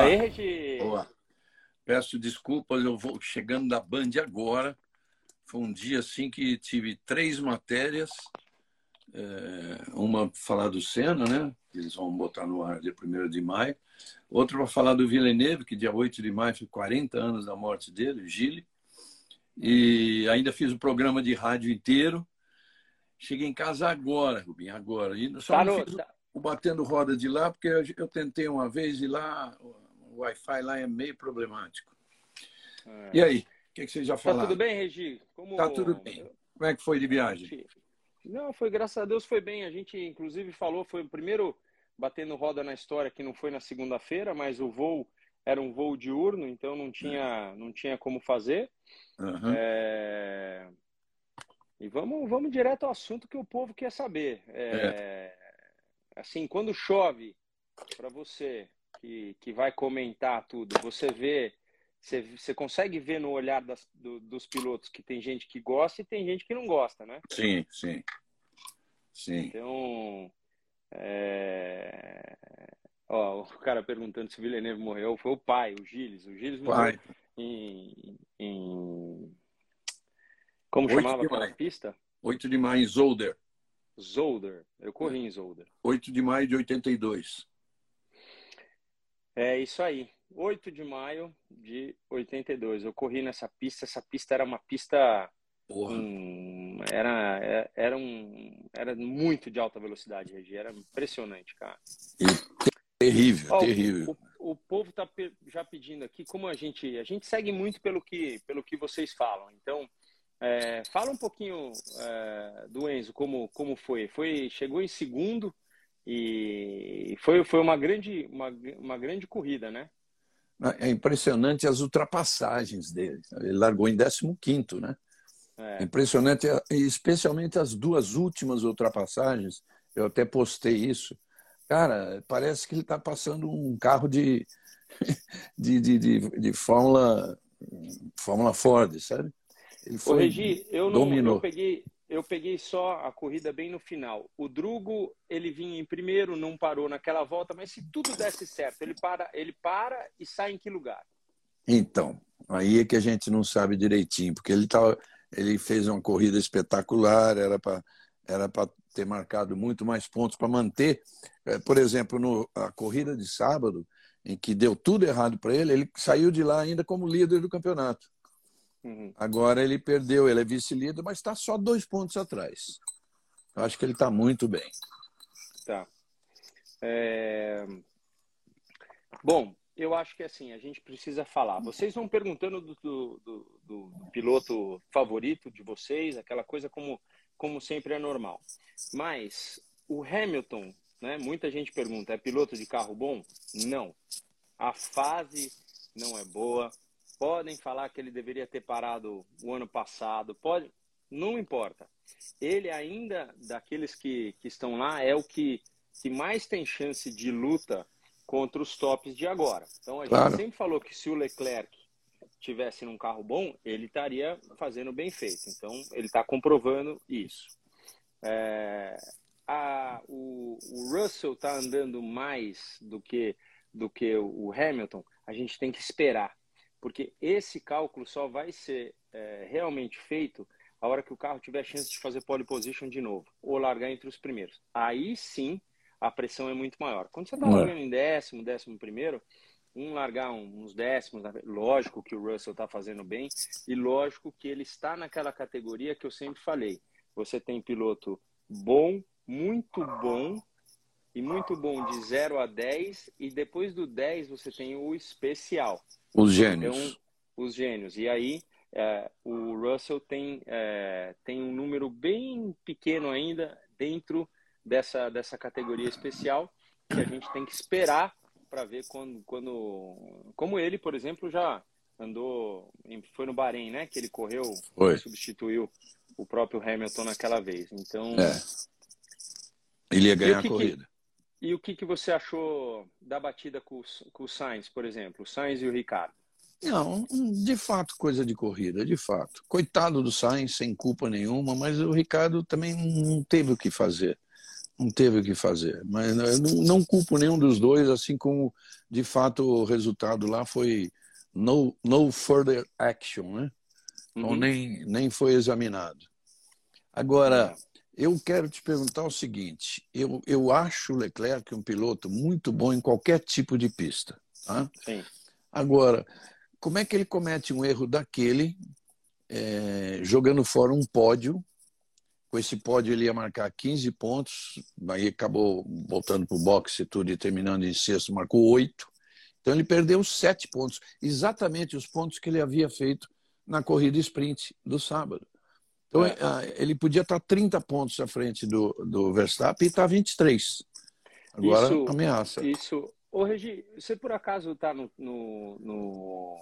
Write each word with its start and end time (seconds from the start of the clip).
Boa. 0.00 0.16
Regi. 0.16 0.78
Boa. 0.78 1.10
Peço 1.84 2.18
desculpas, 2.18 2.82
eu 2.84 2.96
vou 2.96 3.20
chegando 3.20 3.68
da 3.68 3.80
Band 3.80 4.10
agora. 4.22 4.76
Foi 5.46 5.60
um 5.60 5.72
dia 5.72 5.98
assim 5.98 6.30
que 6.30 6.56
tive 6.56 6.96
três 7.04 7.38
matérias. 7.38 8.10
É, 9.12 9.82
uma 9.92 10.28
para 10.28 10.36
falar 10.40 10.68
do 10.68 10.80
Senna, 10.80 11.24
né? 11.24 11.54
Eles 11.72 11.94
vão 11.94 12.10
botar 12.10 12.46
no 12.46 12.62
ar 12.62 12.80
dia 12.80 12.92
1 13.00 13.28
de 13.28 13.40
maio. 13.40 13.76
Outra 14.30 14.56
para 14.56 14.66
falar 14.66 14.94
do 14.94 15.06
Villeneuve, 15.06 15.64
que 15.64 15.76
dia 15.76 15.94
8 15.94 16.20
de 16.22 16.32
maio 16.32 16.54
foi 16.56 16.66
40 16.66 17.18
anos 17.18 17.46
da 17.46 17.54
morte 17.54 17.92
dele, 17.92 18.26
Gile. 18.28 18.66
E 19.56 20.26
ainda 20.28 20.52
fiz 20.52 20.72
o 20.72 20.78
programa 20.78 21.22
de 21.22 21.32
rádio 21.34 21.70
inteiro. 21.70 22.26
Cheguei 23.18 23.46
em 23.46 23.54
casa 23.54 23.88
agora, 23.88 24.42
Rubinho, 24.42 24.74
agora. 24.74 25.16
E 25.16 25.30
só 25.40 25.58
Tá 25.58 25.64
não 25.64 25.78
no- 25.78 25.84
fiz 25.84 25.94
tá- 25.94 26.08
o 26.32 26.40
batendo 26.40 26.82
roda 26.82 27.16
de 27.16 27.28
lá, 27.28 27.50
porque 27.52 27.68
eu, 27.68 27.84
eu 27.96 28.08
tentei 28.08 28.48
uma 28.48 28.68
vez 28.68 29.00
e 29.00 29.06
lá 29.06 29.56
o 30.14 30.20
Wi-Fi 30.20 30.62
lá 30.62 30.78
é 30.78 30.86
meio 30.86 31.16
problemático. 31.16 31.92
E 33.12 33.22
aí, 33.22 33.38
o 33.38 33.74
que, 33.74 33.86
que 33.86 33.92
vocês 33.92 34.06
já 34.06 34.14
Tá 34.14 34.22
falaram? 34.22 34.48
tudo 34.48 34.58
bem, 34.58 34.74
Regi? 34.74 35.20
Como... 35.34 35.56
Tá 35.56 35.68
tudo 35.70 35.94
bem. 35.94 36.30
Como 36.56 36.70
é 36.70 36.74
que 36.76 36.82
foi 36.82 36.98
de 37.00 37.06
viagem? 37.06 37.66
Não, 38.24 38.52
foi 38.52 38.70
graças 38.70 38.96
a 38.96 39.04
Deus 39.04 39.24
foi 39.24 39.40
bem. 39.40 39.64
A 39.64 39.70
gente 39.70 39.98
inclusive 39.98 40.52
falou, 40.52 40.84
foi 40.84 41.02
o 41.02 41.08
primeiro 41.08 41.56
batendo 41.98 42.34
roda 42.36 42.62
na 42.64 42.72
história 42.74 43.10
que 43.10 43.22
não 43.22 43.34
foi 43.34 43.50
na 43.50 43.60
segunda-feira, 43.60 44.34
mas 44.34 44.60
o 44.60 44.68
voo 44.70 45.06
era 45.46 45.60
um 45.60 45.72
voo 45.72 45.96
diurno, 45.96 46.46
então 46.48 46.74
não 46.74 46.90
tinha, 46.90 47.54
não 47.56 47.72
tinha 47.72 47.98
como 47.98 48.18
fazer. 48.20 48.70
Aham. 49.20 49.54
É, 49.56 50.68
E 51.80 51.88
vamos, 51.88 52.28
vamos 52.30 52.50
direto 52.50 52.84
ao 52.84 52.90
assunto 52.90 53.28
que 53.28 53.36
o 53.36 53.44
povo 53.44 53.74
quer 53.74 53.90
saber. 53.92 54.42
É, 54.48 55.34
Assim, 56.16 56.46
quando 56.46 56.72
chove 56.72 57.36
para 57.96 58.08
você 58.08 58.68
que, 59.04 59.36
que 59.40 59.52
vai 59.52 59.70
comentar 59.70 60.46
tudo, 60.48 60.80
você 60.80 61.08
vê, 61.08 61.52
você, 62.00 62.22
você 62.22 62.54
consegue 62.54 62.98
ver 62.98 63.20
no 63.20 63.30
olhar 63.30 63.60
das- 63.60 63.86
do- 63.92 64.18
dos 64.20 64.46
pilotos 64.46 64.88
que 64.88 65.02
tem 65.02 65.20
gente 65.20 65.46
que 65.46 65.60
gosta 65.60 66.00
e 66.00 66.04
tem 66.04 66.24
gente 66.24 66.44
que 66.46 66.54
não 66.54 66.66
gosta, 66.66 67.04
né? 67.04 67.20
Sim, 67.30 67.66
sim. 67.70 68.02
Sim. 69.12 69.38
Então, 69.46 70.32
é... 70.90 72.36
Ó, 73.06 73.42
o 73.42 73.58
cara 73.58 73.82
perguntando 73.82 74.30
se 74.32 74.38
o 74.38 74.42
Villeneuve 74.42 74.80
morreu, 74.80 75.16
foi 75.18 75.32
o 75.32 75.36
pai, 75.36 75.74
o 75.74 75.84
Gilles. 75.84 76.24
O 76.26 76.34
Gilles 76.34 76.60
morreu 76.60 76.98
Pai, 76.98 77.00
em, 77.36 78.18
em- 78.38 79.36
Como 80.70 80.88
chamava 80.88 81.22
aquela 81.22 81.40
maio. 81.40 81.54
pista? 81.54 81.94
8 82.22 82.48
de 82.48 82.56
maio 82.56 82.82
em 82.82 82.86
Zolder. 82.86 83.36
Zolder. 84.00 84.64
Eu 84.80 84.92
corri 84.92 85.18
em 85.18 85.30
Zolder. 85.30 85.66
8 85.82 86.10
de 86.10 86.22
maio 86.22 86.48
de 86.48 86.56
82. 86.56 87.46
É 89.36 89.58
isso 89.58 89.82
aí. 89.82 90.08
8 90.34 90.70
de 90.70 90.84
maio 90.84 91.34
de 91.50 91.94
82. 92.10 92.84
Eu 92.84 92.92
corri 92.92 93.22
nessa 93.22 93.48
pista. 93.48 93.84
Essa 93.84 94.02
pista 94.02 94.34
era 94.34 94.44
uma 94.44 94.58
pista. 94.58 95.30
Hum, 95.70 96.78
era, 96.92 97.70
era, 97.74 97.96
um, 97.96 98.68
era 98.72 98.94
muito 98.94 99.50
de 99.50 99.58
alta 99.58 99.80
velocidade, 99.80 100.32
Regi. 100.32 100.56
Era 100.56 100.72
impressionante, 100.72 101.54
cara. 101.54 101.78
Terrível, 102.98 103.54
Ó, 103.54 103.58
terrível. 103.58 104.16
O, 104.38 104.52
o 104.52 104.56
povo 104.56 104.90
está 104.90 105.08
já 105.46 105.64
pedindo 105.64 106.04
aqui, 106.04 106.24
como 106.24 106.46
a 106.46 106.54
gente 106.54 106.96
a 106.98 107.04
gente 107.04 107.26
segue 107.26 107.50
muito 107.50 107.80
pelo 107.80 108.00
que 108.00 108.38
pelo 108.46 108.62
que 108.62 108.76
vocês 108.76 109.12
falam. 109.14 109.50
Então, 109.52 109.88
é, 110.40 110.82
fala 110.92 111.10
um 111.10 111.16
pouquinho 111.16 111.72
é, 111.98 112.66
do 112.68 112.88
Enzo, 112.88 113.12
como 113.12 113.48
como 113.48 113.74
foi? 113.76 114.08
Foi 114.08 114.48
chegou 114.50 114.80
em 114.80 114.88
segundo 114.88 115.54
e 116.06 117.16
foi 117.20 117.44
foi 117.44 117.60
uma 117.60 117.76
grande 117.76 118.26
uma, 118.30 118.48
uma 118.78 118.98
grande 118.98 119.26
corrida, 119.26 119.70
né? 119.70 119.88
É 120.78 120.88
impressionante 120.88 121.66
as 121.66 121.80
ultrapassagens 121.80 122.92
dele. 122.92 123.20
Ele 123.40 123.52
largou 123.52 123.88
em 123.88 123.96
15º, 123.96 124.80
né? 124.80 124.96
É, 125.56 125.82
Impressionante, 125.82 126.46
especialmente 126.70 127.58
as 127.58 127.74
duas 127.74 128.14
últimas 128.14 128.62
ultrapassagens. 128.62 129.62
Eu 129.94 130.06
até 130.06 130.24
postei 130.24 130.76
isso. 130.76 131.16
Cara, 131.68 132.22
parece 132.28 132.66
que 132.68 132.74
ele 132.74 132.82
está 132.82 132.98
passando 132.98 133.50
um 133.50 133.76
carro 133.78 134.08
de, 134.08 134.46
de, 135.58 135.80
de, 135.80 135.98
de, 135.98 136.30
de 136.40 136.52
Fórmula, 136.52 137.38
Fórmula 138.18 138.52
Ford, 138.54 138.98
sabe? 139.00 139.30
Ele 139.86 139.96
Ô, 139.96 139.98
foi, 139.98 140.24
Regi, 140.24 140.66
eu 140.70 140.90
não 140.90 141.00
dominou. 141.00 141.36
eu 141.36 141.40
peguei 141.40 141.84
eu 142.08 142.22
peguei 142.22 142.58
só 142.58 143.00
a 143.04 143.12
corrida 143.12 143.52
bem 143.52 143.70
no 143.70 143.78
final. 143.78 144.30
O 144.36 144.48
Drugo, 144.48 145.14
ele 145.28 145.50
vinha 145.50 145.80
em 145.80 145.84
primeiro, 145.84 146.36
não 146.36 146.56
parou 146.56 146.88
naquela 146.88 147.24
volta, 147.24 147.54
mas 147.54 147.70
se 147.72 147.82
tudo 147.90 148.14
desse 148.16 148.46
certo, 148.46 148.82
ele 148.82 148.94
para, 148.94 149.30
ele 149.32 149.52
para 149.62 149.96
e 150.18 150.26
sai 150.26 150.52
em 150.52 150.58
que 150.58 150.68
lugar? 150.68 151.02
Então, 151.66 152.20
aí 152.48 152.80
é 152.80 152.84
que 152.84 152.96
a 152.96 153.00
gente 153.00 153.30
não 153.30 153.42
sabe 153.42 153.76
direitinho, 153.76 154.34
porque 154.34 154.52
ele, 154.52 154.66
tava, 154.66 154.98
ele 155.34 155.58
fez 155.58 155.88
uma 155.88 156.00
corrida 156.00 156.38
espetacular, 156.38 157.38
era 157.38 157.58
para 157.58 157.82
era 158.26 158.48
para 158.48 158.70
ter 158.94 159.04
marcado 159.04 159.56
muito 159.56 159.84
mais 159.84 160.08
pontos 160.08 160.36
para 160.36 160.48
manter. 160.48 161.02
Eh, 161.44 161.58
Por 161.58 161.78
exemplo, 161.78 162.18
no, 162.18 162.48
a 162.54 162.72
corrida 162.72 163.16
de 163.16 163.26
sábado, 163.26 163.86
em 164.24 164.36
que 164.36 164.54
deu 164.54 164.74
tudo 164.74 165.04
errado 165.04 165.38
para 165.38 165.54
ele, 165.54 165.72
ele 165.72 165.90
saiu 165.96 166.30
de 166.30 166.42
lá 166.42 166.60
ainda 166.60 166.82
como 166.82 167.06
líder 167.06 167.40
do 167.40 167.48
campeonato. 167.48 168.06
Uhum. 168.84 169.12
Agora 169.16 169.64
ele 169.64 169.78
perdeu, 169.78 170.28
ele 170.28 170.40
é 170.40 170.44
vice-líder, 170.44 171.02
mas 171.02 171.18
está 171.18 171.34
só 171.34 171.56
dois 171.56 171.84
pontos 171.86 172.16
atrás. 172.16 172.78
Eu 173.56 173.64
acho 173.64 173.78
que 173.78 173.84
ele 173.84 173.92
está 173.92 174.10
muito 174.10 174.46
bem. 174.46 174.70
Tá. 175.64 175.86
É, 176.82 177.66
Bom, 179.22 179.54
eu 179.74 179.94
acho 179.94 180.14
que 180.16 180.22
assim, 180.22 180.52
a 180.52 180.58
gente 180.58 180.80
precisa 180.82 181.24
falar. 181.24 181.60
Vocês 181.60 181.94
vão 181.94 182.06
perguntando 182.06 182.60
do, 182.60 182.74
do, 182.82 183.20
do- 183.24 183.60
do 183.64 184.10
piloto 184.12 184.82
favorito 184.92 185.50
de 185.50 185.62
vocês, 185.62 186.18
aquela 186.18 186.44
coisa 186.44 186.68
como, 186.68 187.00
como 187.38 187.60
sempre 187.60 187.94
é 187.94 187.98
normal. 187.98 188.38
Mas 188.92 189.58
o 189.88 190.04
Hamilton, 190.04 190.74
né? 191.00 191.16
Muita 191.16 191.50
gente 191.50 191.72
pergunta, 191.72 192.12
é 192.12 192.18
piloto 192.18 192.54
de 192.54 192.66
carro 192.66 192.94
bom? 192.94 193.24
Não. 193.54 193.94
A 194.58 194.72
fase 194.74 195.50
não 195.96 196.18
é 196.18 196.24
boa. 196.26 196.70
Podem 197.18 197.56
falar 197.56 197.88
que 197.88 198.00
ele 198.00 198.10
deveria 198.10 198.46
ter 198.46 198.60
parado 198.60 199.24
o 199.42 199.52
ano 199.54 199.66
passado. 199.66 200.34
Pode, 200.34 200.70
não 201.10 201.38
importa. 201.38 201.88
Ele 202.40 202.70
ainda, 202.70 203.34
daqueles 203.46 203.94
que, 203.94 204.32
que 204.40 204.48
estão 204.48 204.76
lá, 204.76 205.00
é 205.02 205.14
o 205.14 205.22
que, 205.22 205.62
que 206.02 206.10
mais 206.10 206.46
tem 206.46 206.66
chance 206.66 207.10
de 207.10 207.30
luta 207.30 207.86
contra 208.26 208.60
os 208.60 208.76
tops 208.76 209.16
de 209.16 209.26
agora. 209.26 209.64
Então 209.80 210.00
a 210.00 210.06
Claro. 210.06 210.30
gente 210.30 210.36
sempre 210.40 210.56
falou 210.56 210.80
que 210.80 210.94
se 210.94 211.08
o 211.10 211.14
Leclerc 211.14 211.68
tivesse 212.40 212.84
num 212.84 212.98
carro 212.98 213.22
bom, 213.22 213.56
ele 213.64 213.86
estaria 213.86 214.38
fazendo 214.58 214.92
bem 214.92 215.10
feito. 215.10 215.48
Então 215.48 215.70
ele 215.92 216.06
está 216.06 216.24
comprovando 216.24 217.00
isso. 217.08 217.46
É, 218.22 218.96
a- 219.46 220.02
o, 220.08 220.58
o 220.72 220.90
Russell 220.92 221.34
está 221.34 221.54
andando 221.56 222.02
mais 222.02 222.78
do 222.80 223.00
que 223.00 223.36
do 223.72 223.90
que 223.90 224.16
o 224.16 224.52
Hamilton. 224.52 225.04
A 225.26 225.32
gente 225.32 225.58
tem 225.58 225.72
que 225.72 225.80
esperar, 225.80 226.32
porque 226.84 227.14
esse 227.18 227.58
cálculo 227.62 228.06
só 228.06 228.28
vai 228.28 228.52
ser 228.52 228.94
é, 229.10 229.48
realmente 229.50 229.98
feito 230.00 230.46
a 230.78 230.86
hora 230.86 231.02
que 231.02 231.14
o 231.14 231.16
carro 231.16 231.40
tiver 231.40 231.64
chance 231.64 231.88
de 231.88 231.98
fazer 231.98 232.22
pole 232.22 232.44
position 232.44 232.90
de 232.90 233.00
novo 233.00 233.24
ou 233.40 233.56
largar 233.56 233.90
entre 233.90 234.06
os 234.06 234.18
primeiros. 234.18 234.60
Aí 234.74 235.16
sim 235.16 235.58
a 235.98 236.10
pressão 236.10 236.46
é 236.50 236.52
muito 236.52 236.76
maior. 236.78 237.08
Quando 237.10 237.26
você 237.26 237.36
está 237.36 237.46
É. 237.46 237.50
largando 237.50 237.80
em 237.80 237.88
décimo, 237.88 238.44
décimo 238.44 238.78
primeiro, 238.78 239.22
um 239.74 239.94
largar 239.94 240.30
uns 240.30 240.74
décimos, 240.74 241.22
lógico 241.42 242.02
que 242.02 242.14
o 242.14 242.22
Russell 242.22 242.50
está 242.50 242.68
fazendo 242.68 243.02
bem 243.02 243.28
e 243.66 243.74
lógico 243.74 244.30
que 244.38 244.46
ele 244.46 244.62
está 244.62 244.94
naquela 244.94 245.32
categoria 245.32 245.94
que 245.94 246.04
eu 246.04 246.10
sempre 246.10 246.42
falei. 246.42 246.82
Você 247.16 247.40
tem 247.40 247.62
piloto 247.62 248.20
bom, 248.46 249.02
muito 249.26 249.86
bom 250.02 250.38
e 251.14 251.22
muito 251.22 251.56
bom 251.56 251.86
de 251.86 252.02
0 252.02 252.38
a 252.38 252.44
10 252.46 253.08
e 253.18 253.30
depois 253.30 253.72
do 253.72 253.86
10 253.86 254.28
você 254.28 254.50
tem 254.52 254.76
o 254.76 254.94
especial. 254.94 255.82
Os 256.14 256.32
gênios. 256.32 256.76
Então, 256.76 256.96
os 257.36 257.54
gênios. 257.54 257.98
E 257.98 258.08
aí, 258.08 258.40
é, 258.72 259.10
o 259.24 259.54
Russell 259.60 260.00
tem, 260.00 260.40
é, 260.46 261.14
tem 261.24 261.42
um 261.42 261.52
número 261.52 261.90
bem 261.90 262.56
pequeno 262.64 263.10
ainda 263.10 263.58
dentro 263.76 264.28
dessa, 264.64 265.10
dessa 265.10 265.36
categoria 265.36 265.88
especial 265.88 266.52
que 266.88 267.00
a 267.00 267.04
gente 267.04 267.30
tem 267.32 267.44
que 267.44 267.52
esperar 267.52 268.14
para 268.48 268.64
ver 268.64 268.84
quando, 268.88 269.22
quando. 269.24 270.32
Como 270.36 270.58
ele, 270.58 270.78
por 270.78 270.94
exemplo, 270.94 271.28
já 271.28 271.62
andou. 271.98 272.72
Foi 273.14 273.26
no 273.26 273.34
Bahrein, 273.34 273.70
né? 273.70 273.86
Que 273.86 273.98
ele 273.98 274.08
correu, 274.08 274.44
Foi. 274.74 274.96
substituiu 274.98 275.70
o 276.16 276.24
próprio 276.24 276.62
Hamilton 276.62 277.04
naquela 277.04 277.40
vez. 277.40 277.70
Então. 277.72 278.14
É. 278.18 278.40
Ele 279.90 280.08
ia 280.08 280.14
ganhar 280.14 280.38
a 280.38 280.48
corrida. 280.48 280.88
E 281.44 281.52
o 281.52 281.58
que, 281.58 281.76
que 281.76 281.84
você 281.84 282.10
achou 282.10 282.88
da 282.98 283.20
batida 283.20 283.60
com, 283.60 283.80
o- 283.80 284.10
com 284.14 284.24
o 284.24 284.28
Sainz, 284.28 284.66
por 284.70 284.86
exemplo? 284.86 285.24
O 285.24 285.26
Sainz 285.26 285.60
e 285.60 285.66
o 285.66 285.72
Ricardo? 285.72 286.14
Não, 286.62 287.06
de 287.44 287.54
fato, 287.54 287.94
coisa 287.98 288.24
de 288.24 288.34
corrida, 288.34 288.82
de 288.82 288.96
fato. 288.96 289.42
Coitado 289.46 290.02
do 290.02 290.10
Sainz, 290.10 290.56
sem 290.56 290.74
culpa 290.74 291.10
nenhuma, 291.10 291.54
mas 291.54 291.78
o 291.78 291.92
Ricardo 291.92 292.42
também 292.42 292.74
não 292.74 293.22
teve 293.22 293.52
o 293.52 293.56
que 293.58 293.70
fazer. 293.70 294.18
Não 294.78 294.88
teve 294.90 295.18
o 295.18 295.22
que 295.22 295.34
fazer. 295.34 295.82
Mas 295.84 296.16
não, 296.40 296.50
não 296.62 296.84
culpo 296.84 297.18
nenhum 297.18 297.38
dos 297.38 297.60
dois, 297.60 297.90
assim 297.90 298.16
como, 298.16 298.54
de 298.90 299.04
fato, 299.04 299.44
o 299.46 299.64
resultado 299.64 300.26
lá 300.26 300.46
foi 300.46 300.90
no, 301.34 301.76
no 301.84 302.10
further 302.10 302.64
action, 302.78 303.34
né? 303.34 303.50
Então, 304.16 304.30
uhum. 304.30 304.36
nem, 304.36 304.82
nem 304.86 305.10
foi 305.10 305.34
examinado. 305.34 306.06
Agora, 306.90 307.54
eu 307.96 308.18
quero 308.20 308.48
te 308.48 308.62
perguntar 308.62 309.04
o 309.04 309.10
seguinte: 309.10 309.86
eu, 309.92 310.20
eu 310.26 310.52
acho 310.52 310.92
o 310.92 310.96
Leclerc 310.96 311.54
um 311.54 311.62
piloto 311.62 312.10
muito 312.10 312.52
bom 312.52 312.72
em 312.72 312.80
qualquer 312.80 313.20
tipo 313.20 313.56
de 313.56 313.68
pista. 313.68 314.20
Tá? 314.44 314.70
Sim. 314.84 315.02
Agora, 315.50 316.04
como 316.58 316.78
é 316.78 316.84
que 316.84 316.96
ele 316.96 317.04
comete 317.04 317.52
um 317.52 317.64
erro 317.64 317.86
daquele, 317.86 318.56
é, 319.28 320.00
jogando 320.02 320.44
fora 320.44 320.72
um 320.72 320.84
pódio 320.84 321.44
com 322.34 322.38
esse 322.40 322.56
pódio 322.56 322.92
ele 322.92 323.04
ia 323.04 323.14
marcar 323.14 323.48
15 323.52 323.92
pontos, 323.92 324.60
aí 324.88 325.06
acabou 325.06 325.64
voltando 325.88 326.26
para 326.26 326.36
o 326.36 326.42
boxe 326.42 326.82
e 326.82 326.84
tudo 326.84 327.12
e 327.12 327.16
terminando 327.16 327.62
em 327.62 327.72
sexto, 327.72 328.12
marcou 328.12 328.50
8. 328.50 328.88
Então 329.40 329.54
ele 329.54 329.62
perdeu 329.62 330.02
7 330.02 330.48
pontos, 330.48 330.80
exatamente 331.00 331.76
os 331.76 331.86
pontos 331.86 332.18
que 332.18 332.28
ele 332.28 332.40
havia 332.40 332.68
feito 332.68 333.08
na 333.46 333.62
corrida 333.62 333.98
sprint 333.98 334.52
do 334.66 334.80
sábado. 334.80 335.24
Então 335.94 336.04
é. 336.04 336.16
Ah, 336.20 336.42
ele 336.56 336.74
podia 336.74 337.02
estar 337.02 337.20
30 337.20 337.60
pontos 337.60 338.00
à 338.00 338.06
frente 338.06 338.46
do, 338.46 338.74
do 338.84 339.12
Verstappen 339.12 339.64
e 339.64 339.68
está 339.68 339.86
23. 339.86 340.64
Agora 341.34 341.66
isso, 341.66 341.86
ameaça. 341.88 342.44
Isso. 342.44 342.92
Ô, 343.12 343.22
Regi, 343.22 343.64
você 343.76 343.94
por 343.94 344.10
acaso 344.10 344.52
está 344.52 344.74
no, 344.74 344.90
no, 344.98 345.56
no 345.60 346.40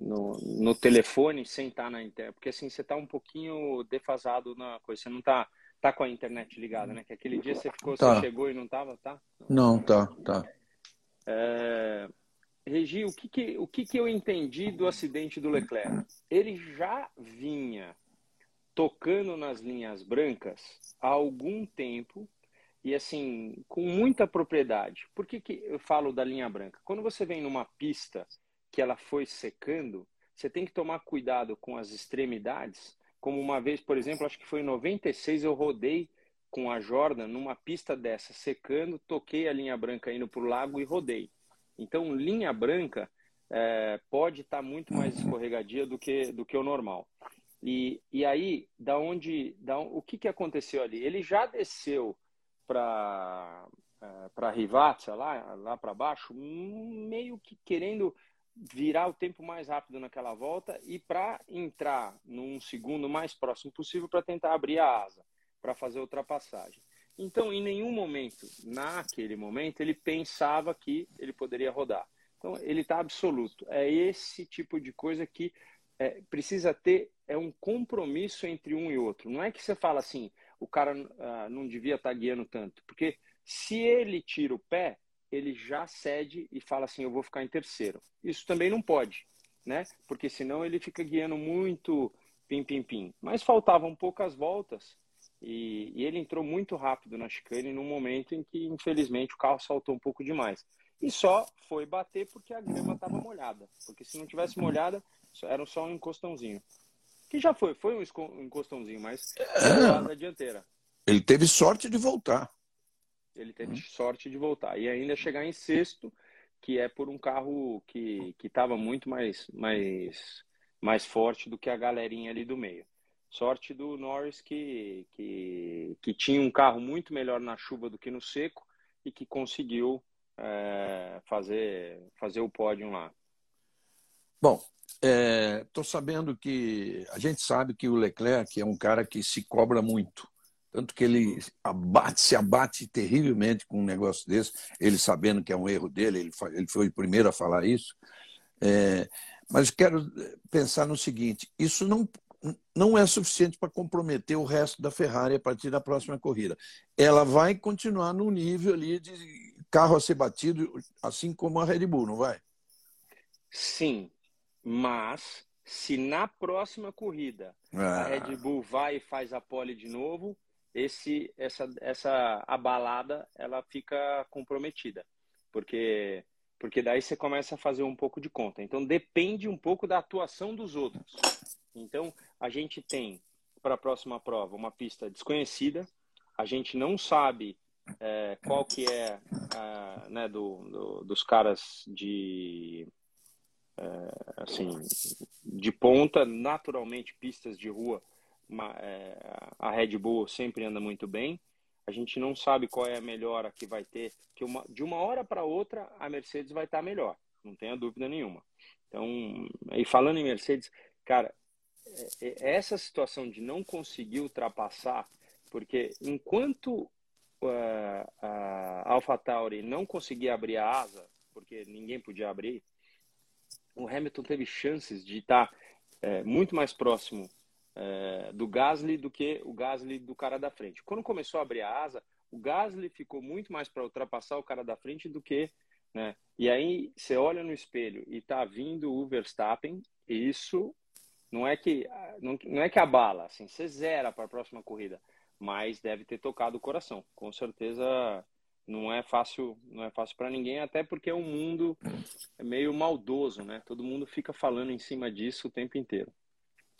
no, 0.00 0.38
no 0.40 0.74
telefone 0.76 1.44
sem 1.44 1.66
estar 1.66 1.90
na 1.90 2.00
internet, 2.00 2.34
porque 2.34 2.50
assim 2.50 2.70
você 2.70 2.82
está 2.82 2.94
um 2.94 3.06
pouquinho 3.06 3.82
defasado 3.90 4.54
na 4.54 4.78
coisa, 4.84 5.02
você 5.02 5.08
não 5.08 5.18
está 5.18 5.48
tá 5.80 5.92
com 5.92 6.04
a 6.04 6.08
internet 6.08 6.60
ligada, 6.60 6.92
né? 6.92 7.02
Que 7.02 7.14
aquele 7.14 7.38
dia 7.38 7.56
você 7.56 7.72
ficou, 7.72 7.96
tá. 7.96 8.14
você 8.14 8.20
chegou 8.20 8.48
e 8.48 8.54
não 8.54 8.66
estava, 8.66 8.96
tá? 8.98 9.20
Não, 9.48 9.82
tá, 9.82 10.06
tá. 10.24 10.44
É... 11.26 12.08
Regi, 12.64 13.04
o 13.04 13.12
que 13.12 13.28
que, 13.28 13.58
o 13.58 13.66
que 13.66 13.84
que 13.84 13.98
eu 13.98 14.06
entendi 14.06 14.70
do 14.70 14.86
acidente 14.86 15.40
do 15.40 15.50
Leclerc? 15.50 16.06
Ele 16.30 16.56
já 16.76 17.10
vinha 17.18 17.96
tocando 18.74 19.36
nas 19.36 19.60
linhas 19.60 20.02
brancas 20.02 20.60
há 21.00 21.08
algum 21.08 21.66
tempo 21.66 22.28
e 22.84 22.94
assim, 22.94 23.64
com 23.68 23.82
muita 23.82 24.26
propriedade. 24.26 25.06
Por 25.14 25.26
que, 25.26 25.40
que 25.40 25.62
eu 25.64 25.78
falo 25.78 26.12
da 26.12 26.24
linha 26.24 26.48
branca? 26.48 26.80
Quando 26.84 27.02
você 27.02 27.24
vem 27.24 27.40
numa 27.40 27.64
pista 27.64 28.26
que 28.70 28.82
ela 28.82 28.96
foi 28.96 29.24
secando, 29.24 30.06
você 30.34 30.50
tem 30.50 30.64
que 30.64 30.72
tomar 30.72 31.00
cuidado 31.00 31.56
com 31.56 31.76
as 31.76 31.90
extremidades. 31.90 32.96
Como 33.20 33.40
uma 33.40 33.60
vez, 33.60 33.80
por 33.80 33.96
exemplo, 33.96 34.26
acho 34.26 34.38
que 34.38 34.46
foi 34.46 34.60
em 34.60 34.64
96, 34.64 35.44
eu 35.44 35.54
rodei 35.54 36.08
com 36.50 36.70
a 36.70 36.80
Jordan 36.80 37.28
numa 37.28 37.54
pista 37.54 37.96
dessa, 37.96 38.32
secando, 38.32 38.98
toquei 39.06 39.48
a 39.48 39.52
linha 39.52 39.76
branca 39.76 40.12
indo 40.12 40.26
para 40.26 40.40
o 40.40 40.46
lago 40.46 40.80
e 40.80 40.84
rodei. 40.84 41.30
Então, 41.78 42.14
linha 42.14 42.52
branca 42.52 43.08
é, 43.48 44.00
pode 44.10 44.40
estar 44.40 44.58
tá 44.58 44.62
muito 44.62 44.92
mais 44.92 45.16
escorregadia 45.16 45.86
do 45.86 45.98
que, 45.98 46.32
do 46.32 46.44
que 46.44 46.56
o 46.56 46.62
normal. 46.62 47.08
E, 47.62 48.02
e 48.12 48.24
aí, 48.24 48.68
da 48.78 48.98
onde, 48.98 49.54
da, 49.58 49.78
o 49.78 50.02
que, 50.02 50.18
que 50.18 50.28
aconteceu 50.28 50.82
ali? 50.82 51.02
Ele 51.02 51.22
já 51.22 51.46
desceu 51.46 52.16
para 52.66 53.68
é, 54.02 54.28
para 54.34 54.50
Rivazza, 54.50 55.14
lá, 55.14 55.54
lá 55.54 55.76
para 55.76 55.94
baixo, 55.94 56.34
meio 56.34 57.38
que 57.38 57.56
querendo 57.64 58.12
virar 58.56 59.06
o 59.06 59.14
tempo 59.14 59.44
mais 59.44 59.68
rápido 59.68 60.00
naquela 60.00 60.34
volta 60.34 60.78
e 60.82 60.98
para 60.98 61.40
entrar 61.48 62.18
num 62.24 62.60
segundo 62.60 63.08
mais 63.08 63.32
próximo 63.32 63.70
possível 63.70 64.08
para 64.08 64.20
tentar 64.20 64.54
abrir 64.54 64.80
a 64.80 65.04
asa, 65.04 65.24
para 65.60 65.74
fazer 65.74 66.00
a 66.00 66.02
ultrapassagem. 66.02 66.82
Então, 67.16 67.52
em 67.52 67.62
nenhum 67.62 67.92
momento, 67.92 68.44
naquele 68.64 69.36
momento, 69.36 69.80
ele 69.80 69.94
pensava 69.94 70.74
que 70.74 71.08
ele 71.16 71.32
poderia 71.32 71.70
rodar. 71.70 72.06
Então, 72.38 72.56
ele 72.58 72.80
está 72.80 72.98
absoluto. 72.98 73.64
É 73.68 73.88
esse 73.88 74.44
tipo 74.44 74.80
de 74.80 74.92
coisa 74.92 75.24
que 75.24 75.52
é, 75.98 76.20
precisa 76.28 76.74
ter 76.74 77.12
é 77.32 77.36
um 77.36 77.52
compromisso 77.60 78.46
entre 78.46 78.74
um 78.74 78.90
e 78.90 78.98
outro. 78.98 79.30
Não 79.30 79.42
é 79.42 79.50
que 79.50 79.62
você 79.62 79.74
fala 79.74 80.00
assim, 80.00 80.30
o 80.60 80.66
cara 80.66 80.94
ah, 81.18 81.48
não 81.48 81.66
devia 81.66 81.96
estar 81.96 82.10
tá 82.10 82.14
guiando 82.14 82.44
tanto, 82.44 82.82
porque 82.86 83.16
se 83.44 83.78
ele 83.80 84.20
tira 84.20 84.54
o 84.54 84.58
pé, 84.58 84.98
ele 85.30 85.54
já 85.54 85.86
cede 85.86 86.46
e 86.52 86.60
fala 86.60 86.84
assim, 86.84 87.02
eu 87.02 87.10
vou 87.10 87.22
ficar 87.22 87.42
em 87.42 87.48
terceiro. 87.48 88.02
Isso 88.22 88.46
também 88.46 88.70
não 88.70 88.82
pode, 88.82 89.26
né? 89.64 89.84
Porque 90.06 90.28
senão 90.28 90.64
ele 90.64 90.78
fica 90.78 91.02
guiando 91.02 91.36
muito 91.36 92.12
pim, 92.46 92.62
pim, 92.62 92.82
pim. 92.82 93.14
Mas 93.20 93.42
faltavam 93.42 93.96
poucas 93.96 94.34
voltas 94.34 94.96
e, 95.40 95.90
e 95.96 96.04
ele 96.04 96.18
entrou 96.18 96.44
muito 96.44 96.76
rápido 96.76 97.16
na 97.16 97.28
chicane 97.28 97.72
num 97.72 97.88
momento 97.88 98.34
em 98.34 98.44
que, 98.44 98.66
infelizmente, 98.66 99.34
o 99.34 99.38
carro 99.38 99.58
saltou 99.58 99.94
um 99.94 99.98
pouco 99.98 100.22
demais. 100.22 100.64
E 101.00 101.10
só 101.10 101.46
foi 101.66 101.86
bater 101.86 102.28
porque 102.30 102.52
a 102.52 102.60
grama 102.60 102.94
estava 102.94 103.18
molhada. 103.18 103.68
Porque 103.86 104.04
se 104.04 104.18
não 104.18 104.26
tivesse 104.26 104.58
molhada, 104.58 105.02
era 105.44 105.64
só 105.64 105.86
um 105.86 105.94
encostãozinho. 105.94 106.62
Que 107.32 107.40
já 107.40 107.54
foi, 107.54 107.72
foi 107.72 107.96
um 107.96 108.42
encostãozinho, 108.42 109.00
mas 109.00 109.32
é. 109.38 109.46
da 110.06 110.12
dianteira. 110.12 110.62
Ele 111.06 111.22
teve 111.22 111.48
sorte 111.48 111.88
de 111.88 111.96
voltar. 111.96 112.50
Ele 113.34 113.54
teve 113.54 113.72
uhum. 113.72 113.78
sorte 113.78 114.28
de 114.28 114.36
voltar. 114.36 114.76
E 114.78 114.86
ainda 114.86 115.16
chegar 115.16 115.42
em 115.42 115.50
sexto, 115.50 116.12
que 116.60 116.78
é 116.78 116.90
por 116.90 117.08
um 117.08 117.16
carro 117.16 117.82
que 117.86 118.36
estava 118.44 118.76
muito 118.76 119.08
mais, 119.08 119.48
mais, 119.50 120.44
mais 120.78 121.06
forte 121.06 121.48
do 121.48 121.56
que 121.56 121.70
a 121.70 121.76
galerinha 121.78 122.30
ali 122.30 122.44
do 122.44 122.54
meio. 122.54 122.84
Sorte 123.30 123.72
do 123.72 123.96
Norris 123.96 124.42
que, 124.42 125.06
que, 125.14 125.96
que 126.02 126.12
tinha 126.12 126.42
um 126.42 126.50
carro 126.50 126.80
muito 126.80 127.14
melhor 127.14 127.40
na 127.40 127.56
chuva 127.56 127.88
do 127.88 127.98
que 127.98 128.10
no 128.10 128.20
seco 128.20 128.62
e 129.06 129.10
que 129.10 129.24
conseguiu 129.24 130.04
é, 130.36 131.18
fazer, 131.24 131.98
fazer 132.20 132.40
o 132.40 132.50
pódio 132.50 132.90
lá. 132.90 133.10
Bom, 134.38 134.62
estou 134.94 135.82
é, 135.82 135.86
sabendo 135.86 136.36
que 136.36 137.06
a 137.10 137.18
gente 137.18 137.42
sabe 137.42 137.74
que 137.74 137.88
o 137.88 137.94
Leclerc 137.94 138.60
é 138.60 138.64
um 138.64 138.76
cara 138.76 139.04
que 139.04 139.22
se 139.22 139.42
cobra 139.42 139.80
muito. 139.82 140.28
Tanto 140.72 140.94
que 140.94 141.04
ele 141.04 141.38
abate, 141.62 142.20
se 142.20 142.34
abate 142.34 142.86
terrivelmente 142.86 143.66
com 143.66 143.80
um 143.80 143.84
negócio 143.84 144.26
desse, 144.26 144.52
ele 144.80 144.98
sabendo 144.98 145.44
que 145.44 145.52
é 145.52 145.56
um 145.56 145.68
erro 145.68 145.88
dele, 145.88 146.20
ele, 146.20 146.30
ele 146.52 146.66
foi 146.66 146.88
o 146.88 146.92
primeiro 146.92 147.28
a 147.28 147.32
falar 147.32 147.64
isso. 147.66 147.94
É, 148.60 149.06
mas 149.50 149.70
quero 149.70 150.10
pensar 150.50 150.86
no 150.86 150.96
seguinte: 150.96 151.50
isso 151.58 151.86
não, 151.86 152.08
não 152.74 152.96
é 152.96 153.06
suficiente 153.06 153.58
para 153.58 153.68
comprometer 153.68 154.36
o 154.36 154.44
resto 154.44 154.80
da 154.80 154.90
Ferrari 154.90 155.34
a 155.34 155.40
partir 155.40 155.68
da 155.68 155.80
próxima 155.80 156.18
corrida. 156.18 156.56
Ela 156.96 157.22
vai 157.22 157.54
continuar 157.54 158.14
no 158.14 158.30
nível 158.30 158.72
ali 158.72 158.98
de 158.98 159.54
carro 159.70 159.96
a 159.96 160.00
ser 160.00 160.14
batido, 160.14 160.72
assim 161.02 161.34
como 161.34 161.60
a 161.60 161.64
Red 161.64 161.86
Bull, 161.86 162.06
não 162.06 162.16
vai? 162.16 162.40
Sim, 163.50 164.10
mas 164.64 165.46
se 165.64 165.96
na 165.96 166.26
próxima 166.26 166.92
corrida 166.92 167.54
ah. 167.72 168.02
a 168.02 168.04
Red 168.04 168.36
Bull 168.36 168.62
vai 168.62 168.96
e 168.96 169.00
faz 169.00 169.32
a 169.32 169.40
pole 169.40 169.74
de 169.74 169.88
novo, 169.88 170.36
esse 170.74 171.32
essa 171.36 171.68
essa 171.80 172.42
abalada 172.46 173.28
ela 173.36 173.62
fica 173.62 174.26
comprometida. 174.30 175.04
Porque 175.50 176.24
porque 176.58 176.80
daí 176.80 177.02
você 177.02 177.16
começa 177.16 177.56
a 177.56 177.58
fazer 177.58 177.82
um 177.82 177.96
pouco 177.96 178.20
de 178.20 178.30
conta. 178.30 178.62
Então 178.62 178.84
depende 178.84 179.48
um 179.48 179.56
pouco 179.56 179.86
da 179.86 179.98
atuação 179.98 180.54
dos 180.54 180.76
outros. 180.76 181.16
Então 181.74 182.12
a 182.38 182.48
gente 182.48 182.80
tem 182.80 183.20
para 183.60 183.74
a 183.74 183.78
próxima 183.78 184.18
prova 184.18 184.56
uma 184.56 184.70
pista 184.70 185.10
desconhecida. 185.10 185.86
A 186.36 186.44
gente 186.44 186.76
não 186.76 186.96
sabe 186.96 187.58
é, 188.00 188.38
qual 188.46 188.64
que 188.64 188.86
é 188.86 189.20
a, 189.54 190.06
né, 190.08 190.28
do, 190.28 190.58
do, 190.70 191.04
dos 191.04 191.22
caras 191.22 191.84
de 191.86 192.86
é, 193.76 194.42
assim 194.42 194.70
de 195.44 195.72
ponta 195.72 196.24
naturalmente 196.24 197.14
pistas 197.14 197.58
de 197.58 197.68
rua 197.68 198.02
é, 198.78 199.16
a 199.58 199.70
Red 199.70 199.96
Bull 199.98 200.28
sempre 200.28 200.64
anda 200.64 200.80
muito 200.80 201.06
bem. 201.06 201.40
A 201.86 201.90
gente 201.90 202.20
não 202.20 202.36
sabe 202.36 202.68
qual 202.68 202.86
é 202.86 202.98
a 202.98 203.00
melhora 203.00 203.50
que 203.50 203.66
vai 203.66 203.84
ter, 203.84 204.12
que 204.34 204.44
uma, 204.44 204.64
de 204.68 204.82
uma 204.82 204.96
hora 204.96 205.24
para 205.24 205.42
outra 205.42 205.90
a 205.98 206.08
Mercedes 206.08 206.52
vai 206.52 206.64
estar 206.64 206.82
melhor, 206.82 207.16
não 207.42 207.54
tenha 207.56 207.76
dúvida 207.76 208.08
nenhuma. 208.08 208.42
Então, 208.88 209.06
e 209.72 209.84
falando 209.84 210.18
em 210.18 210.24
Mercedes, 210.24 210.70
cara, 211.04 211.34
é, 212.20 212.50
é 212.50 212.54
essa 212.56 212.78
situação 212.78 213.28
de 213.28 213.40
não 213.40 213.64
conseguir 213.64 214.20
ultrapassar, 214.20 215.08
porque 215.50 215.90
enquanto 216.00 216.82
uh, 217.42 218.08
a 218.20 218.92
AlphaTauri 218.92 219.62
não 219.62 219.84
conseguia 219.84 220.34
abrir 220.34 220.58
a 220.58 220.70
asa, 220.70 221.04
porque 221.32 221.64
ninguém 221.66 221.98
podia 221.98 222.30
abrir, 222.30 222.62
o 223.74 223.88
Hamilton 223.88 224.22
teve 224.22 224.46
chances 224.46 225.04
de 225.04 225.18
estar 225.18 225.50
é, 226.00 226.22
muito 226.22 226.54
mais 226.54 226.72
próximo 226.72 227.28
é, 227.74 228.30
do 228.32 228.46
Gasly 228.46 228.96
do 228.96 229.10
que 229.10 229.40
o 229.44 229.52
Gasly 229.52 229.98
do 229.98 230.14
cara 230.14 230.38
da 230.38 230.50
frente. 230.50 230.82
Quando 230.82 231.02
começou 231.02 231.38
a 231.38 231.42
abrir 231.42 231.62
a 231.62 231.82
asa, 231.84 232.02
o 232.30 232.38
Gasly 232.38 232.88
ficou 232.88 233.22
muito 233.22 233.52
mais 233.52 233.68
para 233.68 233.82
ultrapassar 233.82 234.36
o 234.38 234.42
cara 234.42 234.62
da 234.62 234.76
frente 234.76 235.08
do 235.08 235.22
que. 235.22 235.50
Né? 235.94 236.16
E 236.38 236.48
aí 236.48 236.92
você 236.96 237.16
olha 237.16 237.42
no 237.42 237.52
espelho 237.52 238.04
e 238.06 238.20
tá 238.20 238.44
vindo 238.44 238.92
o 238.92 239.06
Verstappen, 239.06 239.82
e 240.08 240.28
isso 240.28 240.74
não 241.30 241.46
é 241.46 241.56
que 241.56 241.86
não, 242.20 242.38
não 242.44 242.62
é 242.62 242.68
que 242.68 242.78
abala, 242.78 243.26
assim, 243.26 243.46
você 243.46 243.66
zera 243.68 244.12
para 244.12 244.24
a 244.24 244.28
próxima 244.28 244.62
corrida. 244.62 245.00
mas 245.38 245.80
deve 245.80 246.04
ter 246.04 246.18
tocado 246.18 246.56
o 246.56 246.60
coração. 246.60 247.04
Com 247.16 247.32
certeza 247.32 248.24
não 248.66 248.92
é 248.92 249.02
fácil, 249.02 249.58
não 249.64 249.84
é 249.84 249.90
fácil 249.90 250.16
para 250.16 250.30
ninguém, 250.30 250.60
até 250.60 250.82
porque 250.82 251.10
é 251.10 251.14
um 251.14 251.22
mundo 251.22 251.76
meio 252.40 252.72
maldoso, 252.72 253.42
né? 253.42 253.62
Todo 253.66 253.84
mundo 253.84 254.06
fica 254.06 254.32
falando 254.32 254.70
em 254.70 254.78
cima 254.78 255.10
disso 255.10 255.48
o 255.48 255.50
tempo 255.50 255.76
inteiro. 255.78 256.12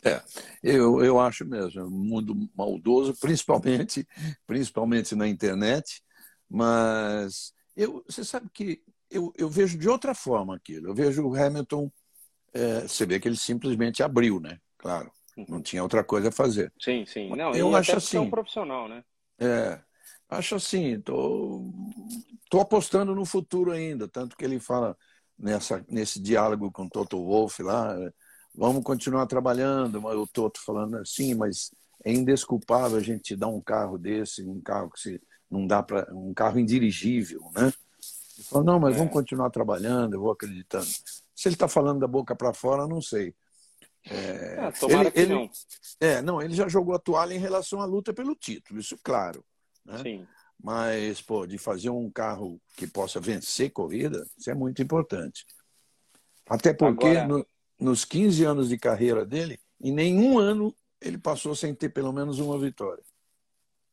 É, 0.04 0.20
eu, 0.62 1.04
eu 1.04 1.20
acho 1.20 1.44
mesmo, 1.44 1.80
é 1.80 1.84
um 1.84 1.90
mundo 1.90 2.34
maldoso, 2.56 3.14
principalmente, 3.20 4.06
principalmente 4.46 5.14
na 5.14 5.28
internet, 5.28 6.02
mas 6.50 7.54
eu, 7.76 8.04
você 8.06 8.24
sabe 8.24 8.48
que 8.52 8.82
eu, 9.08 9.32
eu 9.36 9.48
vejo 9.48 9.78
de 9.78 9.88
outra 9.88 10.14
forma 10.14 10.56
aquilo. 10.56 10.88
Eu 10.88 10.94
vejo 10.94 11.24
o 11.24 11.34
Hamilton, 11.34 11.90
é, 12.52 12.80
você 12.80 13.06
vê 13.06 13.20
que 13.20 13.28
ele 13.28 13.36
simplesmente 13.36 14.02
abriu, 14.02 14.40
né? 14.40 14.58
Claro, 14.76 15.12
não 15.48 15.62
tinha 15.62 15.82
outra 15.82 16.02
coisa 16.02 16.30
a 16.30 16.32
fazer. 16.32 16.72
Sim, 16.80 17.06
sim. 17.06 17.28
Não, 17.36 17.52
eu 17.52 17.74
acho 17.76 17.96
assim. 17.96 18.16
É 18.16 18.20
um 18.20 18.30
profissional, 18.30 18.88
né? 18.88 19.04
É, 19.38 19.80
acho 20.32 20.54
assim, 20.54 21.00
tô, 21.00 21.70
tô 22.50 22.60
apostando 22.60 23.14
no 23.14 23.24
futuro 23.24 23.72
ainda, 23.72 24.08
tanto 24.08 24.36
que 24.36 24.44
ele 24.44 24.58
fala 24.58 24.96
nessa, 25.38 25.84
nesse 25.88 26.20
diálogo 26.20 26.70
com 26.70 26.84
o 26.84 26.90
Toto 26.90 27.22
Wolff 27.22 27.62
lá, 27.62 27.94
vamos 28.54 28.82
continuar 28.82 29.26
trabalhando. 29.26 30.04
O 30.04 30.26
Toto 30.26 30.60
falando 30.64 30.96
assim, 30.96 31.34
mas 31.34 31.70
é 32.04 32.12
indesculpável 32.12 32.98
a 32.98 33.02
gente 33.02 33.36
dar 33.36 33.48
um 33.48 33.60
carro 33.60 33.98
desse, 33.98 34.42
um 34.44 34.60
carro 34.60 34.90
que 34.90 35.00
se 35.00 35.22
não 35.50 35.66
dá 35.66 35.82
para 35.82 36.06
um 36.14 36.32
carro 36.32 36.58
indirigível, 36.58 37.40
né? 37.54 37.72
Ele 38.38 38.44
falou, 38.44 38.64
não, 38.64 38.80
mas 38.80 38.94
é. 38.94 38.98
vamos 38.98 39.12
continuar 39.12 39.50
trabalhando, 39.50 40.14
eu 40.14 40.20
vou 40.20 40.32
acreditando. 40.32 40.86
Se 40.86 41.48
ele 41.48 41.54
está 41.54 41.68
falando 41.68 42.00
da 42.00 42.06
boca 42.06 42.34
para 42.34 42.54
fora, 42.54 42.88
não 42.88 43.02
sei. 43.02 43.34
É, 44.04 44.56
ah, 44.58 44.72
tomara 44.72 45.02
ele, 45.02 45.10
que 45.10 45.20
ele, 45.20 45.34
não. 45.34 45.50
É, 46.00 46.22
não, 46.22 46.42
ele 46.42 46.54
já 46.54 46.66
jogou 46.66 46.94
a 46.94 46.98
toalha 46.98 47.34
em 47.34 47.38
relação 47.38 47.80
à 47.80 47.84
luta 47.84 48.12
pelo 48.12 48.34
título, 48.34 48.80
isso 48.80 48.98
claro. 49.02 49.44
Né? 49.84 49.98
Sim. 49.98 50.28
Mas, 50.62 51.20
pô, 51.20 51.46
de 51.46 51.58
fazer 51.58 51.90
um 51.90 52.10
carro 52.10 52.60
que 52.76 52.86
possa 52.86 53.20
vencer 53.20 53.70
corrida, 53.70 54.24
isso 54.38 54.50
é 54.50 54.54
muito 54.54 54.80
importante. 54.80 55.44
Até 56.46 56.72
porque 56.72 57.06
Agora... 57.06 57.26
no, 57.26 57.46
nos 57.80 58.04
15 58.04 58.44
anos 58.44 58.68
de 58.68 58.78
carreira 58.78 59.26
dele, 59.26 59.58
em 59.80 59.92
nenhum 59.92 60.38
ano 60.38 60.74
ele 61.00 61.18
passou 61.18 61.54
sem 61.54 61.74
ter 61.74 61.88
pelo 61.88 62.12
menos 62.12 62.38
uma 62.38 62.58
vitória. 62.58 63.02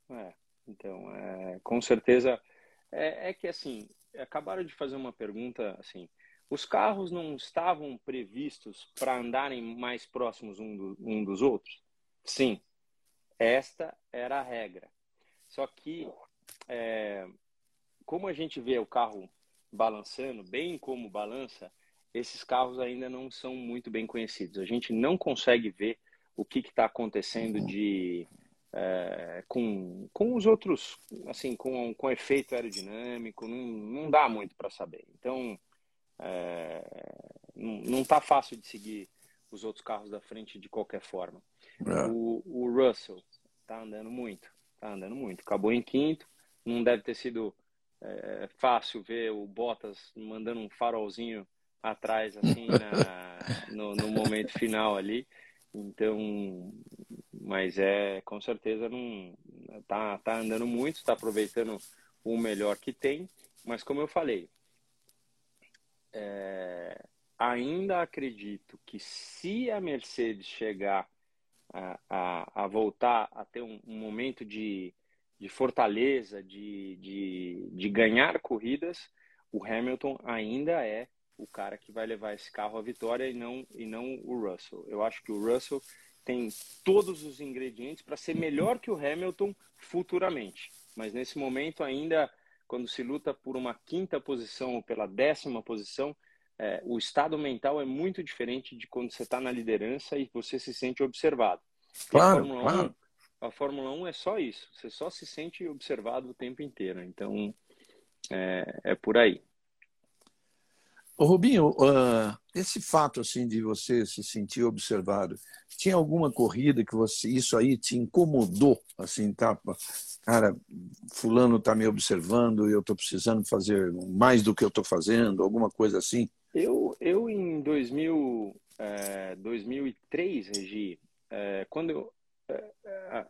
É, 0.09 0.33
então, 0.67 1.15
é, 1.15 1.59
com 1.63 1.81
certeza, 1.81 2.39
é, 2.91 3.29
é, 3.29 3.33
que 3.33 3.47
assim, 3.47 3.89
acabaram 4.17 4.63
de 4.63 4.73
fazer 4.73 4.95
uma 4.95 5.11
pergunta 5.11 5.75
assim, 5.79 6.07
os 6.49 6.65
carros 6.65 7.11
não 7.11 7.35
estavam 7.35 7.97
previstos 8.05 8.91
para 8.97 9.17
andarem 9.17 9.61
mais 9.61 10.05
próximos 10.05 10.59
um, 10.59 10.75
do, 10.75 10.97
um 10.99 11.23
dos 11.23 11.41
outros? 11.41 11.81
Sim, 12.23 12.61
esta 13.37 13.95
era 14.11 14.39
a 14.39 14.43
regra. 14.43 14.89
Só 15.49 15.67
que, 15.67 16.07
é, 16.67 17.27
como 18.05 18.27
a 18.27 18.33
gente 18.33 18.61
vê 18.61 18.79
o 18.79 18.85
carro 18.85 19.29
balançando, 19.71 20.43
bem 20.43 20.77
como 20.77 21.09
balança, 21.09 21.71
esses 22.13 22.43
carros 22.43 22.79
ainda 22.79 23.09
não 23.09 23.29
são 23.29 23.55
muito 23.55 23.91
bem 23.91 24.07
conhecidos. 24.07 24.59
A 24.59 24.65
gente 24.65 24.93
não 24.93 25.17
consegue 25.17 25.69
ver 25.69 25.97
o 26.35 26.45
que 26.45 26.59
está 26.59 26.85
acontecendo 26.85 27.59
de 27.65 28.27
é, 28.71 29.43
com, 29.47 30.07
com 30.13 30.35
os 30.35 30.45
outros, 30.45 30.97
assim, 31.27 31.55
com, 31.55 31.93
com 31.93 32.11
efeito 32.11 32.55
aerodinâmico, 32.55 33.47
não, 33.47 33.57
não 33.57 34.09
dá 34.11 34.29
muito 34.29 34.55
para 34.55 34.69
saber. 34.69 35.05
Então, 35.15 35.59
é, 36.19 36.83
não 37.55 38.01
está 38.01 38.21
fácil 38.21 38.57
de 38.57 38.67
seguir 38.67 39.09
os 39.51 39.63
outros 39.63 39.83
carros 39.83 40.09
da 40.09 40.21
frente 40.21 40.59
de 40.59 40.69
qualquer 40.69 41.01
forma. 41.01 41.41
É. 41.85 42.07
O, 42.07 42.41
o 42.45 42.71
Russell 42.71 43.21
está 43.61 43.81
andando 43.81 44.09
muito, 44.09 44.49
está 44.79 44.93
andando 44.93 45.15
muito. 45.15 45.41
Acabou 45.41 45.71
em 45.71 45.81
quinto, 45.81 46.27
não 46.65 46.83
deve 46.83 47.03
ter 47.03 47.13
sido 47.13 47.53
é, 48.01 48.49
fácil 48.57 49.03
ver 49.03 49.31
o 49.31 49.45
Bottas 49.45 50.11
mandando 50.15 50.61
um 50.61 50.69
farolzinho 50.69 51.45
atrás, 51.83 52.35
assim, 52.37 52.67
na, 52.67 53.39
no, 53.75 53.95
no, 53.95 54.07
momento 54.07 54.57
final 54.57 54.97
ali. 54.97 55.27
Então, 55.73 56.73
mas 57.31 57.77
é, 57.77 58.21
com 58.21 58.41
certeza, 58.41 58.89
não 58.89 59.37
tá, 59.87 60.17
tá 60.19 60.39
andando 60.39 60.65
muito, 60.65 60.95
está 60.95 61.13
aproveitando 61.13 61.77
o 62.23 62.37
melhor 62.37 62.77
que 62.77 62.93
tem. 62.93 63.29
Mas, 63.65 63.83
como 63.83 64.01
eu 64.01 64.07
falei, 64.07 64.49
é, 66.13 67.05
ainda 67.37 68.01
acredito 68.01 68.79
que 68.85 68.99
se 68.99 69.69
a 69.69 69.79
Mercedes 69.79 70.45
chegar 70.45 71.07
a, 71.73 72.63
a, 72.63 72.67
voltar 72.67 73.29
a 73.31 73.45
ter 73.45 73.61
um, 73.61 73.79
um 73.85 73.97
momento 73.97 74.43
de, 74.43 74.93
de 75.39 75.49
fortaleza, 75.49 76.43
de, 76.43 76.95
de, 76.97 77.69
de 77.71 77.89
ganhar 77.89 78.39
corridas, 78.39 79.09
o 79.51 79.63
Hamilton 79.63 80.19
ainda 80.23 80.85
é 80.85 81.07
o 81.37 81.47
cara 81.47 81.77
que 81.77 81.91
vai 81.91 82.05
levar 82.05 82.33
esse 82.33 82.51
carro 82.51 82.77
à 82.77 82.81
vitória 82.81 83.29
e 83.29 83.33
não, 83.33 83.65
e 83.73 83.85
não 83.85 84.19
o 84.23 84.39
Russell. 84.39 84.85
Eu 84.87 85.01
acho 85.01 85.23
que 85.23 85.31
o 85.31 85.39
Russell 85.39 85.81
tem 86.25 86.49
todos 86.83 87.23
os 87.23 87.39
ingredientes 87.39 88.03
para 88.03 88.17
ser 88.17 88.35
melhor 88.35 88.79
que 88.79 88.91
o 88.91 88.95
Hamilton 88.95 89.55
futuramente. 89.77 90.69
Mas 90.95 91.13
nesse 91.13 91.39
momento 91.39 91.83
ainda, 91.83 92.29
quando 92.67 92.87
se 92.87 93.01
luta 93.01 93.33
por 93.33 93.55
uma 93.55 93.73
quinta 93.73 94.19
posição 94.19 94.75
ou 94.75 94.83
pela 94.83 95.07
décima 95.07 95.63
posição, 95.63 96.15
é, 96.59 96.81
o 96.83 96.97
estado 96.97 97.37
mental 97.37 97.79
é 97.81 97.85
muito 97.85 98.21
diferente 98.21 98.75
de 98.75 98.85
quando 98.85 99.11
você 99.11 99.23
está 99.23 99.39
na 99.39 99.51
liderança 99.51 100.17
e 100.17 100.29
você 100.33 100.59
se 100.59 100.73
sente 100.73 101.01
observado. 101.01 101.61
Claro, 102.09 102.31
a 102.31 102.47
Fórmula, 102.47 102.61
claro. 102.61 102.95
1, 103.41 103.47
a 103.47 103.51
Fórmula 103.51 103.91
1 103.91 104.07
é 104.07 104.13
só 104.13 104.37
isso. 104.37 104.67
Você 104.73 104.89
só 104.89 105.09
se 105.09 105.25
sente 105.25 105.65
observado 105.65 106.29
o 106.29 106.33
tempo 106.33 106.61
inteiro. 106.61 107.01
Então, 107.01 107.53
é, 108.29 108.81
é 108.83 108.95
por 108.95 109.17
aí. 109.17 109.41
Ô, 111.17 111.25
Rubinho, 111.25 111.71
uh, 111.71 112.37
esse 112.55 112.81
fato 112.81 113.19
assim 113.19 113.45
de 113.45 113.61
você 113.61 114.05
se 114.05 114.23
sentir 114.23 114.63
observado, 114.63 115.35
tinha 115.77 115.95
alguma 115.95 116.31
corrida 116.31 116.83
que 116.83 116.95
você 116.95 117.29
isso 117.29 117.57
aí 117.57 117.77
te 117.77 117.97
incomodou 117.97 118.81
assim, 118.97 119.33
tá? 119.33 119.59
Cara, 120.23 120.55
fulano 121.11 121.57
está 121.57 121.75
me 121.75 121.85
observando, 121.85 122.69
eu 122.69 122.79
estou 122.79 122.95
precisando 122.95 123.45
fazer 123.45 123.91
mais 124.09 124.41
do 124.41 124.55
que 124.55 124.63
eu 124.63 124.69
estou 124.69 124.83
fazendo, 124.83 125.43
alguma 125.43 125.69
coisa 125.69 125.97
assim? 125.97 126.29
Eu, 126.53 126.95
eu 126.99 127.29
em 127.29 127.61
2000, 127.61 128.55
é, 128.79 129.35
2003, 129.35 130.47
Regi, 130.47 130.99
é, 131.29 131.65
quando 131.69 131.91
eu, 131.91 132.13
é, 132.49 133.25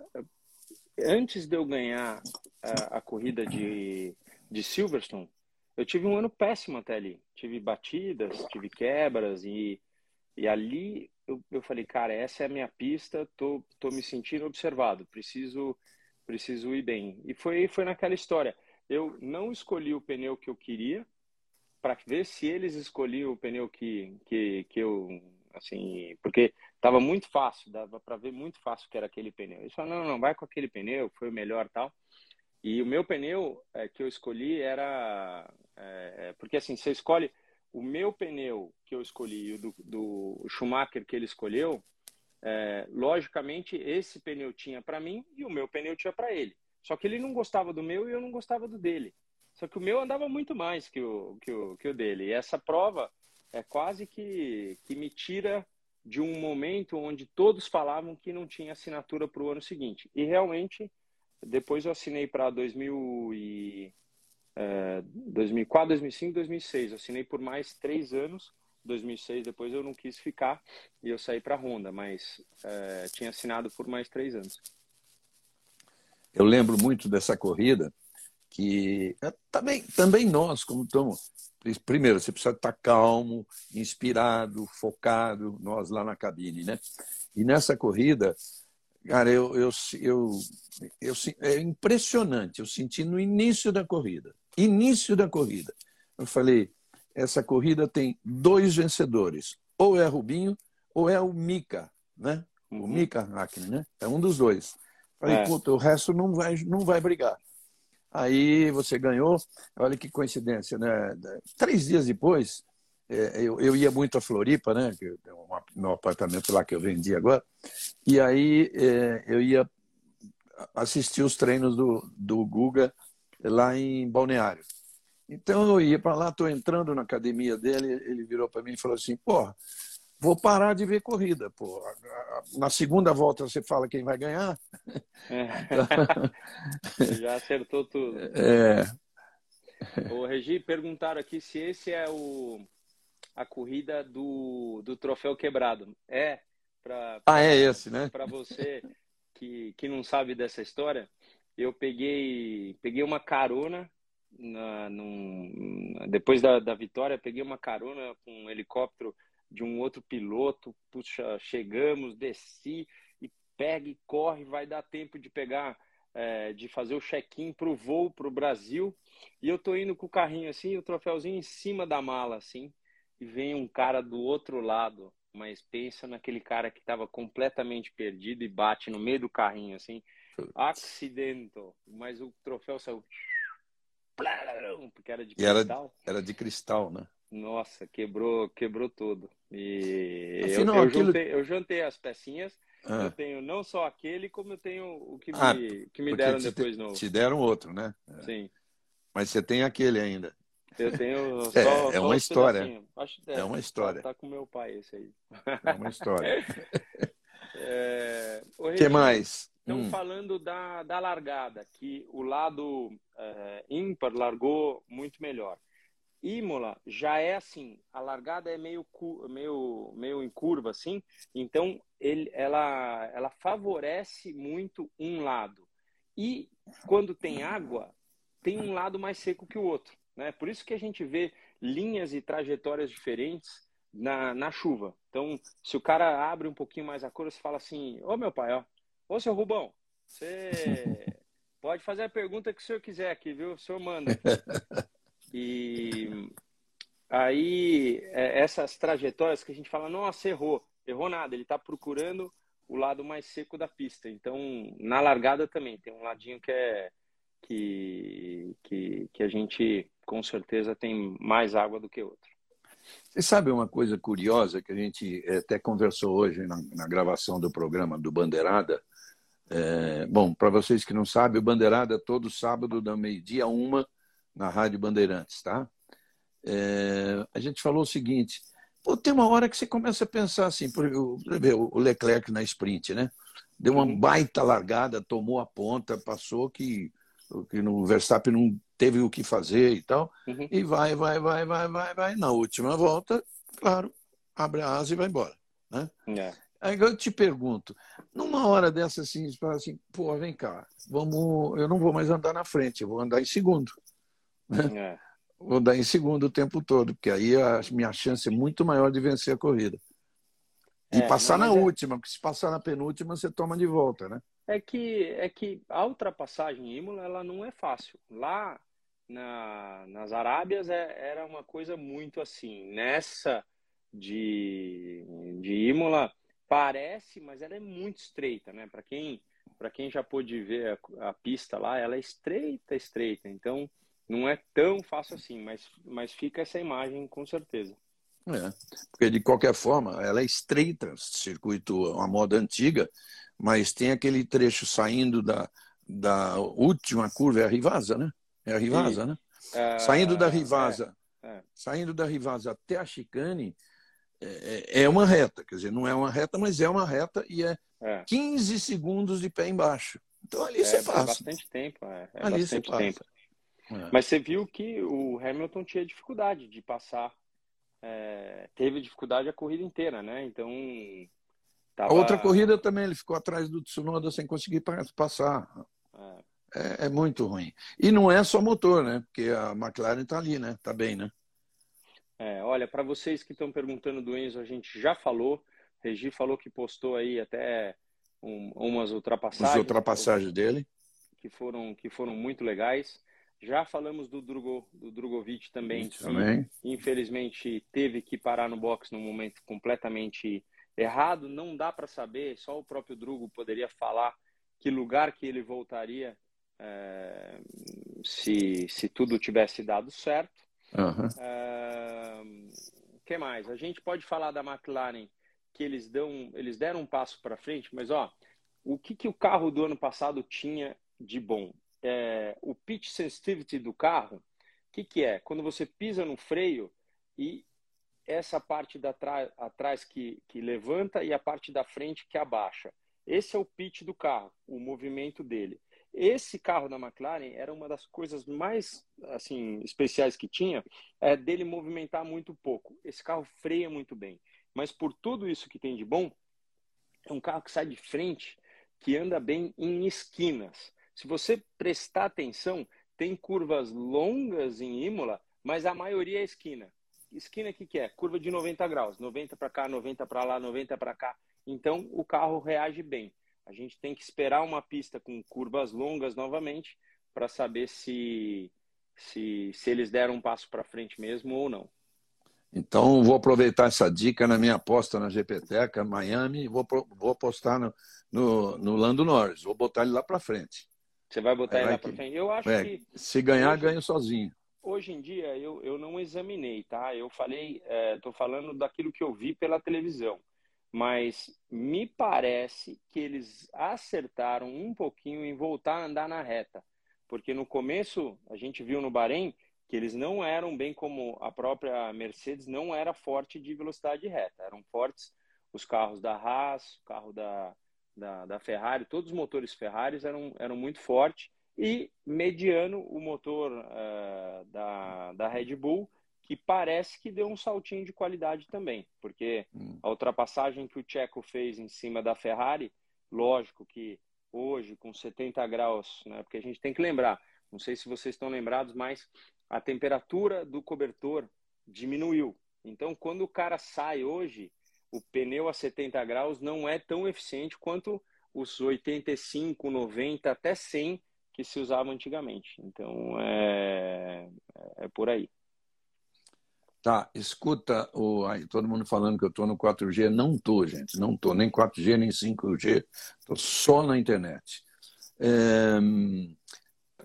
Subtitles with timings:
[1.05, 2.21] antes de eu ganhar
[2.61, 4.15] a, a corrida de,
[4.49, 5.29] de Silverstone,
[5.75, 7.21] eu tive um ano péssimo até ali.
[7.35, 9.81] Tive batidas, tive quebras e,
[10.35, 14.45] e ali eu, eu falei, cara, essa é a minha pista, tô, tô me sentindo
[14.45, 15.77] observado, preciso
[16.25, 17.19] preciso ir bem.
[17.25, 18.55] E foi foi naquela história.
[18.89, 21.05] Eu não escolhi o pneu que eu queria
[21.81, 25.07] para ver se eles escolhiam o pneu que que, que eu
[25.53, 29.59] assim, porque estava muito fácil, dava para ver muito fácil que era aquele pneu.
[29.59, 31.93] Eles falaram, não, não, vai com aquele pneu, foi o melhor tal.
[32.63, 35.49] E o meu pneu é, que eu escolhi era.
[35.77, 37.31] É, é, porque assim, você escolhe.
[37.71, 41.83] O meu pneu que eu escolhi e o do, do Schumacher que ele escolheu,
[42.41, 46.55] é, logicamente esse pneu tinha para mim e o meu pneu tinha para ele.
[46.81, 49.13] Só que ele não gostava do meu e eu não gostava do dele.
[49.59, 52.27] Só que o meu andava muito mais que o, que o, que o dele.
[52.27, 53.11] E essa prova
[53.51, 55.67] é quase que, que me tira
[56.05, 60.09] de um momento onde todos falavam que não tinha assinatura para o ano seguinte.
[60.15, 60.89] E realmente
[61.45, 63.93] depois eu assinei para 2000 e,
[64.55, 66.91] é, 2004, 2005, 2006.
[66.91, 68.53] Eu assinei por mais três anos.
[68.85, 70.63] 2006 depois eu não quis ficar
[71.03, 74.61] e eu saí para a Honda, mas é, tinha assinado por mais três anos.
[76.33, 77.93] Eu lembro muito dessa corrida
[78.49, 81.31] que é, também, também nós, como estamos.
[81.85, 86.79] Primeiro, você precisa estar calmo, inspirado, focado, nós lá na cabine, né?
[87.35, 88.35] E nessa corrida,
[89.05, 89.69] Cara, eu, eu,
[90.01, 90.39] eu,
[91.01, 92.59] eu, é impressionante.
[92.59, 94.35] Eu senti no início da corrida.
[94.57, 95.73] Início da corrida.
[96.17, 96.71] Eu falei,
[97.15, 99.57] essa corrida tem dois vencedores.
[99.77, 100.57] Ou é Rubinho,
[100.93, 102.45] ou é o Mika, né?
[102.69, 102.87] O uhum.
[102.87, 103.85] Mika Hakkinen, né?
[103.99, 104.75] É um dos dois.
[105.19, 105.45] Falei, é.
[105.45, 107.37] puta, o resto não vai, não vai brigar.
[108.11, 109.37] Aí você ganhou.
[109.77, 111.15] Olha que coincidência, né?
[111.57, 112.63] Três dias depois,
[113.09, 114.91] é, eu, ia muito a Floripa, né?
[115.27, 117.43] Um, meu apartamento lá que eu vendi agora.
[118.05, 119.69] E aí é, eu ia
[120.75, 122.93] assistir os treinos do, do Guga
[123.43, 124.63] lá em Balneário.
[125.27, 128.79] Então eu ia para lá, estou entrando na academia dele, ele virou para mim e
[128.79, 129.55] falou assim: porra,
[130.19, 131.49] vou parar de ver corrida.
[131.51, 131.81] Pô.
[132.57, 134.59] Na segunda volta você fala quem vai ganhar.
[135.29, 135.47] É.
[137.19, 138.19] Já acertou tudo.
[138.19, 138.83] É.
[140.11, 142.65] O Regi, perguntaram aqui se esse é o
[143.35, 145.95] a corrida do, do troféu quebrado.
[146.09, 146.39] É,
[146.83, 148.09] para ah, é esse, né?
[148.09, 148.83] Para você
[149.33, 151.09] que, que não sabe dessa história,
[151.57, 153.89] eu peguei, peguei uma carona
[154.37, 159.15] na, num, depois da, da vitória, peguei uma carona com um helicóptero
[159.49, 160.75] de um outro piloto.
[160.91, 162.87] Puxa, chegamos, desci
[163.21, 165.77] e pega e corre, vai dar tempo de pegar,
[166.13, 168.95] é, de fazer o check-in para o voo para o Brasil.
[169.41, 172.73] E eu tô indo com o carrinho assim, o troféuzinho em cima da mala, assim
[173.19, 178.43] e vem um cara do outro lado, mas pensa naquele cara que estava completamente perdido
[178.43, 180.01] e bate no meio do carrinho, assim,
[180.55, 183.03] acidento, mas o troféu saiu
[184.93, 185.93] porque era de cristal.
[186.05, 187.07] Era, era de cristal, né?
[187.31, 189.29] Nossa, quebrou, quebrou tudo.
[189.51, 191.05] E Afinal, eu, eu, aquilo...
[191.05, 192.59] juntei, eu juntei as pecinhas.
[192.85, 193.03] Ah.
[193.03, 196.39] Eu tenho não só aquele, como eu tenho o que ah, me, que me deram
[196.39, 196.93] depois te, no.
[196.93, 197.93] Te deram outro, né?
[198.21, 198.49] Sim.
[199.13, 200.33] Mas você tem aquele ainda.
[200.77, 202.81] Eu tenho é, só, é, uma história.
[202.95, 204.01] Acho, é, é, uma história.
[204.01, 205.11] Tá, com meu pai esse aí.
[205.65, 206.45] É uma história.
[207.55, 209.51] é, o que mais?
[209.59, 209.89] Estão hum.
[209.89, 215.59] falando da, da largada, que o lado é, ímpar largou muito melhor.
[216.21, 218.85] Imola já é assim, a largada é meio,
[219.29, 221.01] meio, meio em curva, assim,
[221.33, 225.67] então ele, ela, ela favorece muito um lado.
[226.17, 226.49] E
[226.85, 227.93] quando tem água,
[228.41, 229.97] tem um lado mais seco que o outro.
[230.15, 230.31] Né?
[230.33, 234.93] Por isso que a gente vê linhas e trajetórias diferentes na, na chuva.
[235.09, 238.31] Então, se o cara abre um pouquinho mais a cor, você fala assim: Ô meu
[238.31, 238.63] pai, ó,
[239.07, 239.73] ô seu Rubão,
[240.05, 240.51] você
[241.61, 243.53] pode fazer a pergunta que o senhor quiser aqui, viu?
[243.53, 244.11] O senhor manda.
[245.33, 246.29] E
[247.09, 250.63] aí, é, essas trajetórias que a gente fala, nossa, errou.
[250.85, 252.33] Errou nada, ele está procurando
[252.67, 254.09] o lado mais seco da pista.
[254.09, 254.37] Então,
[254.79, 256.91] na largada também, tem um ladinho que é
[257.41, 262.29] que, que, que a gente com certeza tem mais água do que outro.
[263.09, 267.39] Você sabe uma coisa curiosa que a gente eh, até conversou hoje na, na gravação
[267.39, 268.81] do programa do Bandeirada?
[269.49, 273.47] É, bom, para vocês que não sabem, o Bandeirada é todo sábado, da meio-dia a
[273.47, 273.87] uma,
[274.39, 275.69] na Rádio Bandeirantes, tá?
[276.45, 278.41] É, a gente falou o seguinte:
[278.81, 282.93] pô, tem uma hora que você começa a pensar assim, por, o Leclerc na sprint,
[282.93, 283.11] né?
[283.59, 283.99] Deu uma uhum.
[283.99, 286.89] baita largada, tomou a ponta, passou que,
[287.49, 290.09] que no Verstappen não teve o que fazer e tal.
[290.25, 290.47] Uhum.
[290.49, 292.15] E vai, vai, vai, vai, vai, vai.
[292.15, 293.21] Na última volta,
[293.57, 293.93] claro,
[294.33, 295.35] abre a asa e vai embora.
[295.69, 295.89] Né?
[296.17, 296.33] É.
[296.61, 297.75] Aí eu te pergunto,
[298.13, 302.09] numa hora dessa assim, você fala assim, pô, vem cá, vamos, eu não vou mais
[302.09, 303.71] andar na frente, eu vou andar em segundo.
[304.49, 304.93] Né?
[304.93, 304.99] É.
[305.39, 308.91] Vou andar em segundo o tempo todo, porque aí a minha chance é muito maior
[308.91, 309.79] de vencer a corrida.
[310.91, 311.49] E é, passar na é...
[311.49, 314.19] última, porque se passar na penúltima, você toma de volta, né?
[314.47, 317.99] É que, é que a ultrapassagem em Imola, ela não é fácil.
[318.09, 318.59] Lá
[319.07, 322.65] na, nas Arábias é, era uma coisa muito assim.
[322.73, 323.45] Nessa
[323.93, 325.05] de,
[325.41, 326.11] de Imola,
[326.47, 328.67] parece, mas ela é muito estreita, né?
[328.67, 329.21] Para quem,
[329.73, 333.29] quem já pôde ver a, a, pista lá, ela é estreita, estreita.
[333.29, 333.69] Então,
[334.09, 337.77] não é tão fácil assim, mas, mas fica essa imagem com certeza.
[338.27, 338.51] É,
[338.91, 342.89] porque de qualquer forma, ela é estreita, circuito, uma moda antiga,
[343.37, 345.49] mas tem aquele trecho saindo da,
[345.87, 348.11] da última curva, é a Rivasa, né?
[348.45, 349.15] É a Rivasa, né?
[349.53, 351.43] É, saindo da Rivasa, é, é.
[351.53, 353.55] saindo da Rivasa até a chicane,
[354.19, 357.43] é, é, uma reta, quer dizer, não é uma reta, mas é uma reta e
[357.43, 358.03] é, é.
[358.05, 359.99] 15 segundos de pé embaixo.
[360.25, 360.99] Então ali você passa.
[360.99, 362.99] É bastante tempo, é, é ali bastante tempo.
[363.71, 363.89] É.
[363.91, 367.13] Mas você viu que o Hamilton tinha dificuldade de passar,
[367.81, 370.25] é, teve dificuldade a corrida inteira, né?
[370.25, 370.49] Então
[371.75, 371.93] tava...
[371.93, 374.63] a outra corrida também ele ficou atrás do Tsunoda sem conseguir
[374.95, 375.47] passar.
[375.97, 377.53] É é, é, muito ruim.
[377.79, 379.03] E não é só motor, né?
[379.05, 380.51] Porque a McLaren está ali, né?
[380.51, 381.11] Está bem, né?
[382.17, 385.43] É, olha, para vocês que estão perguntando do Enzo, a gente já falou.
[385.81, 387.75] Regi falou que postou aí até
[388.21, 389.51] um, umas ultrapassagens.
[389.51, 390.67] As ultrapassagens dele.
[391.17, 392.99] Que foram, que foram muito legais.
[393.41, 396.43] Já falamos do, Drugo, do Drogovic também, também.
[396.43, 400.43] Que, infelizmente teve que parar no box num momento completamente
[400.75, 401.29] errado.
[401.29, 404.13] Não dá para saber, só o próprio Drugo poderia falar
[404.59, 406.17] que lugar que ele voltaria
[406.59, 407.39] é,
[408.03, 410.43] se, se tudo tivesse dado certo.
[410.77, 411.07] Uhum.
[411.17, 412.21] É,
[413.09, 413.49] que mais?
[413.49, 415.07] A gente pode falar da McLaren
[415.51, 418.11] que eles dão, eles deram um passo para frente, mas ó,
[418.63, 421.51] o que, que o carro do ano passado tinha de bom?
[421.81, 425.19] É, o pitch sensitivity do carro, o que, que é?
[425.19, 426.71] Quando você pisa no freio
[427.17, 427.45] e
[428.09, 428.95] essa parte da
[429.37, 432.73] atrás que, que levanta e a parte da frente que abaixa.
[433.05, 435.59] Esse é o pitch do carro, o movimento dele.
[435.93, 440.63] Esse carro da McLaren era uma das coisas mais assim especiais que tinha,
[440.99, 442.77] é dele movimentar muito pouco.
[442.83, 444.19] Esse carro freia muito bem,
[444.53, 446.11] mas por tudo isso que tem de bom,
[447.05, 448.37] é um carro que sai de frente,
[448.79, 450.71] que anda bem em esquinas.
[450.99, 456.69] Se você prestar atenção, tem curvas longas em Imola, mas a maioria é esquina.
[457.09, 457.87] Esquina o que, que é?
[457.87, 461.15] Curva de 90 graus, 90 para cá, 90 para lá, 90 para cá.
[461.47, 463.13] Então o carro reage bem.
[463.45, 466.77] A gente tem que esperar uma pista com curvas longas novamente
[467.13, 468.51] para saber se,
[468.93, 471.69] se, se eles deram um passo para frente mesmo ou não.
[472.51, 477.73] Então, vou aproveitar essa dica na minha aposta na GPTECA, Miami, vou, vou apostar no,
[478.11, 480.67] no, no, Lando Norris, vou botar ele lá para frente.
[481.09, 482.15] Você vai botar Aí ele lá para frente?
[482.15, 482.81] Eu acho é, que.
[482.95, 484.31] Se ganhar, hoje, ganho sozinho.
[484.61, 486.95] Hoje em dia, eu, eu não examinei, tá?
[486.95, 487.61] Eu falei,
[487.95, 490.19] estou é, falando daquilo que eu vi pela televisão
[490.71, 496.63] mas me parece que eles acertaram um pouquinho em voltar a andar na reta,
[497.07, 499.33] porque no começo a gente viu no Bahrein
[499.67, 504.43] que eles não eram bem como a própria Mercedes não era forte de velocidade reta,
[504.43, 505.13] eram fortes
[505.51, 507.55] os carros da Haas, o carro da,
[507.99, 513.51] da, da Ferrari, todos os motores Ferrari eram, eram muito fortes e mediano o motor
[513.51, 515.89] uh, da, da Red Bull
[516.21, 519.79] que parece que deu um saltinho de qualidade também, porque hum.
[519.81, 522.71] a ultrapassagem que o Checo fez em cima da Ferrari,
[523.11, 523.99] lógico que
[524.31, 527.19] hoje com 70 graus, né, porque a gente tem que lembrar,
[527.51, 529.09] não sei se vocês estão lembrados, mas
[529.49, 531.27] a temperatura do cobertor
[531.67, 532.37] diminuiu.
[532.63, 534.51] Então, quando o cara sai hoje,
[534.91, 538.01] o pneu a 70 graus não é tão eficiente quanto
[538.33, 541.01] os 85, 90, até 100
[541.33, 542.61] que se usava antigamente.
[542.63, 544.29] Então, é,
[544.77, 545.29] é por aí.
[546.81, 550.09] Tá, escuta, o, aí, todo mundo falando que eu estou no 4G.
[550.09, 552.85] Não estou, gente, não estou, nem 4G, nem 5G.
[553.19, 554.63] Estou só na internet.
[555.19, 555.77] É,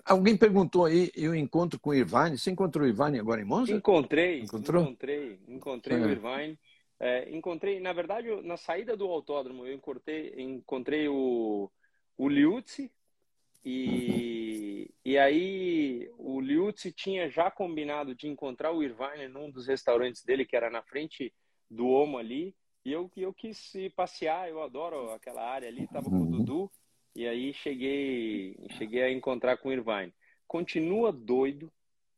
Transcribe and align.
alguém 0.04 0.36
perguntou 0.36 0.84
aí, 0.84 1.10
eu 1.16 1.34
encontro 1.34 1.80
com 1.80 1.90
o 1.90 1.94
Irvine. 1.94 2.38
Você 2.38 2.52
encontrou 2.52 2.84
o 2.84 2.88
Irvine 2.88 3.18
agora 3.18 3.40
em 3.40 3.44
Monza? 3.44 3.72
Encontrei, 3.72 4.42
Encontrou? 4.42 4.82
encontrei, 4.82 5.40
encontrei 5.48 5.98
é. 5.98 6.00
o 6.00 6.10
Irvine. 6.10 6.58
É, 7.04 7.28
encontrei, 7.28 7.78
na 7.80 7.92
verdade, 7.92 8.30
na 8.40 8.56
saída 8.56 8.96
do 8.96 9.04
autódromo, 9.04 9.66
eu 9.66 9.74
encontrei, 9.74 10.32
encontrei 10.38 11.06
o, 11.06 11.70
o 12.16 12.28
Liuzzi, 12.30 12.90
e, 13.62 14.90
e 15.04 15.18
aí 15.18 16.10
o 16.16 16.40
Liuzzi 16.40 16.90
tinha 16.92 17.28
já 17.28 17.50
combinado 17.50 18.14
de 18.14 18.26
encontrar 18.26 18.72
o 18.72 18.82
Irvine 18.82 19.28
num 19.28 19.50
dos 19.50 19.66
restaurantes 19.66 20.24
dele, 20.24 20.46
que 20.46 20.56
era 20.56 20.70
na 20.70 20.80
frente 20.80 21.30
do 21.70 21.88
Omo 21.88 22.16
ali. 22.16 22.56
E 22.86 22.92
eu, 22.92 23.10
eu 23.18 23.34
quis 23.34 23.74
ir 23.74 23.90
passear, 23.90 24.48
eu 24.48 24.62
adoro 24.62 25.10
aquela 25.10 25.46
área 25.46 25.68
ali, 25.68 25.86
tava 25.88 26.08
com 26.08 26.16
o 26.16 26.20
uhum. 26.20 26.30
Dudu. 26.30 26.72
E 27.14 27.26
aí 27.26 27.52
cheguei, 27.52 28.56
cheguei 28.78 29.02
a 29.02 29.12
encontrar 29.12 29.58
com 29.58 29.68
o 29.68 29.72
Irvine. 29.72 30.14
Continua 30.46 31.12
doido, 31.12 31.70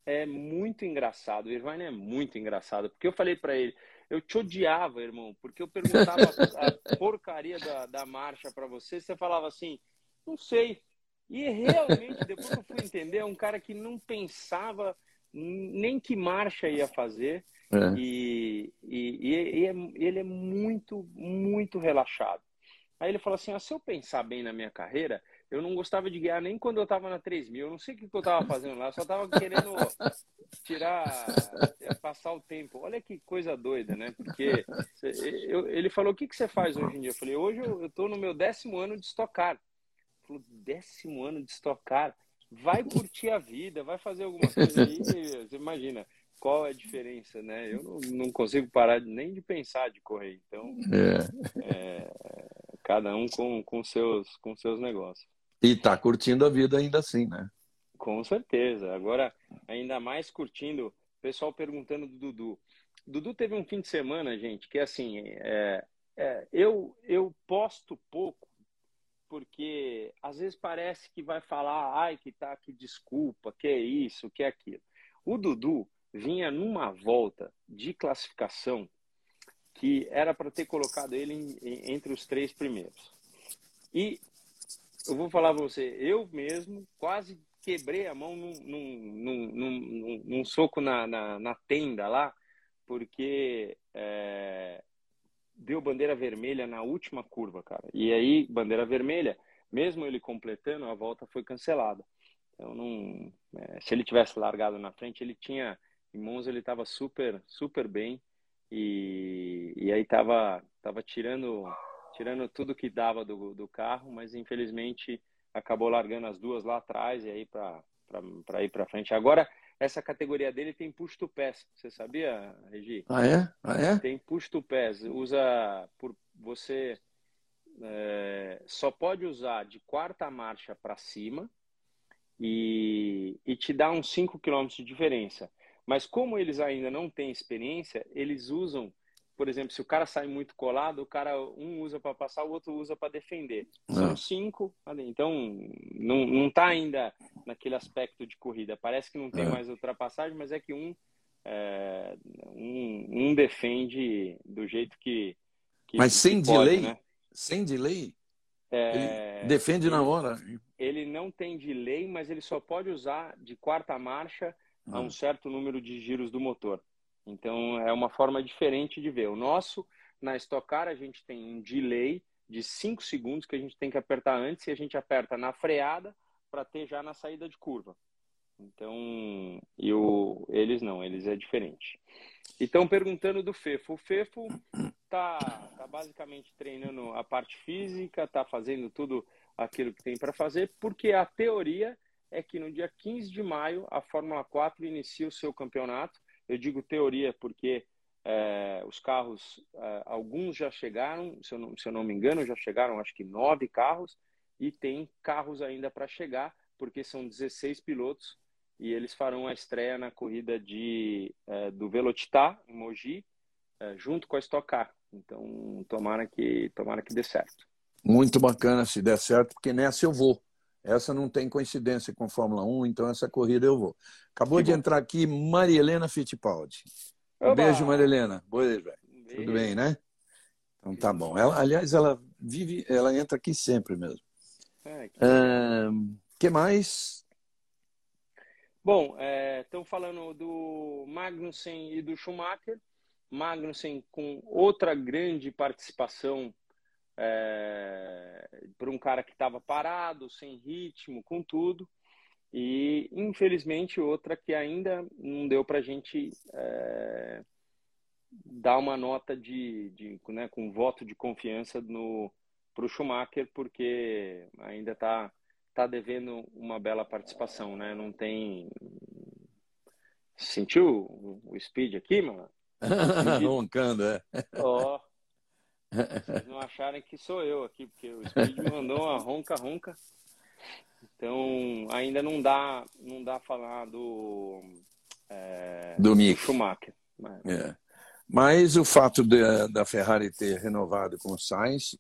é 0.05 0.25
muito 0.25 0.85
engraçado. 0.85 1.47
O 1.47 1.53
Irvine 1.53 1.83
é 1.83 1.91
muito 1.91 2.39
engraçado, 2.39 2.89
porque 2.89 3.09
eu 3.09 3.13
falei 3.13 3.35
para 3.35 3.57
ele, 3.57 3.75
eu 4.09 4.21
te 4.21 4.39
odiava, 4.39 5.03
irmão, 5.03 5.37
porque 5.41 5.63
eu 5.63 5.69
perguntava 5.69 6.23
a 6.57 6.97
porcaria 6.97 7.59
da, 7.59 7.87
da 7.87 8.07
marcha 8.07 8.51
para 8.53 8.67
você, 8.67 9.01
você 9.01 9.17
falava 9.17 9.49
assim, 9.49 9.79
não 10.27 10.37
sei, 10.37 10.83
e 11.29 11.49
realmente, 11.49 12.25
depois 12.25 12.51
eu 12.51 12.63
fui 12.63 12.77
entender, 12.83 13.19
é 13.19 13.25
um 13.25 13.35
cara 13.35 13.61
que 13.61 13.75
não 13.75 13.99
pensava 13.99 14.97
nem 15.33 16.01
que 16.01 16.17
marcha 16.17 16.69
ia 16.69 16.87
fazer. 16.89 17.45
É. 17.73 17.99
E, 17.99 18.73
e, 18.83 19.29
e, 19.29 19.67
é, 19.67 19.71
ele 19.95 20.21
é 20.21 20.23
muito, 20.23 21.03
muito 21.15 21.79
relaxado. 21.79 22.43
Aí 22.99 23.11
ele 23.11 23.19
falou 23.19 23.35
assim: 23.35 23.53
ah, 23.53 23.59
se 23.59 23.75
eu 23.75 23.81
pensar 23.81 24.23
bem 24.23 24.43
na 24.43 24.53
minha 24.53 24.71
carreira, 24.71 25.23
eu 25.51 25.63
não 25.63 25.75
gostava 25.75 26.11
de 26.11 26.19
guiar 26.19 26.43
nem 26.43 26.59
quando 26.59 26.79
eu 26.79 26.85
estava 26.85 27.09
na 27.09 27.19
3000. 27.19 27.67
Eu 27.67 27.71
não 27.71 27.79
sei 27.79 27.95
o 27.95 27.99
que 27.99 28.09
eu 28.13 28.19
estava 28.19 28.47
fazendo 28.47 28.79
lá, 28.79 28.87
eu 28.87 28.93
só 28.93 29.03
estava 29.03 29.29
querendo 29.29 29.73
tirar, 30.65 31.05
passar 32.03 32.33
o 32.33 32.41
tempo. 32.41 32.81
Olha 32.81 33.01
que 33.01 33.21
coisa 33.25 33.57
doida, 33.57 33.95
né? 33.97 34.13
Porque 34.17 34.65
eu, 35.49 35.69
ele 35.69 35.89
falou: 35.89 36.13
o 36.13 36.17
que, 36.17 36.27
que 36.27 36.37
você 36.37 36.49
faz 36.49 36.77
hoje 36.77 36.97
em 36.97 37.01
dia? 37.03 37.11
Eu 37.11 37.15
falei: 37.15 37.37
hoje 37.37 37.61
eu 37.61 37.87
estou 37.87 38.09
no 38.09 38.17
meu 38.17 38.35
décimo 38.35 38.79
ano 38.79 38.97
de 38.97 39.07
estocar 39.07 39.61
falou, 40.27 40.43
décimo 40.49 41.25
ano 41.25 41.43
de 41.43 41.51
estocar, 41.51 42.15
vai 42.51 42.83
curtir 42.85 43.31
a 43.31 43.39
vida, 43.39 43.83
vai 43.83 43.99
fazer 43.99 44.25
alguma 44.25 44.53
coisa 44.53 44.85
aí, 44.85 44.99
você 44.99 45.57
imagina 45.57 46.07
qual 46.39 46.67
é 46.67 46.71
a 46.71 46.75
diferença, 46.75 47.43
né? 47.43 47.73
Eu 47.73 47.83
não, 47.83 48.01
não 48.25 48.33
consigo 48.33 48.69
parar 48.71 49.01
nem 49.01 49.33
de 49.33 49.41
pensar 49.41 49.91
de 49.91 50.01
correr, 50.01 50.41
então 50.47 50.77
é. 50.93 51.65
É, 51.65 52.11
cada 52.83 53.15
um 53.17 53.27
com, 53.27 53.63
com, 53.63 53.83
seus, 53.83 54.37
com 54.37 54.55
seus 54.57 54.79
negócios. 54.79 55.27
E 55.67 55.75
tá 55.75 55.99
curtindo 55.99 56.47
a 56.47 56.49
vida 56.49 56.79
ainda 56.79 57.01
assim, 57.01 57.27
né? 57.27 57.51
Com 57.99 58.23
certeza. 58.23 58.95
Agora, 58.95 59.35
ainda 59.67 59.99
mais 59.99 60.31
curtindo, 60.31 60.95
pessoal 61.21 61.53
perguntando 61.53 62.07
do 62.07 62.17
Dudu. 62.17 62.59
Dudu 63.05 63.35
teve 63.35 63.53
um 63.57 63.65
fim 63.65 63.81
de 63.81 63.89
semana, 63.89 64.39
gente, 64.39 64.69
que 64.69 64.79
assim, 64.79 65.19
é, 65.27 65.85
é, 66.17 66.47
eu, 66.53 66.97
eu 67.03 67.35
posto 67.49 67.99
pouco 68.13 68.47
porque 69.29 70.15
às 70.23 70.39
vezes 70.39 70.55
parece 70.55 71.11
que 71.11 71.21
vai 71.21 71.41
falar, 71.41 72.01
ai, 72.01 72.17
que 72.17 72.31
tá, 72.31 72.57
que 72.57 72.73
desculpa, 72.73 73.53
que 73.59 73.67
é 73.67 73.77
isso, 73.77 74.31
que 74.31 74.45
é 74.45 74.47
aquilo. 74.47 74.81
O 75.25 75.37
Dudu 75.37 75.85
vinha 76.13 76.49
numa 76.49 76.93
volta 76.93 77.53
de 77.69 77.93
classificação 77.93 78.89
que 79.75 80.07
era 80.13 80.33
para 80.33 80.49
ter 80.49 80.67
colocado 80.67 81.13
ele 81.15 81.35
em, 81.35 81.59
em, 81.61 81.93
entre 81.93 82.13
os 82.13 82.25
três 82.25 82.53
primeiros. 82.53 83.13
E 83.93 84.21
eu 85.09 85.17
vou 85.17 85.31
falar 85.31 85.55
para 85.55 85.63
você, 85.63 85.97
eu 86.01 86.29
mesmo 86.33 86.87
quase 86.99 87.41
quebrei 87.61 88.07
a 88.07 88.15
mão 88.15 88.37
num, 88.37 88.53
num, 88.63 89.53
num, 89.53 90.23
num 90.25 90.45
soco 90.45 90.81
na, 90.81 91.07
na, 91.07 91.39
na, 91.39 91.55
tenda 91.67 92.07
lá, 92.07 92.33
porque 92.87 93.77
é, 93.93 94.83
deu 95.57 95.81
bandeira 95.81 96.15
vermelha 96.15 96.67
na 96.67 96.83
última 96.83 97.25
curva, 97.25 97.63
cara. 97.63 97.89
E 97.93 98.13
aí, 98.13 98.47
bandeira 98.49 98.87
vermelha, 98.87 99.37
mesmo 99.71 100.07
ele 100.07 100.21
completando, 100.21 100.85
a 100.85 100.95
volta 100.95 101.27
foi 101.27 101.43
cancelada. 101.43 102.05
Então, 102.55 102.75
não, 102.75 103.33
é, 103.57 103.81
se 103.81 103.95
ele 103.95 104.05
tivesse 104.05 104.39
largado 104.39 104.79
na 104.79 104.93
frente, 104.93 105.23
ele 105.23 105.35
tinha. 105.35 105.79
Em 106.15 106.19
Monza, 106.19 106.49
ele 106.49 106.61
estava 106.61 106.85
super, 106.85 107.43
super 107.47 107.87
bem. 107.89 108.23
E, 108.71 109.73
e 109.77 109.93
aí 109.93 110.03
estava 110.03 110.63
tava 110.81 111.03
tirando, 111.03 111.65
tirando 112.17 112.49
tudo 112.49 112.75
que 112.75 112.89
dava 112.89 113.25
do, 113.25 113.55
do 113.55 113.69
carro, 113.69 114.11
mas 114.11 114.35
infelizmente 114.35 115.21
acabou 115.53 115.89
largando 115.89 116.27
as 116.27 116.39
duas 116.39 116.65
lá 116.65 116.79
atrás 116.79 117.25
e 117.25 117.31
aí 117.31 117.47
para 117.47 118.63
ir 118.63 118.71
para 118.71 118.87
frente. 118.87 119.15
Agora, 119.15 119.49
essa 119.79 120.01
categoria 120.01 120.53
dele 120.53 120.73
tem 120.73 120.91
push 120.91 121.17
to 121.17 121.29
pass. 121.29 121.67
Você 121.75 121.91
sabia, 121.91 122.55
Regi? 122.71 123.05
Ah, 123.09 123.27
é? 123.27 123.53
Ah, 123.63 123.81
é? 123.81 123.99
Tem 123.99 124.19
push 124.19 124.49
to 124.49 124.63
pass. 124.63 125.03
Usa 125.03 125.89
por 125.99 126.17
você 126.35 126.99
é, 127.83 128.63
só 128.67 128.91
pode 128.91 129.27
usar 129.27 129.65
de 129.65 129.81
quarta 129.81 130.31
marcha 130.31 130.75
para 130.75 130.97
cima 130.97 131.51
e, 132.41 133.39
e 133.47 133.57
te 133.57 133.73
dá 133.73 133.91
uns 133.91 134.11
5 134.11 134.39
km 134.39 134.67
de 134.69 134.85
diferença. 134.85 135.51
Mas 135.85 136.07
como 136.07 136.39
eles 136.39 136.59
ainda 136.59 136.91
não 136.91 137.09
têm 137.09 137.31
experiência, 137.31 138.05
eles 138.13 138.49
usam, 138.51 138.93
por 139.37 139.49
exemplo, 139.49 139.73
se 139.73 139.81
o 139.81 139.85
cara 139.85 140.07
sai 140.07 140.27
muito 140.27 140.55
colado, 140.57 141.01
o 141.01 141.07
cara 141.07 141.39
um 141.39 141.81
usa 141.83 142.01
para 142.01 142.15
passar, 142.15 142.43
o 142.45 142.51
outro 142.51 142.73
usa 142.73 142.97
para 142.97 143.13
defender. 143.13 143.69
São 143.91 144.13
ah. 144.13 144.17
cinco, 144.17 144.75
então 144.99 145.31
não, 145.95 146.27
não 146.27 146.51
tá 146.51 146.67
ainda 146.67 147.13
naquele 147.45 147.75
aspecto 147.75 148.27
de 148.27 148.37
corrida. 148.37 148.77
Parece 148.77 149.13
que 149.13 149.19
não 149.19 149.31
tem 149.31 149.45
é. 149.45 149.49
mais 149.49 149.69
ultrapassagem, 149.69 150.37
mas 150.37 150.53
é 150.53 150.59
que 150.59 150.73
um, 150.73 150.97
é, 151.45 152.17
um, 152.47 153.07
um, 153.11 153.35
defende 153.35 154.39
do 154.45 154.67
jeito 154.67 154.97
que. 154.99 155.37
que 155.87 155.99
mas 155.99 156.15
sem 156.15 156.41
que 156.41 156.51
delay? 156.51 156.77
Pode, 156.77 156.89
né? 156.89 156.99
Sem 157.31 157.65
delay? 157.65 158.15
É, 158.71 159.39
ele 159.41 159.49
defende 159.49 159.87
ele, 159.87 159.95
na 159.95 160.03
hora. 160.03 160.41
Ele 160.79 161.05
não 161.05 161.31
tem 161.31 161.59
delay, 161.59 162.09
mas 162.09 162.31
ele 162.31 162.41
só 162.41 162.59
pode 162.59 162.89
usar 162.89 163.37
de 163.39 163.55
quarta 163.55 163.99
marcha 163.99 164.55
a 164.91 164.99
um 164.99 165.07
ah. 165.07 165.11
certo 165.11 165.51
número 165.51 165.81
de 165.81 166.01
giros 166.01 166.31
do 166.31 166.41
motor. 166.41 166.81
Então 167.27 167.81
é 167.81 167.93
uma 167.93 168.09
forma 168.09 168.43
diferente 168.43 169.01
de 169.01 169.11
ver. 169.11 169.29
O 169.29 169.37
nosso, 169.37 169.87
na 170.21 170.37
Stock 170.37 170.67
Car, 170.67 170.89
a 170.89 170.95
gente 170.95 171.25
tem 171.25 171.45
um 171.45 171.61
delay 171.61 172.23
de 172.49 172.63
5 172.63 173.03
segundos 173.03 173.47
que 173.47 173.57
a 173.57 173.59
gente 173.59 173.77
tem 173.77 173.91
que 173.91 173.99
apertar 173.99 174.37
antes 174.37 174.67
e 174.67 174.71
a 174.71 174.77
gente 174.77 174.97
aperta 174.97 175.37
na 175.37 175.53
freada 175.53 176.15
para 176.51 176.65
ter 176.65 176.87
já 176.87 177.03
na 177.03 177.13
saída 177.13 177.49
de 177.49 177.59
curva. 177.59 177.97
Então, 178.59 179.61
e 179.77 179.93
o, 179.93 180.47
eles 180.49 180.81
não, 180.81 181.05
eles 181.05 181.27
é 181.27 181.37
diferente. 181.37 182.01
Então, 182.59 182.89
perguntando 182.89 183.43
do 183.43 183.53
Fefo. 183.53 183.95
O 183.95 183.99
Fefo 183.99 184.47
tá, 185.11 185.39
tá 185.77 185.87
basicamente 185.87 186.55
treinando 186.57 187.13
a 187.13 187.23
parte 187.23 187.57
física, 187.59 188.27
tá 188.27 188.45
fazendo 188.45 188.89
tudo 188.89 189.27
aquilo 189.57 189.93
que 189.93 190.03
tem 190.03 190.17
para 190.17 190.33
fazer, 190.33 190.73
porque 190.81 191.13
a 191.13 191.27
teoria 191.27 191.99
é 192.31 192.43
que 192.43 192.59
no 192.59 192.71
dia 192.71 192.91
15 192.99 193.31
de 193.31 193.43
maio 193.43 193.87
a 193.91 194.01
Fórmula 194.01 194.43
4 194.45 194.85
inicia 194.85 195.29
o 195.29 195.33
seu 195.33 195.53
campeonato. 195.53 196.21
Eu 196.49 196.59
digo 196.59 196.83
teoria 196.83 197.33
porque 197.33 197.85
é, 198.25 198.83
os 198.87 198.99
carros, 198.99 199.65
é, 199.75 200.03
alguns 200.05 200.57
já 200.57 200.71
chegaram, 200.71 201.39
se 201.43 201.55
eu, 201.55 201.59
não, 201.59 201.77
se 201.77 201.89
eu 201.89 201.93
não 201.93 202.05
me 202.05 202.15
engano, 202.15 202.47
já 202.47 202.57
chegaram 202.57 202.99
acho 202.99 203.15
que 203.15 203.25
nove 203.25 203.69
carros, 203.69 204.17
e 204.59 204.73
tem 204.73 205.09
carros 205.23 205.61
ainda 205.63 205.91
para 205.91 206.09
chegar, 206.09 206.55
porque 206.79 207.05
são 207.05 207.27
16 207.27 207.81
pilotos 207.81 208.39
e 208.79 208.93
eles 208.93 209.15
farão 209.15 209.47
a 209.47 209.53
estreia 209.53 209.97
na 209.97 210.11
corrida 210.11 210.59
de, 210.59 211.35
é, 211.47 211.71
do 211.71 211.89
Velocitar, 211.89 212.61
em 212.69 212.75
Mogi, 212.75 213.25
é, 213.81 213.97
junto 213.97 214.27
com 214.29 214.37
a 214.37 214.39
Stock 214.39 214.67
Car. 214.67 214.95
Então, 215.13 215.85
tomara 215.89 216.27
que, 216.27 216.71
tomara 216.75 217.01
que 217.01 217.15
dê 217.15 217.23
certo. 217.23 217.67
Muito 218.05 218.39
bacana 218.39 218.85
se 218.85 219.01
der 219.01 219.19
certo, 219.19 219.55
porque 219.55 219.73
nessa 219.73 220.05
eu 220.05 220.13
vou. 220.13 220.41
Essa 220.87 221.13
não 221.13 221.29
tem 221.29 221.49
coincidência 221.49 222.15
com 222.15 222.29
Fórmula 222.29 222.65
1, 222.65 222.87
então 222.87 223.09
essa 223.09 223.29
corrida 223.29 223.67
eu 223.67 223.77
vou. 223.77 223.97
Acabou 224.33 224.59
que 224.59 224.65
de 224.65 224.71
bom. 224.71 224.79
entrar 224.79 224.97
aqui 224.97 225.27
Maria 225.27 225.81
Helena 225.81 226.09
Fittipaldi. 226.09 226.85
Um 227.41 227.57
beijo, 227.57 227.85
Maria 227.85 228.05
Helena. 228.05 228.45
Boa, 228.47 228.63
velho. 228.63 228.93
Tudo 229.35 229.53
bem, 229.53 229.75
né? 229.75 229.97
Então 230.79 230.95
tá 230.95 231.13
bom. 231.13 231.37
Ela, 231.37 231.59
aliás, 231.59 231.93
ela 231.93 232.23
vive, 232.39 232.87
ela 232.89 233.13
entra 233.13 233.37
aqui 233.37 233.53
sempre 233.53 233.97
mesmo. 233.97 234.21
É, 234.85 235.09
que... 235.09 235.21
que 236.39 236.51
mais? 236.51 237.27
Bom, 238.85 239.17
estão 239.61 239.81
é, 239.81 239.85
falando 239.85 240.33
do 240.35 241.05
Magnussen 241.09 241.95
e 241.95 242.01
do 242.01 242.17
Schumacher. 242.17 242.79
Magnussen 243.29 244.05
com 244.13 244.41
outra 244.47 244.95
grande 244.95 245.51
participação 245.51 246.55
é, 247.17 248.49
para 248.79 248.91
um 248.91 248.99
cara 248.99 249.23
que 249.23 249.33
estava 249.33 249.61
parado, 249.61 250.31
sem 250.31 250.57
ritmo, 250.57 251.23
com 251.23 251.43
tudo. 251.43 251.89
E, 252.53 253.09
infelizmente, 253.13 254.01
outra 254.01 254.37
que 254.37 254.55
ainda 254.55 255.07
não 255.19 255.49
deu 255.49 255.65
para 255.65 255.79
a 255.79 255.83
gente 255.83 256.31
é, 256.53 257.43
dar 258.45 258.79
uma 258.79 258.97
nota 258.97 259.37
de, 259.37 259.91
de 259.91 260.21
né, 260.29 260.49
com 260.49 260.73
voto 260.73 261.05
de 261.05 261.15
confiança 261.15 261.83
para 261.83 262.85
o 262.85 262.89
Schumacher, 262.89 263.49
porque 263.53 264.49
ainda 264.59 264.93
está 264.93 265.33
tá 265.75 265.87
devendo 265.87 266.49
uma 266.55 266.79
bela 266.79 267.05
participação, 267.05 267.77
né? 267.77 267.95
Não 267.95 268.11
tem. 268.11 268.71
Sentiu 270.37 271.07
o 271.45 271.55
speed 271.59 271.95
aqui, 271.95 272.23
mano? 272.23 272.49
Roncando, 273.47 274.05
é. 274.05 274.23
Ó, 274.57 275.01
vocês 275.91 276.47
não 276.47 276.59
acharem 276.59 277.03
que 277.03 277.17
sou 277.17 277.43
eu 277.43 277.65
aqui, 277.65 277.87
porque 277.87 278.13
o 278.13 278.29
Speed 278.29 278.57
mandou 278.71 279.03
uma 279.03 279.19
ronca-ronca. 279.19 279.97
Então, 281.03 281.89
ainda 281.93 282.23
não 282.23 282.43
dá, 282.43 282.85
não 282.99 283.23
dá 283.23 283.39
falar 283.41 283.87
do, 283.87 284.63
é, 285.29 285.97
do, 285.99 286.15
Mick. 286.15 286.41
Schumacher. 286.41 286.95
Mas... 287.19 287.45
É. 287.45 287.77
Mas 288.29 288.77
o 288.77 288.85
fato 288.85 289.23
de, 289.23 289.39
da 289.73 289.85
Ferrari 289.85 290.33
ter 290.33 290.59
renovado 290.59 291.17
com 291.19 291.33
o 291.33 291.39
Sainz 291.39 291.97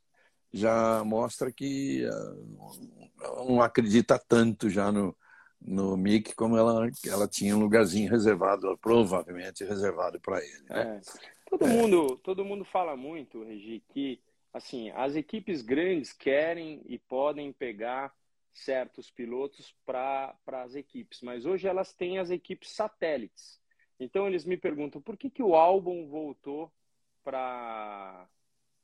já 0.53 1.05
mostra 1.05 1.53
que 1.53 2.05
uh, 2.05 3.46
não 3.49 3.62
acredita 3.62 4.18
tanto 4.18 4.68
já 4.68 4.90
no, 4.90 5.16
no 5.61 5.96
Mick 5.96 6.35
como 6.35 6.57
ela, 6.57 6.90
ela 7.07 7.29
tinha 7.29 7.57
um 7.57 7.61
lugarzinho 7.61 8.11
reservado, 8.11 8.77
provavelmente 8.79 9.64
reservado 9.64 10.20
para 10.20 10.38
ele. 10.38 10.62
Né? 10.68 11.01
É. 11.01 11.36
Todo 11.47 11.65
é. 11.65 11.69
mundo, 11.69 12.17
todo 12.19 12.45
mundo 12.45 12.65
fala 12.65 12.97
muito, 12.97 13.43
Regi, 13.43 13.83
que 13.89 14.21
assim 14.53 14.91
as 14.91 15.15
equipes 15.17 15.63
grandes 15.63 16.13
querem 16.13 16.83
e 16.87 16.99
podem 16.99 17.53
pegar 17.53 18.15
certos 18.53 19.11
pilotos 19.11 19.75
para 19.85 20.35
as 20.47 20.75
equipes, 20.75 21.21
mas 21.21 21.45
hoje 21.45 21.69
elas 21.69 21.93
têm 21.93 22.19
as 22.19 22.31
equipes 22.31 22.71
satélites. 22.71 23.61
Então 23.99 24.27
eles 24.27 24.45
me 24.45 24.57
perguntam 24.57 25.01
por 25.01 25.17
que, 25.17 25.31
que 25.31 25.43
o 25.43 25.55
álbum 25.55 26.07
voltou 26.07 26.73
para 27.23 28.29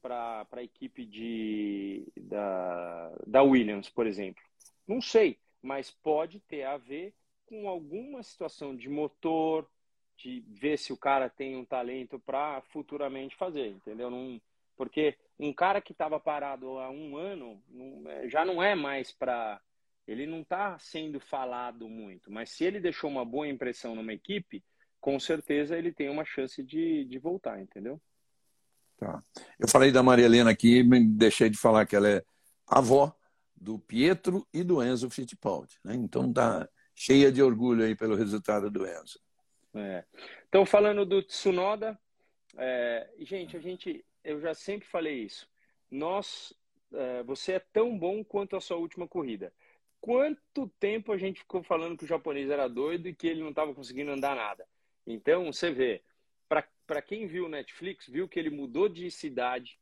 para 0.03 0.49
a 0.51 0.63
equipe 0.65 1.07
de, 1.07 2.05
da, 2.17 3.13
da 3.25 3.43
Williams, 3.45 3.89
por 3.89 4.05
exemplo. 4.05 4.43
Não 4.85 5.01
sei, 5.01 5.39
mas 5.63 5.93
pode 5.93 6.41
ter 6.41 6.65
a 6.65 6.77
ver 6.77 7.15
com 7.47 7.69
alguma 7.69 8.21
situação 8.25 8.75
de 8.75 8.89
motor, 8.89 9.71
de 10.17 10.45
ver 10.49 10.79
se 10.79 10.93
o 10.93 10.97
cara 10.97 11.29
tem 11.29 11.57
um 11.57 11.65
talento 11.65 12.19
para 12.19 12.61
futuramente 12.73 13.37
fazer, 13.37 13.69
entendeu? 13.69 14.11
Não, 14.11 14.41
porque 14.77 15.17
um 15.39 15.53
cara 15.53 15.81
que 15.81 15.93
estava 15.93 16.19
parado 16.21 16.79
há 16.79 16.91
um 16.91 17.17
ano 17.17 17.63
não, 17.69 18.11
é, 18.11 18.29
já 18.29 18.45
não 18.45 18.63
é 18.63 18.75
mais 18.75 19.13
para. 19.13 19.61
Ele 20.07 20.27
não 20.27 20.41
está 20.41 20.79
sendo 20.79 21.21
falado 21.21 21.89
muito, 21.89 22.31
mas 22.31 22.51
se 22.51 22.65
ele 22.65 22.81
deixou 22.81 23.09
uma 23.09 23.25
boa 23.25 23.49
impressão 23.49 23.95
numa 23.95 24.13
equipe, 24.13 24.65
com 25.01 25.19
certeza 25.19 25.79
ele 25.79 25.93
tem 25.93 26.09
uma 26.09 26.25
chance 26.25 26.63
de, 26.63 27.05
de 27.05 27.19
voltar, 27.19 27.61
entendeu? 27.61 28.01
Tá. 28.97 29.23
Eu 29.59 29.69
falei 29.69 29.93
da 29.93 30.03
Maria 30.03 30.27
Helena 30.27 30.51
aqui, 30.51 30.83
me 30.83 31.05
deixei 31.05 31.49
de 31.49 31.59
falar 31.59 31.87
que 31.87 31.95
ela 31.97 32.09
é 32.09 32.25
avó 32.67 33.15
do 33.55 33.79
Pietro 33.79 34.47
e 34.53 34.65
do 34.65 34.83
Enzo 34.83 35.09
Fittipaldi. 35.09 35.79
Né? 35.85 35.95
Então 35.95 36.33
tá 36.33 36.69
cheia 36.95 37.31
de 37.31 37.43
orgulho 37.43 37.85
aí 37.85 37.95
pelo 37.95 38.17
resultado 38.17 38.71
do 38.71 38.87
Enzo. 38.87 39.21
É. 39.75 40.05
Então, 40.49 40.67
falando 40.67 41.05
do 41.05 41.23
Tsunoda, 41.23 41.99
é, 42.57 43.09
gente, 43.21 43.57
a 43.57 43.61
gente, 43.61 44.05
eu 44.23 44.41
já 44.41 44.55
sempre 44.55 44.87
falei 44.87 45.23
isso. 45.23 45.49
Nós, 45.91 46.53
é, 46.93 47.23
você 47.23 47.53
é 47.53 47.59
tão 47.59 47.99
bom 47.99 48.23
quanto 48.25 48.57
a 48.57 48.61
sua 48.61 48.77
última 48.77 49.09
corrida. 49.09 49.53
Quanto 50.01 50.69
tempo 50.81 51.13
a 51.13 51.17
gente 51.17 51.41
ficou 51.41 51.63
falando 51.63 51.97
que 51.97 52.05
o 52.05 52.09
japonês 52.09 52.51
era 52.51 52.69
doido 52.69 53.09
e 53.09 53.15
que 53.15 53.27
ele 53.27 53.41
não 53.41 53.51
estava 53.51 53.75
conseguindo 53.75 54.11
andar 54.11 54.35
nada? 54.35 54.67
Então, 55.07 55.53
você 55.53 55.71
vê, 55.71 56.03
para 56.87 57.03
quem 57.03 57.27
viu 57.27 57.47
o 57.47 57.49
Netflix, 57.49 58.07
viu 58.09 58.29
que 58.29 58.39
ele 58.39 58.51
mudou 58.51 58.89
de 58.89 59.11
cidade, 59.11 59.79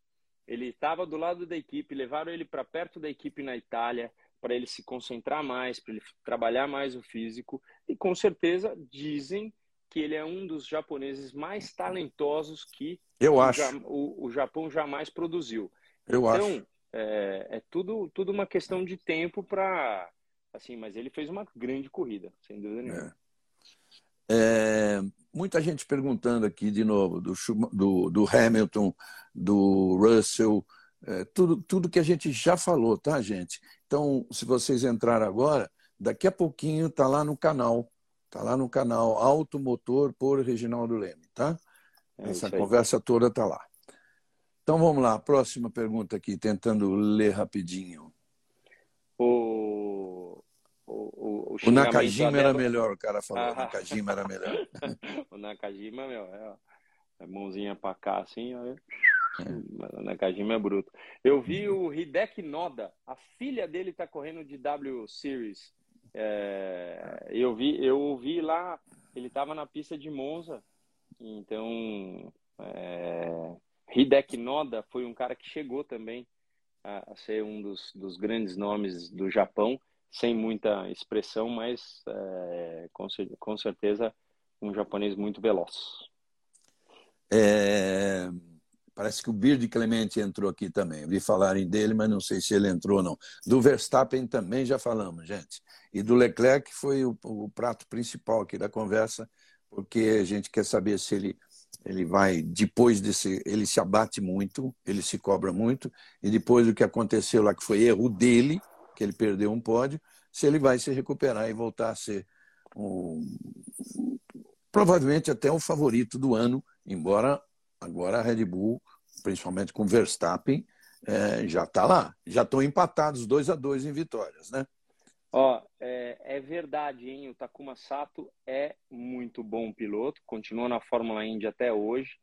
ele 0.46 0.66
estava 0.66 1.06
do 1.06 1.16
lado 1.16 1.46
da 1.46 1.56
equipe, 1.56 1.94
levaram 1.94 2.32
ele 2.32 2.44
para 2.44 2.64
perto 2.64 3.00
da 3.00 3.08
equipe 3.08 3.42
na 3.42 3.56
Itália, 3.56 4.12
para 4.40 4.54
ele 4.54 4.66
se 4.66 4.82
concentrar 4.82 5.42
mais, 5.42 5.78
para 5.78 5.94
ele 5.94 6.02
trabalhar 6.24 6.66
mais 6.66 6.96
o 6.96 7.02
físico, 7.02 7.62
e 7.88 7.96
com 7.96 8.14
certeza 8.14 8.76
dizem 8.90 9.52
que 9.90 9.98
ele 9.98 10.14
é 10.14 10.24
um 10.24 10.46
dos 10.46 10.66
japoneses 10.66 11.32
mais 11.32 11.72
talentosos 11.72 12.64
que 12.64 13.00
Eu 13.18 13.40
acho. 13.40 13.60
O, 13.84 14.24
o, 14.24 14.30
Japão 14.30 14.70
jamais 14.70 15.10
produziu. 15.10 15.70
Eu 16.06 16.20
então, 16.20 16.46
acho. 16.46 16.66
É, 16.92 17.46
é 17.50 17.62
tudo, 17.68 18.08
tudo 18.14 18.32
uma 18.32 18.46
questão 18.46 18.84
de 18.84 18.96
tempo 18.96 19.42
para. 19.42 20.08
Assim, 20.52 20.76
mas 20.76 20.96
ele 20.96 21.10
fez 21.10 21.28
uma 21.28 21.46
grande 21.54 21.90
corrida, 21.90 22.32
sem 22.40 22.60
dúvida 22.60 22.82
nenhuma. 22.82 23.16
É. 23.16 23.20
É, 24.32 25.00
muita 25.34 25.60
gente 25.60 25.84
perguntando 25.84 26.46
aqui 26.46 26.70
de 26.70 26.84
novo 26.84 27.20
do, 27.20 27.34
do, 27.72 28.10
do 28.10 28.24
Hamilton, 28.28 28.94
do 29.34 29.96
Russell, 29.96 30.64
é, 31.04 31.24
tudo, 31.24 31.60
tudo 31.62 31.90
que 31.90 31.98
a 31.98 32.02
gente 32.02 32.30
já 32.30 32.56
falou, 32.56 32.96
tá, 32.96 33.20
gente? 33.20 33.60
Então, 33.86 34.24
se 34.30 34.44
vocês 34.44 34.84
entrarem 34.84 35.26
agora, 35.26 35.68
daqui 35.98 36.28
a 36.28 36.32
pouquinho 36.32 36.86
está 36.86 37.08
lá 37.08 37.24
no 37.24 37.36
canal. 37.36 37.90
Está 38.30 38.44
lá 38.44 38.56
no 38.56 38.70
canal 38.70 39.18
Automotor 39.18 40.12
por 40.12 40.40
Reginaldo 40.40 40.96
Leme, 40.96 41.26
tá? 41.34 41.58
É 42.16 42.30
Essa 42.30 42.48
conversa 42.48 43.00
toda 43.00 43.26
está 43.26 43.44
lá. 43.44 43.60
Então 44.62 44.78
vamos 44.78 45.02
lá, 45.02 45.18
próxima 45.18 45.68
pergunta 45.68 46.14
aqui, 46.14 46.38
tentando 46.38 46.94
ler 46.94 47.30
rapidinho. 47.30 48.14
O, 49.18 50.44
o, 50.86 50.92
o, 50.94 51.56
o 51.60 51.70
Nakajima 51.72 52.38
era 52.38 52.54
melhor, 52.54 52.92
o 52.92 52.96
cara 52.96 53.20
falou. 53.20 53.42
Ah. 53.42 53.52
O 53.52 53.56
Nakajima 53.56 54.12
era 54.12 54.28
melhor. 54.28 54.68
o 55.28 55.36
Nakajima, 55.36 56.06
meu, 56.06 56.24
é, 56.26 56.54
é 57.18 57.26
mãozinha 57.26 57.74
para 57.74 57.96
cá 57.96 58.18
assim. 58.20 58.54
É. 58.54 58.76
Nakajima 60.02 60.54
é 60.54 60.58
bruto. 60.60 60.92
Eu 61.24 61.42
vi 61.42 61.68
o 61.68 61.92
Hideki 61.92 62.42
Noda, 62.42 62.92
a 63.04 63.16
filha 63.36 63.66
dele 63.66 63.90
está 63.90 64.06
correndo 64.06 64.44
de 64.44 64.56
W 64.56 65.08
Series. 65.08 65.74
É, 66.14 67.28
eu 67.30 67.54
vi, 67.54 67.84
eu 67.84 68.16
vi 68.16 68.40
lá, 68.40 68.78
ele 69.14 69.28
estava 69.28 69.54
na 69.54 69.66
pista 69.66 69.96
de 69.96 70.10
Monza. 70.10 70.62
Então, 71.18 72.32
é, 72.58 73.56
Hideki 73.94 74.36
Noda 74.36 74.82
foi 74.90 75.04
um 75.04 75.14
cara 75.14 75.34
que 75.34 75.48
chegou 75.48 75.84
também 75.84 76.26
a, 76.82 77.12
a 77.12 77.16
ser 77.16 77.44
um 77.44 77.60
dos, 77.60 77.92
dos, 77.94 78.16
grandes 78.16 78.56
nomes 78.56 79.10
do 79.10 79.30
Japão, 79.30 79.80
sem 80.10 80.34
muita 80.34 80.88
expressão, 80.90 81.48
mas 81.48 82.02
é, 82.08 82.88
com, 82.92 83.06
com, 83.38 83.56
certeza 83.56 84.14
um 84.60 84.72
japonês 84.72 85.14
muito 85.14 85.40
veloz. 85.40 86.08
É, 87.32 88.28
parece 89.00 89.22
que 89.22 89.30
o 89.30 89.32
Bird 89.32 89.66
Clemente 89.66 90.20
entrou 90.20 90.50
aqui 90.50 90.68
também. 90.68 91.06
Vi 91.06 91.20
falarem 91.20 91.66
dele, 91.66 91.94
mas 91.94 92.10
não 92.10 92.20
sei 92.20 92.38
se 92.38 92.52
ele 92.52 92.68
entrou 92.68 92.98
ou 92.98 93.02
não. 93.02 93.16
Do 93.46 93.58
Verstappen 93.58 94.26
também 94.26 94.66
já 94.66 94.78
falamos, 94.78 95.26
gente. 95.26 95.62
E 95.90 96.02
do 96.02 96.14
Leclerc 96.14 96.70
foi 96.70 97.02
o, 97.02 97.16
o 97.24 97.48
prato 97.48 97.86
principal 97.88 98.42
aqui 98.42 98.58
da 98.58 98.68
conversa, 98.68 99.26
porque 99.70 100.18
a 100.20 100.24
gente 100.24 100.50
quer 100.50 100.66
saber 100.66 100.98
se 100.98 101.14
ele 101.14 101.38
ele 101.82 102.04
vai 102.04 102.42
depois 102.42 103.00
desse 103.00 103.40
ele 103.46 103.64
se 103.64 103.80
abate 103.80 104.20
muito 104.20 104.76
ele 104.84 105.00
se 105.00 105.18
cobra 105.18 105.50
muito 105.50 105.90
e 106.22 106.28
depois 106.28 106.66
do 106.66 106.74
que 106.74 106.84
aconteceu 106.84 107.42
lá 107.42 107.54
que 107.54 107.64
foi 107.64 107.80
erro 107.84 108.06
dele 108.10 108.60
que 108.94 109.02
ele 109.02 109.14
perdeu 109.14 109.50
um 109.50 109.58
pódio 109.58 109.98
se 110.30 110.46
ele 110.46 110.58
vai 110.58 110.78
se 110.78 110.90
recuperar 110.90 111.48
e 111.48 111.54
voltar 111.54 111.88
a 111.88 111.94
ser 111.94 112.26
provavelmente 114.70 115.30
até 115.30 115.50
o 115.50 115.58
favorito 115.58 116.18
do 116.18 116.34
ano 116.34 116.62
embora 116.84 117.40
agora 117.80 118.18
a 118.18 118.22
Red 118.22 118.44
Bull 118.44 118.80
principalmente 119.22 119.72
com 119.72 119.86
Verstappen 119.86 120.66
é, 121.06 121.46
já 121.46 121.64
está 121.64 121.84
lá 121.84 122.14
já 122.26 122.42
estão 122.42 122.62
empatados 122.62 123.26
dois 123.26 123.48
a 123.48 123.54
dois 123.54 123.84
em 123.84 123.92
vitórias 123.92 124.50
né 124.50 124.66
Ó, 125.32 125.62
é, 125.78 126.18
é, 126.24 126.40
verdade, 126.40 127.08
hein? 127.08 127.28
O 127.28 127.34
Takuma 127.34 127.76
Sato 127.76 128.28
é 128.44 128.74
muito 128.90 129.44
bom 129.44 129.72
piloto, 129.72 130.20
continua 130.26 130.68
na 130.68 130.80
Fórmula 130.80 131.24
Indy 131.24 131.46
até 131.46 131.72
hoje. 131.72 132.18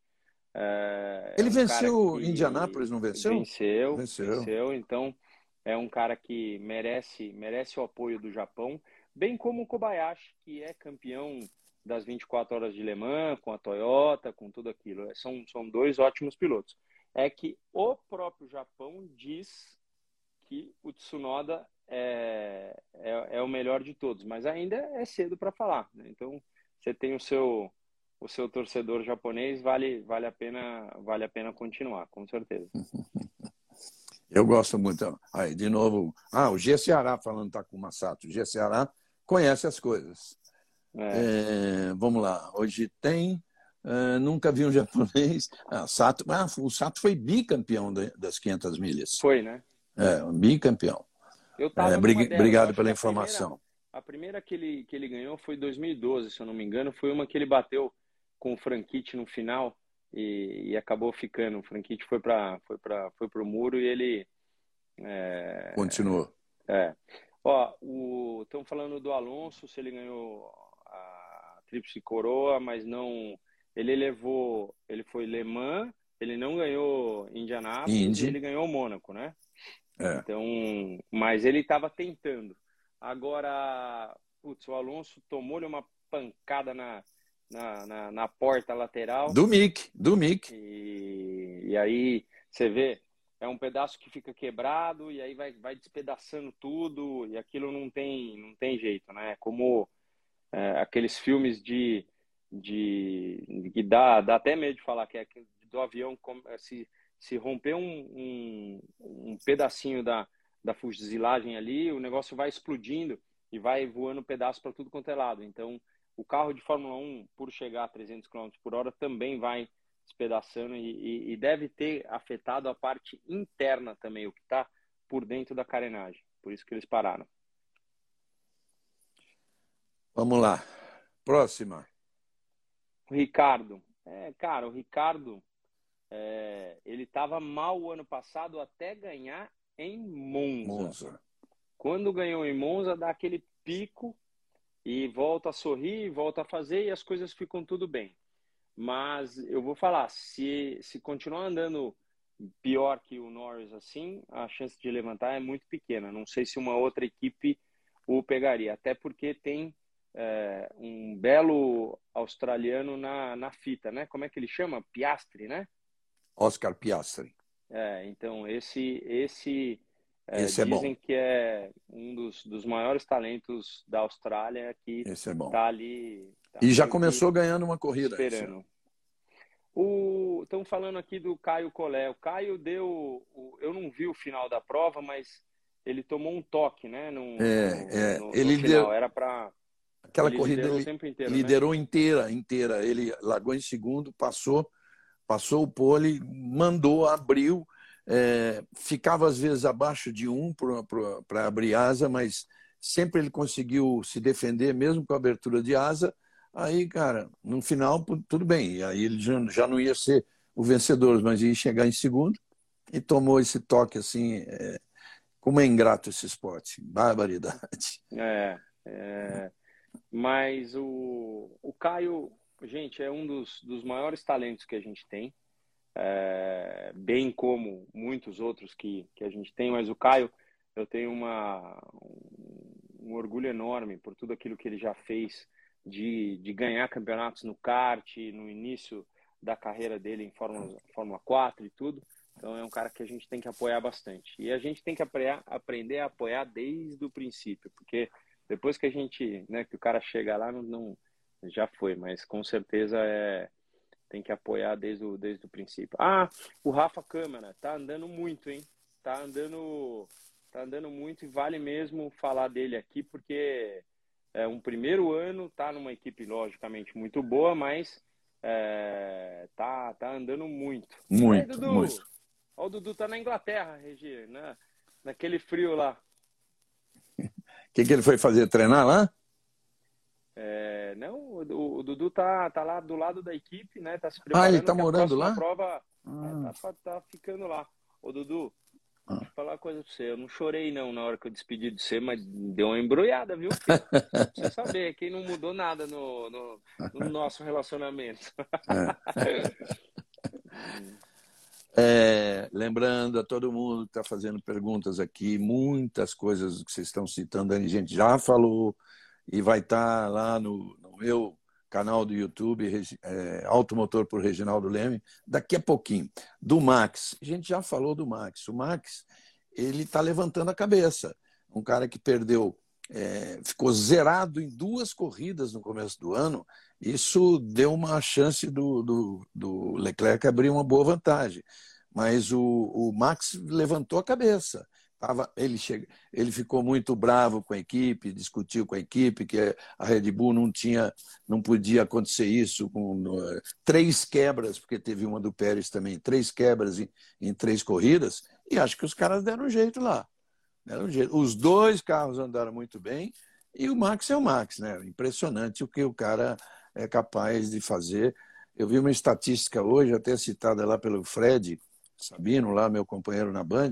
É, 0.53 1.35
Ele 1.37 1.47
é 1.47 1.51
um 1.51 1.53
venceu. 1.53 2.19
Indianápolis, 2.19 2.89
não 2.89 2.99
venceu? 2.99 3.31
Venceu, 3.31 3.95
venceu, 3.95 4.39
venceu. 4.39 4.73
Então, 4.73 5.15
é 5.63 5.77
um 5.77 5.87
cara 5.87 6.17
que 6.17 6.59
merece, 6.59 7.31
merece 7.33 7.79
o 7.79 7.83
apoio 7.83 8.19
do 8.19 8.31
Japão, 8.31 8.81
bem 9.15 9.37
como 9.37 9.61
o 9.61 9.67
Kobayashi, 9.67 10.33
que 10.43 10.61
é 10.61 10.73
campeão 10.73 11.39
das 11.87 12.05
24 12.05 12.55
horas 12.55 12.73
de 12.73 12.83
Le 12.83 12.93
Mans, 12.93 13.39
com 13.39 13.51
a 13.51 13.57
Toyota, 13.57 14.33
com 14.33 14.51
tudo 14.51 14.69
aquilo. 14.69 15.09
São, 15.15 15.43
são 15.47 15.67
dois 15.67 15.97
ótimos 15.97 16.35
pilotos. 16.35 16.77
É 17.15 17.29
que 17.29 17.57
o 17.73 17.95
próprio 17.95 18.47
Japão 18.47 19.07
diz 19.15 19.77
que 20.47 20.73
o 20.83 20.91
Tsunoda 20.93 21.65
é, 21.87 22.79
é, 22.95 23.37
é, 23.37 23.41
o 23.41 23.47
melhor 23.47 23.81
de 23.81 23.93
todos, 23.93 24.23
mas 24.23 24.45
ainda 24.45 24.75
é 24.75 25.05
cedo 25.05 25.37
para 25.37 25.51
falar. 25.51 25.89
Né? 25.93 26.05
Então, 26.09 26.41
você 26.79 26.93
tem 26.93 27.15
o 27.15 27.19
seu 27.19 27.71
o 28.19 28.27
seu 28.27 28.49
torcedor 28.49 29.03
japonês, 29.03 29.61
vale 29.61 30.01
vale 30.01 30.25
a 30.25 30.31
pena 30.31 30.91
vale 31.03 31.23
a 31.23 31.29
pena 31.29 31.53
continuar, 31.53 32.07
com 32.07 32.27
certeza. 32.27 32.69
Eu 34.29 34.45
gosto 34.45 34.77
muito. 34.77 35.17
Aí, 35.33 35.55
de 35.55 35.69
novo, 35.69 36.13
ah, 36.33 36.49
o 36.49 36.57
G 36.57 36.77
Ceará 36.77 37.17
falando 37.17 37.51
Takuma 37.51 37.91
Sato. 37.93 38.27
O 38.27 38.29
G 38.29 38.45
Ceará 38.45 38.91
conhece 39.25 39.65
as 39.65 39.79
coisas. 39.79 40.37
É. 40.97 41.89
É, 41.89 41.93
vamos 41.95 42.21
lá, 42.21 42.51
hoje 42.55 42.91
tem. 42.99 43.41
Uh, 43.83 44.19
nunca 44.19 44.51
vi 44.51 44.65
um 44.65 44.71
japonês. 44.73 45.49
Ah, 45.67 45.87
Sato, 45.87 46.25
ah, 46.29 46.45
o 46.57 46.69
Sato 46.69 46.99
foi 46.99 47.15
bicampeão 47.15 47.93
das 47.93 48.39
500 48.39 48.79
milhas. 48.79 49.17
Foi, 49.19 49.41
né? 49.41 49.61
É, 49.95 50.21
bicampeão. 50.33 51.05
Eu 51.57 51.69
tava 51.69 51.95
é, 51.95 51.99
delas, 51.99 52.31
obrigado 52.31 52.73
pela 52.73 52.91
informação. 52.91 53.59
A 53.91 54.01
primeira, 54.01 54.39
a 54.39 54.41
primeira, 54.41 54.41
que, 54.41 54.53
ele, 54.53 54.83
que 54.83 54.95
ele 54.95 55.07
ganhou 55.07 55.37
foi 55.37 55.55
em 55.55 55.59
2012, 55.59 56.31
se 56.31 56.39
eu 56.39 56.45
não 56.45 56.53
me 56.53 56.63
engano. 56.63 56.91
Foi 56.91 57.11
uma 57.11 57.25
que 57.25 57.37
ele 57.37 57.45
bateu 57.45 57.91
com 58.39 58.53
o 58.53 58.57
Franchitti 58.57 59.15
no 59.15 59.25
final 59.25 59.75
e, 60.13 60.71
e 60.71 60.77
acabou 60.77 61.11
ficando. 61.13 61.59
O 61.59 61.63
Franchitti 61.63 62.05
foi 62.05 62.19
para 62.19 62.59
foi 62.67 62.77
foi 63.29 63.41
o 63.41 63.45
muro 63.45 63.79
e 63.79 63.87
ele. 63.87 64.27
É, 64.99 65.73
Continuou. 65.75 66.31
É. 66.67 66.95
Ó, 67.43 67.73
estão 68.43 68.65
falando 68.65 68.99
do 68.99 69.11
Alonso, 69.11 69.67
se 69.67 69.79
ele 69.79 69.91
ganhou 69.91 70.51
Tríplice 71.67 72.01
Coroa, 72.01 72.59
mas 72.59 72.85
não. 72.85 73.37
Ele 73.75 73.95
levou. 73.95 74.73
Ele 74.89 75.03
foi 75.03 75.25
Le 75.25 75.43
Mans, 75.43 75.91
ele 76.19 76.35
não 76.37 76.57
ganhou 76.57 77.29
Indianápolis, 77.31 77.99
Indy. 77.99 78.27
ele 78.27 78.39
ganhou 78.39 78.67
Mônaco, 78.67 79.13
né? 79.13 79.35
É. 79.99 80.17
Então, 80.17 80.43
mas 81.11 81.45
ele 81.45 81.59
estava 81.59 81.89
tentando. 81.89 82.55
Agora, 82.99 84.15
putz, 84.41 84.67
o 84.67 84.73
Alonso 84.73 85.21
tomou-lhe 85.29 85.65
uma 85.65 85.85
pancada 86.09 86.73
na, 86.73 87.03
na, 87.51 87.85
na, 87.85 88.11
na, 88.11 88.27
porta 88.27 88.73
lateral. 88.73 89.33
Do 89.33 89.47
Mick, 89.47 89.89
do 89.93 90.17
Mick. 90.17 90.53
E, 90.53 91.61
e 91.65 91.77
aí 91.77 92.25
você 92.49 92.69
vê, 92.69 93.01
é 93.39 93.47
um 93.47 93.57
pedaço 93.57 93.99
que 93.99 94.09
fica 94.09 94.33
quebrado 94.33 95.11
e 95.11 95.21
aí 95.21 95.35
vai, 95.35 95.51
vai 95.53 95.75
despedaçando 95.75 96.51
tudo 96.59 97.25
e 97.27 97.37
aquilo 97.37 97.71
não 97.71 97.89
tem, 97.89 98.39
não 98.39 98.55
tem 98.55 98.79
jeito, 98.79 99.11
né? 99.13 99.35
Como 99.39 99.87
é, 100.51 100.79
aqueles 100.79 101.17
filmes 101.17 101.61
de, 101.61 102.05
de 102.51 103.71
que 103.73 103.83
dá, 103.83 104.21
dá 104.21 104.35
até 104.35 104.55
medo 104.55 104.75
de 104.75 104.83
falar 104.83 105.07
que 105.07 105.17
é 105.17 105.27
do 105.69 105.79
avião 105.81 106.17
se 106.57 106.87
se 107.19 107.37
romper 107.37 107.75
um, 107.75 107.81
um, 107.81 108.81
um 108.99 109.37
pedacinho 109.43 110.03
da, 110.03 110.27
da 110.63 110.73
fusilagem 110.73 111.57
ali, 111.57 111.91
o 111.91 111.99
negócio 111.99 112.35
vai 112.35 112.49
explodindo 112.49 113.19
e 113.51 113.59
vai 113.59 113.85
voando 113.85 114.23
pedaço 114.23 114.61
para 114.61 114.73
tudo 114.73 114.89
quanto 114.89 115.09
é 115.09 115.15
lado. 115.15 115.43
Então, 115.43 115.79
o 116.15 116.23
carro 116.23 116.53
de 116.53 116.61
Fórmula 116.61 116.95
1, 116.95 117.27
por 117.35 117.51
chegar 117.51 117.85
a 117.85 117.87
300 117.87 118.27
km 118.27 118.49
por 118.63 118.73
hora, 118.73 118.91
também 118.91 119.39
vai 119.39 119.67
despedaçando 120.03 120.75
e, 120.75 121.31
e 121.31 121.37
deve 121.37 121.67
ter 121.67 122.05
afetado 122.09 122.69
a 122.69 122.75
parte 122.75 123.21
interna 123.27 123.95
também, 123.95 124.27
o 124.27 124.31
que 124.31 124.41
está 124.41 124.67
por 125.07 125.25
dentro 125.25 125.55
da 125.55 125.65
carenagem. 125.65 126.23
Por 126.41 126.51
isso 126.51 126.65
que 126.65 126.73
eles 126.73 126.85
pararam. 126.85 127.27
Vamos 130.17 130.39
lá. 130.39 130.63
Próxima. 131.23 131.87
O 133.07 133.13
Ricardo. 133.13 133.79
É, 134.03 134.33
cara, 134.33 134.67
o 134.67 134.71
Ricardo 134.71 135.43
é, 136.09 136.75
ele 136.83 137.03
estava 137.03 137.39
mal 137.39 137.79
o 137.79 137.91
ano 137.91 138.03
passado 138.03 138.59
até 138.59 138.95
ganhar 138.95 139.47
em 139.77 139.95
Monza. 139.99 140.83
Monza. 140.83 141.21
Quando 141.77 142.11
ganhou 142.11 142.43
em 142.43 142.57
Monza, 142.57 142.97
dá 142.97 143.11
aquele 143.11 143.45
pico 143.63 144.17
e 144.83 145.07
volta 145.07 145.49
a 145.49 145.53
sorrir, 145.53 146.09
volta 146.09 146.41
a 146.41 146.45
fazer 146.45 146.85
e 146.85 146.89
as 146.89 147.03
coisas 147.03 147.31
ficam 147.31 147.63
tudo 147.63 147.87
bem. 147.87 148.15
Mas 148.75 149.37
eu 149.37 149.61
vou 149.61 149.75
falar, 149.75 150.09
se, 150.09 150.79
se 150.81 150.99
continuar 150.99 151.45
andando 151.45 151.95
pior 152.63 152.99
que 153.01 153.19
o 153.19 153.29
Norris 153.29 153.71
assim, 153.71 154.23
a 154.29 154.47
chance 154.47 154.79
de 154.81 154.89
levantar 154.89 155.33
é 155.33 155.39
muito 155.39 155.67
pequena. 155.67 156.11
Não 156.11 156.25
sei 156.25 156.43
se 156.43 156.57
uma 156.57 156.75
outra 156.75 157.05
equipe 157.05 157.59
o 158.07 158.23
pegaria, 158.23 158.73
até 158.73 158.95
porque 158.95 159.35
tem 159.35 159.75
é, 160.19 160.67
um 160.79 161.15
belo 161.15 161.99
australiano 162.11 162.97
na, 162.97 163.35
na 163.35 163.51
fita, 163.51 163.91
né? 163.91 164.07
Como 164.07 164.25
é 164.25 164.29
que 164.29 164.39
ele 164.39 164.47
chama? 164.47 164.83
Piastre, 164.91 165.47
né? 165.47 165.67
Oscar 166.35 166.73
Piastri. 166.73 167.35
É, 167.69 168.05
então 168.07 168.47
esse 168.47 169.03
esse, 169.05 169.79
é, 170.27 170.41
esse 170.41 170.61
é 170.61 170.65
dizem 170.65 170.93
bom. 170.95 170.99
que 171.01 171.13
é 171.13 171.69
um 171.87 172.15
dos, 172.15 172.43
dos 172.45 172.65
maiores 172.65 173.05
talentos 173.05 173.83
da 173.87 173.99
Austrália 173.99 174.75
que 174.83 175.03
esse 175.05 175.29
é 175.29 175.33
bom. 175.35 175.55
ali. 175.55 176.33
Tá 176.51 176.59
e 176.63 176.71
já 176.73 176.87
começou 176.87 177.31
ganhando 177.31 177.63
uma 177.63 177.77
corrida. 177.77 178.15
Esperando. 178.19 178.65
Estão 180.41 180.65
falando 180.65 180.97
aqui 180.97 181.19
do 181.19 181.37
Caio 181.37 181.69
Colé. 181.69 182.09
O 182.09 182.15
Caio 182.15 182.57
deu. 182.57 183.23
O, 183.35 183.57
eu 183.61 183.71
não 183.71 183.91
vi 183.91 184.07
o 184.07 184.13
final 184.13 184.49
da 184.49 184.59
prova, 184.59 184.99
mas 185.03 185.43
ele 185.85 186.01
tomou 186.01 186.33
um 186.33 186.41
toque, 186.41 186.87
né? 186.87 187.11
No, 187.11 187.37
é, 187.39 188.15
é. 188.15 188.17
No, 188.17 188.35
ele 188.35 188.57
no 188.57 188.63
deu. 188.63 188.91
Era 188.91 189.07
para. 189.07 189.51
Aquela 190.03 190.29
ele 190.29 190.37
corrida 190.37 190.61
liderou, 190.63 190.79
ele 190.79 191.09
inteiro, 191.09 191.31
né? 191.31 191.37
liderou 191.37 191.71
né? 191.71 191.77
inteira, 191.77 192.31
inteira. 192.31 192.85
Ele 192.85 193.13
largou 193.21 193.53
em 193.53 193.61
segundo, 193.61 194.11
passou, 194.13 194.69
passou 195.25 195.63
o 195.63 195.67
pole, 195.67 196.19
mandou, 196.25 197.07
abriu. 197.07 197.67
É, 198.07 198.63
ficava 198.73 199.27
às 199.27 199.37
vezes 199.37 199.65
abaixo 199.65 200.11
de 200.11 200.27
um 200.27 200.53
para 201.27 201.45
abrir 201.45 201.75
asa, 201.75 202.07
mas 202.07 202.45
sempre 202.79 203.21
ele 203.21 203.29
conseguiu 203.29 204.01
se 204.03 204.19
defender, 204.19 204.73
mesmo 204.73 205.05
com 205.05 205.13
a 205.13 205.17
abertura 205.17 205.61
de 205.61 205.75
asa. 205.75 206.13
Aí, 206.53 206.87
cara, 206.87 207.29
no 207.43 207.61
final, 207.61 208.03
tudo 208.27 208.45
bem. 208.45 208.81
Aí 208.81 209.03
ele 209.03 209.19
já, 209.19 209.45
já 209.49 209.67
não 209.67 209.79
ia 209.79 209.93
ser 209.93 210.25
o 210.55 210.63
vencedor, 210.63 211.21
mas 211.21 211.41
ia 211.41 211.53
chegar 211.53 211.85
em 211.85 211.91
segundo 211.91 212.39
e 212.91 213.01
tomou 213.01 213.39
esse 213.39 213.59
toque 213.59 213.97
assim. 213.97 214.37
É, 214.47 214.79
como 215.39 215.61
é 215.61 215.65
ingrato 215.65 216.09
esse 216.09 216.25
esporte, 216.25 216.81
barbaridade. 216.81 218.01
É, 218.11 218.57
é 218.85 219.51
mas 220.11 220.75
o, 220.75 221.57
o 221.61 221.73
Caio, 221.73 222.31
gente, 222.63 223.01
é 223.01 223.11
um 223.11 223.25
dos, 223.25 223.61
dos 223.63 223.83
maiores 223.83 224.23
talentos 224.23 224.65
que 224.65 224.75
a 224.75 224.79
gente 224.79 225.05
tem, 225.07 225.33
é, 225.95 226.91
bem 226.95 227.31
como 227.31 227.87
muitos 227.93 228.39
outros 228.39 228.73
que, 228.73 229.09
que 229.15 229.23
a 229.23 229.29
gente 229.29 229.53
tem, 229.53 229.71
mas 229.71 229.89
o 229.89 229.95
Caio, 229.95 230.31
eu 230.75 230.85
tenho 230.85 231.11
uma, 231.11 231.81
um, 232.01 233.09
um 233.09 233.13
orgulho 233.15 233.49
enorme 233.49 233.97
por 233.97 234.15
tudo 234.15 234.33
aquilo 234.33 234.55
que 234.55 234.67
ele 234.67 234.77
já 234.77 234.93
fez 234.93 235.47
de, 235.85 236.37
de 236.37 236.53
ganhar 236.53 236.87
campeonatos 236.87 237.43
no 237.43 237.55
kart, 237.55 238.17
no 238.33 238.49
início 238.49 239.05
da 239.41 239.55
carreira 239.55 239.97
dele 239.97 240.23
em 240.23 240.31
Fórmula, 240.31 240.77
Fórmula 240.93 241.19
4 241.19 241.65
e 241.65 241.69
tudo. 241.69 242.01
Então 242.35 242.55
é 242.55 242.63
um 242.63 242.69
cara 242.69 242.89
que 242.89 243.01
a 243.01 243.05
gente 243.05 243.27
tem 243.27 243.41
que 243.41 243.47
apoiar 243.47 243.79
bastante. 243.79 244.35
E 244.37 244.51
a 244.51 244.59
gente 244.59 244.83
tem 244.83 244.93
que 244.93 245.01
apoiar, 245.01 245.41
aprender 245.45 245.99
a 245.99 246.05
apoiar 246.05 246.43
desde 246.43 247.03
o 247.03 247.09
princípio, 247.09 247.71
porque 247.75 248.09
depois 248.47 248.77
que 248.77 248.85
a 248.85 248.89
gente, 248.89 249.45
né, 249.49 249.63
que 249.63 249.75
o 249.75 249.79
cara 249.79 249.99
chega 250.01 250.37
lá, 250.37 250.51
não, 250.51 250.61
não 250.63 250.97
já 251.43 251.67
foi, 251.67 251.95
mas 251.95 252.25
com 252.25 252.43
certeza 252.43 252.97
é 252.99 253.49
tem 254.09 254.23
que 254.23 254.31
apoiar 254.31 254.75
desde 254.75 255.03
o, 255.03 255.17
desde 255.17 255.45
o 255.45 255.49
princípio. 255.49 255.97
Ah, 255.99 256.29
o 256.63 256.71
Rafa 256.71 257.03
Câmara 257.03 257.53
tá 257.59 257.75
andando 257.75 258.07
muito, 258.07 258.49
hein? 258.49 258.61
Tá 259.03 259.21
andando 259.21 260.07
tá 260.49 260.61
andando 260.61 260.89
muito 260.89 261.25
e 261.25 261.27
vale 261.27 261.59
mesmo 261.59 262.09
falar 262.11 262.47
dele 262.47 262.77
aqui 262.77 263.03
porque 263.03 263.83
é 264.33 264.47
um 264.47 264.61
primeiro 264.61 265.11
ano, 265.11 265.49
tá 265.49 265.73
numa 265.73 265.91
equipe 265.91 266.25
logicamente 266.25 266.97
muito 266.97 267.21
boa, 267.21 267.53
mas 267.53 268.01
é, 268.41 269.49
tá 269.57 269.93
tá 269.95 270.09
andando 270.09 270.47
muito. 270.47 270.95
Muito, 271.09 271.47
Dudu, 271.47 271.73
muito. 271.73 272.07
Ó, 272.55 272.67
o 272.67 272.69
Dudu 272.69 272.95
tá 272.95 273.09
na 273.09 273.17
Inglaterra, 273.17 273.75
Regi, 273.75 274.25
né? 274.27 274.55
naquele 275.07 275.39
frio 275.39 275.75
lá. 275.75 275.97
O 277.77 277.79
que, 277.79 277.85
que 277.85 277.93
ele 277.93 278.01
foi 278.01 278.17
fazer? 278.17 278.47
Treinar 278.47 278.87
lá? 278.87 279.07
É, 280.35 280.95
não, 280.95 281.13
o, 281.13 281.77
o, 281.77 281.83
Dudu 281.83 282.09
tá, 282.09 282.49
tá 282.49 282.63
lá 282.63 282.79
do 282.79 282.95
lado 282.95 283.21
da 283.21 283.35
equipe, 283.35 283.79
né? 283.79 283.99
Tá 283.99 284.09
se 284.09 284.19
preparando. 284.19 284.45
Ah, 284.45 284.49
ele 284.51 284.65
tá 284.65 284.73
morando 284.73 285.13
lá? 285.13 285.35
prova 285.35 285.79
ah. 286.03 286.49
é, 286.49 286.59
tá, 286.59 286.73
tá, 286.83 287.01
ficando 287.11 287.45
lá. 287.45 287.67
Ô, 288.01 288.11
Dudu, 288.11 288.51
ah. 289.05 289.17
Vou 289.17 289.25
falar 289.35 289.51
uma 289.51 289.57
coisa 289.59 289.83
pra 289.83 289.93
você. 289.93 290.09
Eu 290.09 290.17
não 290.17 290.27
chorei, 290.27 290.71
não, 290.71 290.91
na 290.91 291.03
hora 291.03 291.19
que 291.19 291.27
eu 291.27 291.31
despedi 291.31 291.69
de 291.69 291.79
você, 291.79 291.99
mas 291.99 292.19
deu 292.25 292.69
uma 292.69 292.79
embrulhada, 292.79 293.37
viu, 293.37 293.49
pra 293.63 293.77
você 294.35 294.49
saber, 294.49 294.95
quem 294.95 295.11
não 295.11 295.23
mudou 295.23 295.53
nada 295.53 295.85
no, 295.85 296.31
no, 296.31 296.59
no 296.95 297.09
nosso 297.09 297.43
relacionamento. 297.43 298.33
É. 299.15 300.97
É, 301.79 302.49
lembrando 302.51 303.19
a 303.19 303.23
todo 303.23 303.51
mundo 303.53 303.83
que 303.85 303.91
está 303.91 304.03
fazendo 304.03 304.41
perguntas 304.41 304.99
aqui, 304.99 305.37
muitas 305.37 306.11
coisas 306.11 306.63
que 306.63 306.71
vocês 306.71 306.87
estão 306.87 307.05
citando, 307.05 307.53
a 307.53 307.59
gente 307.59 307.93
já 307.93 308.17
falou 308.17 308.75
e 309.31 309.43
vai 309.43 309.59
estar 309.59 310.05
tá 310.05 310.09
lá 310.09 310.39
no, 310.39 310.75
no, 310.79 310.97
meu 310.97 311.37
canal 311.69 312.03
do 312.03 312.15
YouTube, 312.15 312.81
é, 313.03 313.43
Automotor 313.45 314.07
por 314.07 314.21
Reginaldo 314.23 314.67
Leme, 314.67 315.03
daqui 315.25 315.55
a 315.55 315.59
pouquinho. 315.59 316.09
Do 316.41 316.59
Max, 316.59 317.15
a 317.21 317.25
gente 317.25 317.47
já 317.47 317.61
falou 317.61 317.93
do 317.93 318.07
Max. 318.07 318.47
O 318.47 318.53
Max, 318.53 319.05
ele 319.51 319.83
está 319.83 320.01
levantando 320.01 320.49
a 320.49 320.55
cabeça. 320.55 321.15
Um 321.53 321.61
cara 321.61 321.87
que 321.87 321.99
perdeu, 321.99 322.57
é, 322.89 323.39
ficou 323.43 323.71
zerado 323.71 324.41
em 324.41 324.49
duas 324.49 324.95
corridas 324.95 325.53
no 325.53 325.61
começo 325.61 325.99
do 325.99 326.15
ano, 326.15 326.43
isso 326.79 327.39
deu 327.39 327.73
uma 327.73 327.99
chance 328.01 328.49
do, 328.49 328.83
do, 328.83 329.27
do 329.33 329.75
Leclerc 329.77 330.27
abrir 330.27 330.49
uma 330.49 330.63
boa 330.63 330.83
vantagem. 330.83 331.43
Mas 331.93 332.31
o, 332.31 332.41
o 332.41 332.91
Max 332.93 333.33
levantou 333.33 333.97
a 333.97 334.03
cabeça. 334.03 334.67
Tava, 334.99 335.31
ele, 335.37 335.59
chega, 335.59 335.87
ele 336.11 336.31
ficou 336.31 336.63
muito 336.63 336.95
bravo 336.95 337.43
com 337.43 337.53
a 337.53 337.57
equipe, 337.57 338.11
discutiu 338.11 338.65
com 338.65 338.73
a 338.73 338.79
equipe 338.79 339.27
que 339.27 339.55
a 339.77 339.85
Red 339.85 340.11
Bull 340.11 340.33
não 340.33 340.51
tinha, 340.51 340.91
não 341.27 341.39
podia 341.39 341.83
acontecer 341.83 342.25
isso 342.25 342.67
com 342.69 342.95
no, 342.95 343.19
três 343.63 344.03
quebras, 344.03 344.57
porque 344.57 344.79
teve 344.79 345.05
uma 345.05 345.19
do 345.19 345.31
Pérez 345.31 345.69
também, 345.69 345.99
três 345.99 346.31
quebras 346.31 346.79
em, 346.79 346.89
em 347.21 347.31
três 347.31 347.61
corridas, 347.61 348.23
e 348.49 348.57
acho 348.57 348.75
que 348.75 348.85
os 348.85 348.93
caras 348.95 349.23
deram 349.23 349.45
um 349.45 349.49
jeito 349.49 349.79
lá. 349.79 350.07
Deram 350.65 350.85
um 350.85 350.89
jeito. 350.89 351.15
Os 351.15 351.35
dois 351.35 351.79
carros 351.79 352.17
andaram 352.17 352.51
muito 352.51 352.79
bem, 352.79 353.13
e 353.53 353.69
o 353.69 353.75
Max 353.75 354.09
é 354.09 354.17
o 354.17 354.21
Max, 354.21 354.57
né? 354.57 354.83
Impressionante 354.83 355.63
o 355.63 355.67
que 355.67 355.83
o 355.83 355.93
cara 355.93 356.35
é 356.77 356.87
capaz 356.87 357.49
de 357.49 357.59
fazer. 357.59 358.15
Eu 358.55 358.67
vi 358.67 358.79
uma 358.79 358.91
estatística 358.91 359.61
hoje, 359.61 359.93
até 359.93 360.15
citada 360.15 360.65
lá 360.65 360.77
pelo 360.77 361.03
Fred 361.03 361.59
Sabino, 361.97 362.51
lá 362.51 362.69
meu 362.69 362.85
companheiro 362.85 363.31
na 363.31 363.43
Band, 363.43 363.71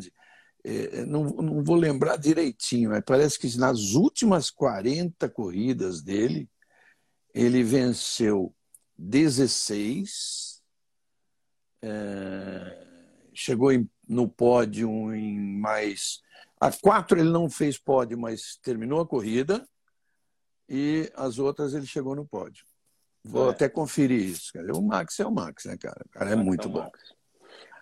é, 0.63 1.05
não, 1.05 1.25
não 1.25 1.63
vou 1.63 1.75
lembrar 1.75 2.17
direitinho, 2.17 2.89
mas 2.89 3.03
parece 3.05 3.37
que 3.37 3.55
nas 3.57 3.93
últimas 3.93 4.49
40 4.49 5.29
corridas 5.29 6.01
dele, 6.01 6.49
ele 7.33 7.63
venceu 7.63 8.53
16, 8.97 10.63
é, 11.83 12.87
chegou 13.33 13.71
em, 13.71 13.87
no 14.07 14.27
pódio 14.27 15.13
em 15.13 15.39
mais. 15.39 16.21
A 16.59 16.71
quatro 16.71 17.19
ele 17.19 17.29
não 17.29 17.47
fez 17.47 17.77
pódio, 17.77 18.17
mas 18.17 18.57
terminou 18.63 18.99
a 18.99 19.07
corrida, 19.07 19.67
e 20.67 21.11
as 21.15 21.37
outras 21.37 21.75
ele 21.75 21.85
chegou 21.85 22.15
no 22.15 22.25
pódio. 22.25 22.65
Vou 23.27 23.47
é. 23.47 23.51
até 23.51 23.67
conferir 23.67 24.21
isso. 24.21 24.53
Cara. 24.53 24.73
O 24.73 24.81
Max 24.81 25.19
é 25.19 25.25
o 25.25 25.31
Max, 25.31 25.65
né, 25.65 25.75
cara? 25.77 26.01
O 26.05 26.09
cara 26.09 26.31
é 26.31 26.35
muito 26.35 26.67
é 26.67 26.71
bom. 26.71 26.91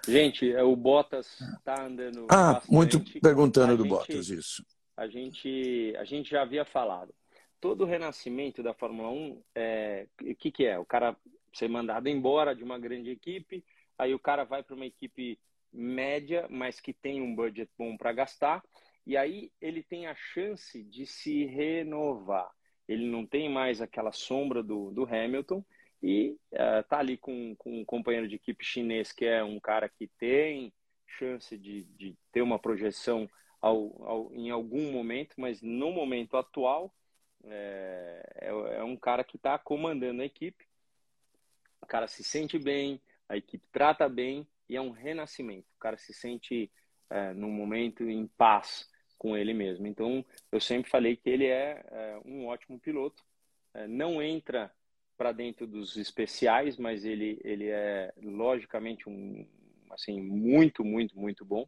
Gente, 0.07 0.51
é, 0.51 0.63
o 0.63 0.75
Bottas 0.75 1.39
está 1.39 1.83
andando. 1.83 2.27
Ah, 2.29 2.53
bastante. 2.53 2.71
muito 2.71 3.21
perguntando 3.21 3.73
a 3.73 3.75
do 3.75 3.83
gente, 3.83 3.89
Bottas, 3.91 4.29
isso. 4.29 4.65
A 4.95 5.07
gente, 5.07 5.93
a 5.97 6.03
gente 6.03 6.29
já 6.29 6.41
havia 6.41 6.65
falado. 6.65 7.13
Todo 7.59 7.83
o 7.83 7.87
renascimento 7.87 8.61
da 8.61 8.73
Fórmula 8.73 9.09
1, 9.09 9.43
é, 9.55 10.07
o 10.21 10.35
que, 10.35 10.51
que 10.51 10.65
é? 10.65 10.77
O 10.77 10.85
cara 10.85 11.15
ser 11.53 11.69
mandado 11.69 12.09
embora 12.09 12.55
de 12.55 12.63
uma 12.63 12.79
grande 12.79 13.11
equipe, 13.11 13.63
aí 13.97 14.13
o 14.13 14.19
cara 14.19 14.43
vai 14.43 14.63
para 14.63 14.75
uma 14.75 14.85
equipe 14.85 15.39
média, 15.71 16.47
mas 16.49 16.79
que 16.79 16.93
tem 16.93 17.21
um 17.21 17.33
budget 17.33 17.71
bom 17.77 17.95
para 17.95 18.11
gastar, 18.11 18.63
e 19.05 19.15
aí 19.15 19.51
ele 19.61 19.83
tem 19.83 20.07
a 20.07 20.15
chance 20.15 20.83
de 20.83 21.05
se 21.05 21.45
renovar. 21.45 22.49
Ele 22.87 23.05
não 23.05 23.25
tem 23.25 23.49
mais 23.49 23.81
aquela 23.81 24.11
sombra 24.11 24.61
do, 24.61 24.91
do 24.91 25.03
Hamilton, 25.03 25.63
e 26.03 26.37
uh, 26.51 26.83
tá 26.89 26.99
ali 26.99 27.17
com, 27.17 27.55
com 27.55 27.79
um 27.79 27.85
companheiro 27.85 28.27
de 28.27 28.35
equipe 28.35 28.65
chinês 28.65 29.13
que 29.13 29.25
é 29.25 29.41
um 29.41 29.57
cara 29.57 29.87
que 29.87 30.05
tem 30.19 30.73
chance 31.07 31.57
de, 31.57 31.85
de 31.85 32.13
ter 32.29 32.41
uma 32.41 32.59
projeção 32.59 33.29
ao, 33.61 34.03
ao, 34.03 34.33
em 34.33 34.49
algum 34.49 34.91
momento, 34.91 35.35
mas 35.37 35.61
no 35.61 35.91
momento 35.91 36.35
atual 36.35 36.93
é, 37.45 38.21
é, 38.41 38.47
é 38.49 38.83
um 38.83 38.97
cara 38.97 39.23
que 39.23 39.37
está 39.37 39.57
comandando 39.57 40.21
a 40.21 40.25
equipe. 40.25 40.65
O 41.81 41.85
cara 41.85 42.07
se 42.07 42.23
sente 42.23 42.59
bem, 42.59 43.01
a 43.29 43.37
equipe 43.37 43.65
trata 43.71 44.09
bem 44.09 44.45
e 44.67 44.75
é 44.75 44.81
um 44.81 44.91
renascimento. 44.91 45.67
O 45.77 45.79
cara 45.79 45.97
se 45.97 46.13
sente 46.13 46.69
é, 47.09 47.33
num 47.33 47.51
momento 47.51 48.03
em 48.03 48.27
paz 48.27 48.89
com 49.23 49.37
ele 49.37 49.53
mesmo. 49.53 49.87
Então, 49.87 50.23
eu 50.51 50.59
sempre 50.59 50.91
falei 50.91 51.15
que 51.15 51.29
ele 51.29 51.45
é, 51.45 51.81
é 51.89 52.21
um 52.25 52.45
ótimo 52.47 52.77
piloto. 52.77 53.23
É, 53.73 53.87
não 53.87 54.21
entra 54.21 54.69
para 55.17 55.31
dentro 55.31 55.65
dos 55.65 55.95
especiais, 55.95 56.77
mas 56.77 57.05
ele, 57.05 57.39
ele 57.41 57.69
é 57.69 58.13
logicamente 58.21 59.07
um 59.07 59.47
assim 59.89 60.19
muito, 60.19 60.83
muito, 60.83 61.17
muito 61.17 61.45
bom. 61.45 61.65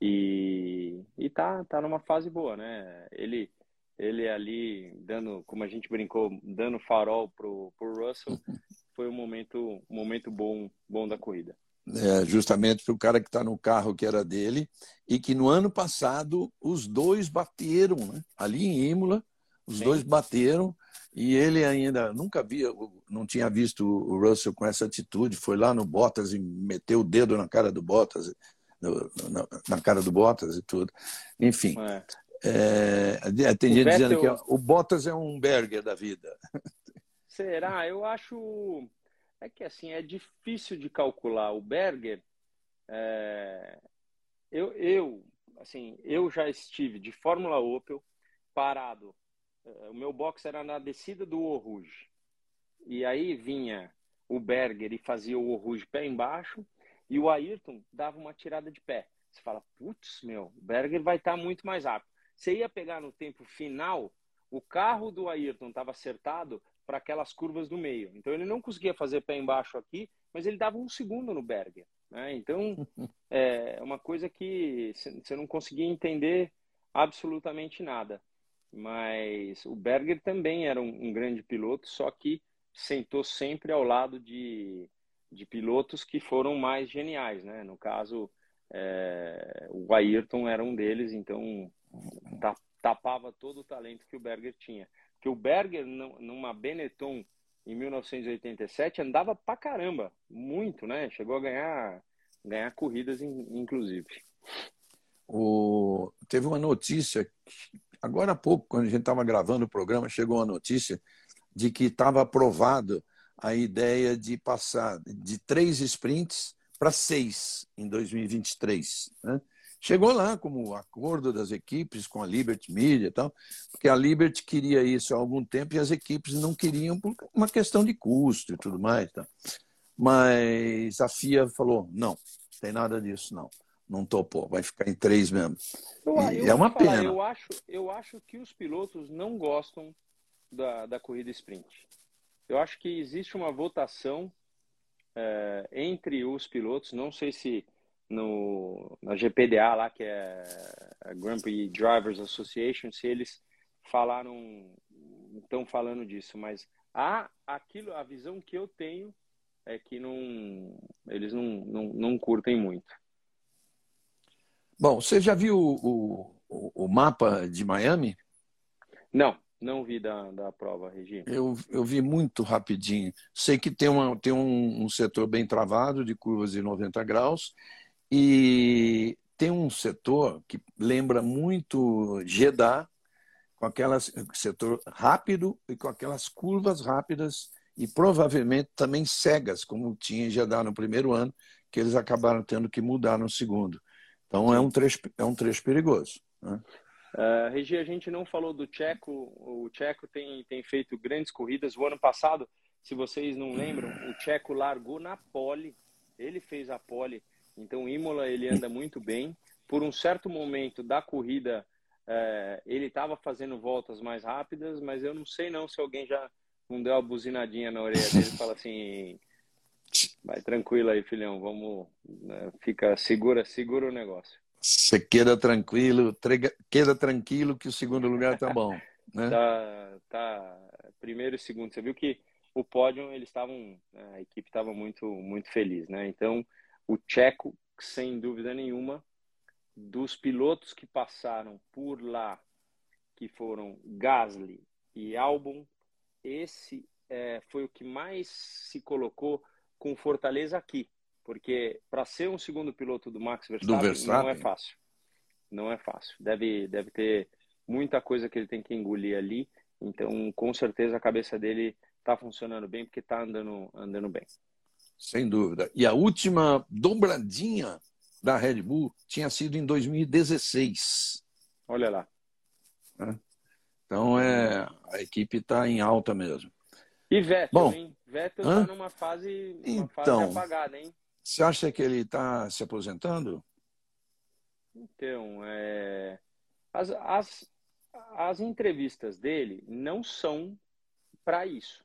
E, 0.00 1.02
e 1.18 1.28
tá, 1.28 1.64
tá 1.64 1.80
numa 1.80 1.98
fase 1.98 2.30
boa, 2.30 2.56
né? 2.56 3.08
Ele 3.10 3.50
ele 3.98 4.28
ali 4.28 4.92
dando, 4.98 5.42
como 5.46 5.64
a 5.64 5.68
gente 5.68 5.88
brincou, 5.88 6.30
dando 6.42 6.78
farol 6.78 7.30
pro, 7.30 7.72
pro 7.78 7.94
Russell, 7.94 8.38
foi 8.94 9.08
um 9.08 9.12
momento, 9.12 9.82
um 9.88 9.94
momento 9.94 10.30
bom, 10.30 10.70
bom 10.86 11.08
da 11.08 11.16
corrida. 11.16 11.56
É, 11.94 12.24
justamente 12.24 12.84
para 12.84 12.94
o 12.94 12.98
cara 12.98 13.20
que 13.20 13.28
está 13.28 13.44
no 13.44 13.56
carro 13.56 13.94
que 13.94 14.04
era 14.04 14.24
dele 14.24 14.68
e 15.08 15.20
que 15.20 15.36
no 15.36 15.48
ano 15.48 15.70
passado 15.70 16.52
os 16.60 16.88
dois 16.88 17.28
bateram, 17.28 17.96
né? 17.96 18.22
ali 18.36 18.66
em 18.66 18.90
Imola, 18.90 19.22
Os 19.66 19.78
Sim. 19.78 19.84
dois 19.84 20.02
bateram 20.02 20.74
e 21.14 21.34
ele 21.34 21.64
ainda 21.64 22.12
nunca 22.12 22.42
via, 22.42 22.68
não 23.08 23.24
tinha 23.24 23.48
visto 23.48 23.86
o 23.86 24.20
Russell 24.20 24.52
com 24.52 24.66
essa 24.66 24.84
atitude. 24.84 25.36
Foi 25.36 25.56
lá 25.56 25.72
no 25.72 25.84
Bottas 25.84 26.32
e 26.32 26.38
meteu 26.38 27.00
o 27.00 27.04
dedo 27.04 27.38
na 27.38 27.48
cara 27.48 27.70
do 27.70 27.80
Bottas, 27.80 28.34
na, 28.80 29.46
na 29.68 29.80
cara 29.80 30.02
do 30.02 30.12
Bottas 30.12 30.56
e 30.56 30.62
tudo. 30.62 30.92
Enfim, 31.40 31.76
é. 31.80 32.04
É, 32.42 33.54
tem 33.54 33.72
o 33.72 33.74
gente 33.74 33.84
Vettel... 33.84 34.08
dizendo 34.08 34.20
que 34.20 34.44
o 34.46 34.58
Bottas 34.58 35.06
é 35.06 35.14
um 35.14 35.40
Berger 35.40 35.82
da 35.82 35.94
vida. 35.94 36.36
Será? 37.28 37.86
Eu 37.86 38.04
acho 38.04 38.88
é 39.40 39.48
que 39.48 39.64
assim 39.64 39.92
é 39.92 40.02
difícil 40.02 40.76
de 40.76 40.88
calcular. 40.88 41.52
O 41.52 41.60
Berger, 41.60 42.22
é... 42.88 43.80
eu, 44.50 44.72
eu, 44.72 45.24
assim, 45.58 45.98
eu 46.02 46.30
já 46.30 46.48
estive 46.48 46.98
de 46.98 47.12
Fórmula 47.12 47.58
Opel 47.58 48.02
parado. 48.54 49.14
É, 49.64 49.88
o 49.90 49.94
meu 49.94 50.12
box 50.12 50.44
era 50.44 50.62
na 50.64 50.78
descida 50.78 51.26
do 51.26 51.56
Rouge. 51.56 52.08
E 52.86 53.04
aí 53.04 53.34
vinha 53.34 53.92
o 54.28 54.40
Berger 54.40 54.92
e 54.92 54.98
fazia 54.98 55.38
o 55.38 55.56
Rouge 55.56 55.86
pé 55.86 56.06
embaixo 56.06 56.64
e 57.08 57.18
o 57.18 57.28
Ayrton 57.28 57.82
dava 57.92 58.18
uma 58.18 58.34
tirada 58.34 58.70
de 58.70 58.80
pé. 58.80 59.08
Você 59.30 59.40
fala, 59.42 59.62
putz, 59.76 60.22
meu, 60.22 60.52
o 60.56 60.62
Berger 60.62 61.02
vai 61.02 61.16
estar 61.16 61.32
tá 61.32 61.36
muito 61.36 61.66
mais 61.66 61.84
rápido. 61.84 62.10
Você 62.34 62.54
ia 62.54 62.68
pegar 62.68 63.00
no 63.00 63.12
tempo 63.12 63.44
final, 63.44 64.12
o 64.50 64.60
carro 64.60 65.10
do 65.10 65.28
Ayrton 65.28 65.68
estava 65.68 65.90
acertado 65.90 66.62
para 66.86 66.98
aquelas 66.98 67.32
curvas 67.32 67.68
do 67.68 67.76
meio. 67.76 68.10
Então 68.14 68.32
ele 68.32 68.44
não 68.44 68.60
conseguia 68.60 68.94
fazer 68.94 69.20
pé 69.22 69.36
embaixo 69.36 69.76
aqui, 69.76 70.08
mas 70.32 70.46
ele 70.46 70.56
dava 70.56 70.78
um 70.78 70.88
segundo 70.88 71.34
no 71.34 71.42
Berger. 71.42 71.86
Né? 72.10 72.34
Então 72.34 72.86
é 73.30 73.82
uma 73.82 73.98
coisa 73.98 74.28
que 74.28 74.92
você 74.94 75.34
não 75.34 75.46
conseguia 75.46 75.86
entender 75.86 76.52
absolutamente 76.94 77.82
nada. 77.82 78.22
Mas 78.72 79.64
o 79.64 79.74
Berger 79.74 80.20
também 80.22 80.66
era 80.66 80.80
um, 80.80 81.08
um 81.08 81.12
grande 81.12 81.42
piloto, 81.42 81.88
só 81.88 82.10
que 82.10 82.42
sentou 82.72 83.24
sempre 83.24 83.72
ao 83.72 83.82
lado 83.82 84.20
de, 84.20 84.88
de 85.32 85.46
pilotos 85.46 86.04
que 86.04 86.20
foram 86.20 86.56
mais 86.56 86.90
geniais, 86.90 87.42
né? 87.42 87.64
No 87.64 87.76
caso, 87.78 88.30
é, 88.72 89.68
o 89.70 89.94
Ayrton 89.94 90.48
era 90.48 90.62
um 90.62 90.74
deles, 90.74 91.12
então 91.12 91.70
tapava 92.82 93.32
todo 93.32 93.60
o 93.60 93.64
talento 93.64 94.06
que 94.06 94.16
o 94.16 94.20
Berger 94.20 94.54
tinha. 94.58 94.88
Que 95.26 95.30
o 95.30 95.34
Berger, 95.34 95.84
numa 95.84 96.54
Benetton 96.54 97.24
em 97.66 97.74
1987, 97.74 99.02
andava 99.02 99.34
pra 99.34 99.56
caramba, 99.56 100.12
muito, 100.30 100.86
né? 100.86 101.10
Chegou 101.10 101.36
a 101.36 101.40
ganhar, 101.40 102.00
ganhar 102.44 102.70
corridas, 102.76 103.20
inclusive. 103.20 104.06
O... 105.26 106.12
Teve 106.28 106.46
uma 106.46 106.60
notícia, 106.60 107.28
agora 108.00 108.30
há 108.30 108.36
pouco, 108.36 108.68
quando 108.68 108.86
a 108.86 108.88
gente 108.88 109.00
estava 109.00 109.24
gravando 109.24 109.64
o 109.64 109.68
programa, 109.68 110.08
chegou 110.08 110.36
uma 110.36 110.46
notícia 110.46 111.02
de 111.52 111.72
que 111.72 111.86
estava 111.86 112.22
aprovado 112.22 113.04
a 113.36 113.52
ideia 113.52 114.16
de 114.16 114.38
passar 114.38 115.00
de 115.04 115.40
três 115.40 115.80
sprints 115.80 116.54
para 116.78 116.92
seis 116.92 117.66
em 117.76 117.88
2023. 117.88 119.10
Né? 119.24 119.40
Chegou 119.86 120.12
lá 120.12 120.36
como 120.36 120.74
acordo 120.74 121.32
das 121.32 121.52
equipes 121.52 122.08
com 122.08 122.20
a 122.20 122.26
Liberty 122.26 122.72
Media 122.72 123.06
e 123.06 123.10
tal, 123.12 123.32
porque 123.70 123.88
a 123.88 123.94
Liberty 123.94 124.42
queria 124.42 124.82
isso 124.82 125.14
há 125.14 125.16
algum 125.16 125.44
tempo 125.44 125.76
e 125.76 125.78
as 125.78 125.92
equipes 125.92 126.34
não 126.34 126.52
queriam 126.52 126.98
por 126.98 127.14
uma 127.32 127.48
questão 127.48 127.84
de 127.84 127.94
custo 127.94 128.54
e 128.54 128.56
tudo 128.56 128.80
mais. 128.80 129.12
Tá? 129.12 129.24
Mas 129.96 131.00
a 131.00 131.08
FIA 131.08 131.48
falou, 131.50 131.88
não, 131.92 132.18
tem 132.60 132.72
nada 132.72 133.00
disso 133.00 133.32
não. 133.32 133.48
Não 133.88 134.04
topou, 134.04 134.48
vai 134.48 134.60
ficar 134.60 134.88
em 134.88 134.94
três 134.96 135.30
mesmo. 135.30 135.56
Eu, 136.04 136.16
eu 136.16 136.46
é 136.48 136.54
uma 136.54 136.68
falar, 136.68 136.90
pena. 136.90 137.04
Eu 137.04 137.22
acho, 137.22 137.48
eu 137.68 137.88
acho 137.88 138.20
que 138.26 138.38
os 138.38 138.52
pilotos 138.52 139.08
não 139.08 139.38
gostam 139.38 139.94
da, 140.50 140.86
da 140.86 140.98
corrida 140.98 141.30
sprint. 141.30 141.86
Eu 142.48 142.58
acho 142.58 142.76
que 142.80 142.98
existe 142.98 143.36
uma 143.36 143.52
votação 143.52 144.32
é, 145.14 145.68
entre 145.70 146.24
os 146.24 146.44
pilotos, 146.48 146.92
não 146.92 147.12
sei 147.12 147.30
se 147.30 147.64
no, 148.08 148.98
na 149.02 149.16
GPDA 149.16 149.74
lá, 149.74 149.90
que 149.90 150.02
é 150.02 150.42
a 151.02 151.14
Grand 151.14 151.40
Prix 151.40 151.72
Drivers 151.72 152.20
Association, 152.20 152.92
se 152.92 153.06
eles 153.06 153.42
falaram, 153.90 154.74
estão 155.42 155.66
falando 155.66 156.04
disso, 156.04 156.38
mas 156.38 156.66
a, 156.94 157.28
aquilo, 157.46 157.92
a 157.94 158.02
visão 158.02 158.40
que 158.40 158.56
eu 158.56 158.66
tenho 158.66 159.14
é 159.64 159.78
que 159.78 159.98
não, 159.98 160.78
eles 161.08 161.32
não, 161.32 161.42
não, 161.42 161.82
não 161.92 162.18
curtem 162.18 162.58
muito. 162.58 162.94
Bom, 164.78 165.00
você 165.00 165.20
já 165.20 165.34
viu 165.34 165.58
o, 165.58 166.36
o, 166.48 166.84
o 166.84 166.88
mapa 166.88 167.48
de 167.48 167.64
Miami? 167.64 168.16
Não, 169.12 169.36
não 169.60 169.82
vi 169.82 169.98
da, 169.98 170.30
da 170.32 170.52
prova, 170.52 170.90
Regi. 170.90 171.24
Eu, 171.26 171.56
eu 171.70 171.82
vi 171.82 172.02
muito 172.02 172.42
rapidinho. 172.42 173.12
Sei 173.34 173.58
que 173.58 173.70
tem, 173.70 173.88
uma, 173.88 174.16
tem 174.18 174.32
um, 174.32 174.84
um 174.84 174.88
setor 174.88 175.26
bem 175.26 175.46
travado, 175.46 176.04
de 176.04 176.14
curvas 176.14 176.52
de 176.52 176.62
90 176.62 177.02
graus, 177.04 177.54
e 178.10 179.18
tem 179.36 179.50
um 179.50 179.68
setor 179.68 180.42
que 180.46 180.60
lembra 180.78 181.22
muito 181.22 182.22
Jeddah, 182.24 182.88
com 183.56 183.66
aquelas 183.66 184.12
setor 184.34 184.80
rápido 184.86 185.58
e 185.68 185.76
com 185.76 185.88
aquelas 185.88 186.28
curvas 186.28 186.84
rápidas 186.84 187.50
e 187.76 187.86
provavelmente 187.86 188.70
também 188.74 189.04
cegas, 189.04 189.64
como 189.64 189.94
tinha 189.96 190.26
em 190.26 190.30
Jeddah 190.30 190.64
no 190.64 190.74
primeiro 190.74 191.12
ano, 191.12 191.34
que 191.70 191.80
eles 191.80 191.94
acabaram 191.94 192.42
tendo 192.42 192.70
que 192.70 192.80
mudar 192.80 193.18
no 193.18 193.28
segundo. 193.28 193.80
Então 194.26 194.52
é 194.52 194.60
um 194.60 194.70
trecho, 194.70 194.98
é 195.18 195.24
um 195.24 195.34
trecho 195.34 195.62
perigoso. 195.62 196.20
Né? 196.40 196.60
Uh, 197.14 197.50
Regi, 197.52 197.76
a 197.76 197.84
gente 197.84 198.10
não 198.10 198.24
falou 198.24 198.52
do 198.52 198.66
Tcheco. 198.66 199.32
O 199.36 199.68
Tcheco 199.70 200.06
tem, 200.08 200.44
tem 200.44 200.62
feito 200.62 200.98
grandes 200.98 201.30
corridas. 201.30 201.76
O 201.76 201.86
ano 201.86 201.98
passado, 201.98 202.48
se 202.82 202.94
vocês 202.94 203.36
não 203.36 203.52
lembram, 203.52 203.88
o 203.88 204.14
Tcheco 204.18 204.52
largou 204.52 204.98
na 205.00 205.16
pole. 205.32 205.76
Ele 206.18 206.40
fez 206.40 206.70
a 206.70 206.78
pole 206.78 207.22
então, 207.56 207.84
o 207.84 207.88
Imola 207.88 208.28
ele 208.28 208.48
anda 208.48 208.68
muito 208.68 209.00
bem. 209.00 209.36
Por 209.66 209.82
um 209.82 209.90
certo 209.90 210.28
momento 210.28 210.82
da 210.82 211.00
corrida, 211.00 211.66
é, 212.06 212.62
ele 212.66 212.86
estava 212.86 213.16
fazendo 213.16 213.58
voltas 213.58 214.00
mais 214.00 214.22
rápidas, 214.24 214.80
mas 214.80 215.02
eu 215.02 215.14
não 215.14 215.24
sei 215.24 215.50
não 215.50 215.66
se 215.66 215.80
alguém 215.80 216.06
já 216.06 216.30
não 216.68 216.82
deu 216.82 216.92
uma 216.94 217.02
buzinadinha 217.02 217.70
na 217.70 217.82
orelha 217.82 218.08
dele 218.10 218.28
e 218.28 218.36
fala 218.36 218.52
assim, 218.52 219.18
vai 220.24 220.40
tranquilo 220.42 220.90
aí, 220.90 221.02
filhão, 221.02 221.40
vamos, 221.40 221.86
né, 222.04 222.52
fica 222.60 222.96
segura, 222.96 223.44
segura 223.44 223.88
o 223.88 223.92
negócio. 223.92 224.38
Você 224.60 224.98
queda 224.98 225.36
tranquilo, 225.36 226.16
queda 226.70 226.94
tranquilo 226.94 227.56
que 227.56 227.68
o 227.68 227.72
segundo 227.72 228.08
lugar 228.08 228.38
tá 228.38 228.52
bom, 228.52 228.72
né? 229.14 229.30
tá, 229.30 229.98
tá, 230.08 230.58
primeiro 231.00 231.36
e 231.36 231.38
segundo. 231.38 231.72
Você 231.72 231.80
viu 231.80 231.94
que 231.94 232.18
o 232.52 232.64
pódio 232.64 233.12
eles 233.12 233.28
estavam, 233.28 233.78
a 234.14 234.20
equipe 234.20 234.48
estava 234.48 234.72
muito, 234.72 235.06
muito 235.06 235.52
feliz, 235.52 235.88
né? 235.88 236.08
Então 236.08 236.44
o 236.86 236.98
Checo, 237.06 237.56
sem 237.78 238.18
dúvida 238.20 238.54
nenhuma, 238.54 239.04
dos 239.76 240.16
pilotos 240.16 240.72
que 240.72 240.86
passaram 240.86 241.60
por 241.72 242.02
lá, 242.02 242.40
que 243.14 243.28
foram 243.28 243.78
Gasly 243.84 244.66
e 244.94 245.16
Albon, 245.16 245.66
esse 246.24 246.88
é, 247.08 247.40
foi 247.48 247.64
o 247.64 247.68
que 247.68 247.84
mais 247.84 248.28
se 248.28 248.80
colocou 248.80 249.42
com 249.78 249.94
fortaleza 249.94 250.56
aqui. 250.56 250.88
Porque 251.22 251.80
para 251.90 252.04
ser 252.04 252.28
um 252.28 252.38
segundo 252.38 252.72
piloto 252.72 253.10
do 253.10 253.20
Max 253.20 253.48
Verstappen, 253.48 253.76
do 253.76 253.82
Verstappen, 253.82 254.22
não 254.22 254.30
é 254.30 254.36
fácil. 254.36 254.76
Não 255.50 255.72
é 255.72 255.76
fácil. 255.76 256.14
Deve, 256.20 256.68
deve 256.68 256.90
ter 256.90 257.28
muita 257.66 258.00
coisa 258.00 258.28
que 258.28 258.38
ele 258.38 258.46
tem 258.46 258.62
que 258.62 258.74
engolir 258.74 259.16
ali. 259.16 259.48
Então, 259.80 260.32
com 260.32 260.54
certeza, 260.54 260.96
a 260.96 261.00
cabeça 261.00 261.38
dele 261.38 261.76
está 261.98 262.16
funcionando 262.16 262.68
bem, 262.68 262.84
porque 262.84 263.00
está 263.00 263.22
andando, 263.22 263.68
andando 263.74 264.08
bem. 264.08 264.24
Sem 264.98 265.28
dúvida. 265.28 265.70
E 265.74 265.84
a 265.84 265.92
última 265.92 266.64
dobradinha 266.70 267.80
da 268.22 268.36
Red 268.36 268.62
Bull 268.62 268.94
tinha 269.06 269.30
sido 269.30 269.56
em 269.56 269.64
2016. 269.64 271.22
Olha 271.68 271.90
lá. 271.90 272.08
É. 272.98 273.14
Então 273.84 274.18
é 274.18 274.66
a 274.92 275.00
equipe 275.00 275.38
está 275.38 275.68
em 275.68 275.80
alta 275.80 276.14
mesmo. 276.14 276.50
E 277.10 277.20
Vettel, 277.20 277.48
Bom, 277.52 277.72
hein? 277.72 277.96
Vettel 278.04 278.44
está 278.44 278.66
numa 278.66 278.90
fase, 278.90 279.60
uma 279.64 279.84
então, 279.84 280.20
fase 280.20 280.38
apagada, 280.38 280.78
hein? 280.78 280.92
Você 281.22 281.42
acha 281.42 281.70
que 281.70 281.82
ele 281.82 282.00
está 282.00 282.50
se 282.50 282.62
aposentando? 282.62 283.44
Então, 284.74 285.44
é... 285.44 286.18
as, 286.72 286.90
as, 286.90 287.50
as 288.16 288.40
entrevistas 288.40 289.18
dele 289.18 289.62
não 289.68 290.02
são 290.02 290.58
para 291.24 291.46
isso. 291.46 291.84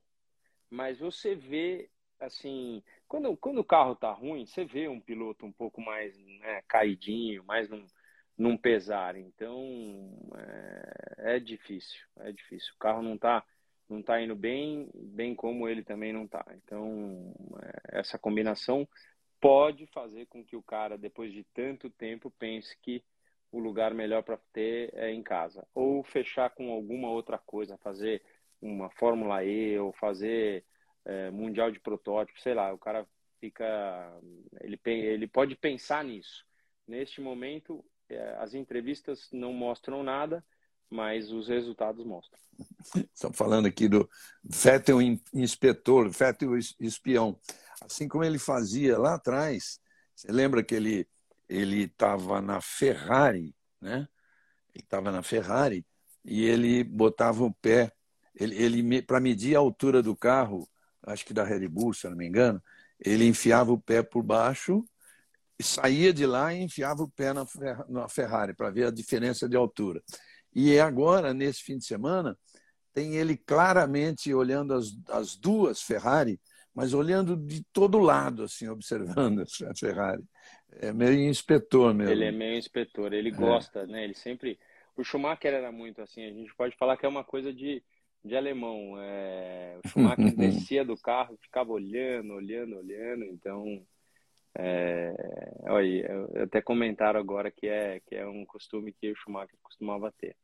Mas 0.70 0.98
você 1.00 1.36
vê, 1.36 1.91
assim, 2.22 2.84
quando, 3.08 3.36
quando 3.38 3.60
o 3.60 3.64
carro 3.64 3.96
tá 3.96 4.12
ruim, 4.12 4.46
você 4.46 4.64
vê 4.64 4.88
um 4.88 5.02
piloto 5.02 5.46
um 5.46 5.52
pouco 5.52 5.82
mais 5.82 6.18
né, 6.18 6.62
caidinho, 6.68 7.44
mais 7.44 7.70
num, 7.70 7.86
num 8.38 8.58
pesar. 8.58 9.16
Então 9.16 10.30
é, 10.38 11.36
é, 11.36 11.40
difícil, 11.40 12.00
é 12.20 12.32
difícil. 12.32 12.74
O 12.76 12.80
carro 12.80 13.02
não 13.02 13.18
tá, 13.18 13.44
não 13.90 14.02
tá 14.02 14.22
indo 14.22 14.36
bem, 14.36 14.90
bem 14.94 15.36
como 15.36 15.68
ele 15.68 15.84
também 15.84 16.14
não 16.14 16.28
tá. 16.28 16.46
Então 16.56 17.34
é, 17.62 18.00
essa 18.00 18.18
combinação 18.18 18.88
pode 19.40 19.88
fazer 19.88 20.28
com 20.28 20.44
que 20.44 20.56
o 20.56 20.62
cara, 20.64 20.98
depois 20.98 21.34
de 21.34 21.44
tanto 21.54 21.90
tempo, 21.90 22.30
pense 22.32 22.78
que 22.80 23.04
o 23.52 23.60
lugar 23.60 23.94
melhor 23.94 24.24
para 24.24 24.38
ter 24.54 24.92
é 24.94 25.12
em 25.12 25.24
casa. 25.24 25.68
Ou 25.74 26.04
fechar 26.04 26.52
com 26.52 26.72
alguma 26.72 27.10
outra 27.10 27.38
coisa, 27.38 27.78
fazer 27.80 28.22
uma 28.62 28.90
Fórmula 28.92 29.44
E 29.44 29.78
ou 29.80 29.92
fazer 29.94 30.64
é, 31.06 31.32
Mundial 31.32 31.72
de 31.72 31.80
Protótipo, 31.80 32.40
sei 32.40 32.54
lá, 32.54 32.74
o 32.74 32.78
cara 32.78 33.08
fica. 33.40 34.20
Ele, 34.62 34.80
ele 34.86 35.28
pode 35.28 35.56
pensar 35.56 36.04
nisso. 36.04 36.46
Neste 36.88 37.22
momento, 37.22 37.84
é, 38.10 38.36
as 38.40 38.54
entrevistas 38.54 39.30
não 39.32 39.54
mostram 39.54 40.04
nada, 40.04 40.44
mas 40.90 41.32
os 41.32 41.48
resultados 41.48 42.06
mostram. 42.06 42.40
Estamos 43.14 43.38
falando 43.38 43.66
aqui 43.66 43.88
do 43.88 44.10
Vettel 44.44 45.02
inspetor, 45.34 46.10
Vettel 46.10 46.58
espião. 46.80 47.40
Assim 47.82 48.08
como 48.08 48.24
ele 48.24 48.38
fazia 48.38 48.98
lá 48.98 49.16
atrás, 49.16 49.80
você 50.16 50.32
lembra 50.32 50.64
que 50.64 50.76
ele 50.76 51.08
ele 51.50 51.84
estava 51.84 52.42
na 52.42 52.62
Ferrari, 52.62 53.54
né? 53.82 54.08
Ele 54.74 54.84
estava 54.84 55.12
na 55.12 55.22
Ferrari 55.22 55.86
e 56.24 56.46
ele 56.46 56.82
botava 56.82 57.44
o 57.44 57.54
pé, 57.54 57.92
ele, 58.34 58.56
ele 58.56 59.02
para 59.02 59.20
medir 59.20 59.56
a 59.56 59.60
altura 59.60 60.02
do 60.02 60.16
carro, 60.16 60.66
acho 61.12 61.26
que 61.26 61.34
da 61.34 61.44
Red 61.44 61.68
Bull, 61.68 61.94
se 61.94 62.08
eu 62.08 62.12
não 62.12 62.18
me 62.18 62.28
engano, 62.28 62.62
ele 63.00 63.26
enfiava 63.28 63.72
o 63.72 63.80
pé 63.80 64.02
por 64.04 64.24
baixo 64.24 64.86
e 65.60 65.64
saía 65.64 66.14
de 66.14 66.26
lá 66.26 66.54
e 66.54 66.62
enfiava 66.62 67.04
o 67.04 67.10
pé 67.10 67.34
na, 67.34 67.46
na 67.88 68.10
Ferrari 68.10 68.54
para 68.54 68.70
ver 68.70 68.88
a 68.88 68.92
diferença 68.92 69.48
de 69.48 69.56
altura. 69.56 70.02
E 70.54 70.80
agora, 70.80 71.34
nesse 71.34 71.64
fim 71.64 71.78
de 71.78 71.86
semana, 71.86 72.38
tem 72.94 73.16
ele 73.16 73.38
claramente 73.38 74.34
olhando 74.34 74.74
as, 74.74 74.88
as 75.10 75.36
duas 75.36 75.82
Ferrari, 75.82 76.40
mas 76.74 76.94
olhando 76.94 77.36
de 77.36 77.64
todo 77.72 78.00
lado, 78.00 78.44
assim, 78.44 78.68
observando 78.68 79.44
a 79.70 79.76
Ferrari. 79.76 80.24
É 80.80 80.92
meio 80.94 81.22
inspetor 81.22 81.94
mesmo. 81.94 82.14
Ele 82.14 82.26
é 82.26 82.32
meio 82.32 82.58
inspetor, 82.58 83.14
ele 83.14 83.30
é. 83.30 83.32
gosta, 83.32 83.86
né? 83.86 84.04
Ele 84.04 84.14
sempre. 84.14 84.58
O 84.96 85.04
Schumacher 85.04 85.54
era 85.54 85.72
muito 85.72 86.02
assim, 86.02 86.24
a 86.26 86.34
gente 86.34 86.54
pode 86.56 86.76
falar 86.76 86.98
que 86.98 87.06
é 87.06 87.10
uma 87.10 87.24
coisa 87.24 87.54
de, 87.54 87.82
de 88.24 88.36
alemão. 88.36 88.96
É... 89.00 89.80
O 89.84 89.88
Schumacher 89.88 90.36
descia 90.36 90.86
do 90.86 90.98
carro, 90.98 91.38
ficava 91.42 91.72
olhando, 91.72 92.34
olhando, 92.34 92.78
olhando, 92.78 93.26
então. 93.26 93.86
É... 94.58 95.14
Olha, 95.64 96.28
até 96.44 96.62
comentaram 96.62 97.20
agora 97.20 97.50
que 97.52 97.68
é, 97.68 98.00
que 98.02 98.16
é 98.16 98.28
um 98.28 98.46
costume 98.46 98.94
que 98.94 99.12
o 99.12 99.16
Schumacher 99.16 99.58
costumava 99.62 100.14
ter. 100.18 100.36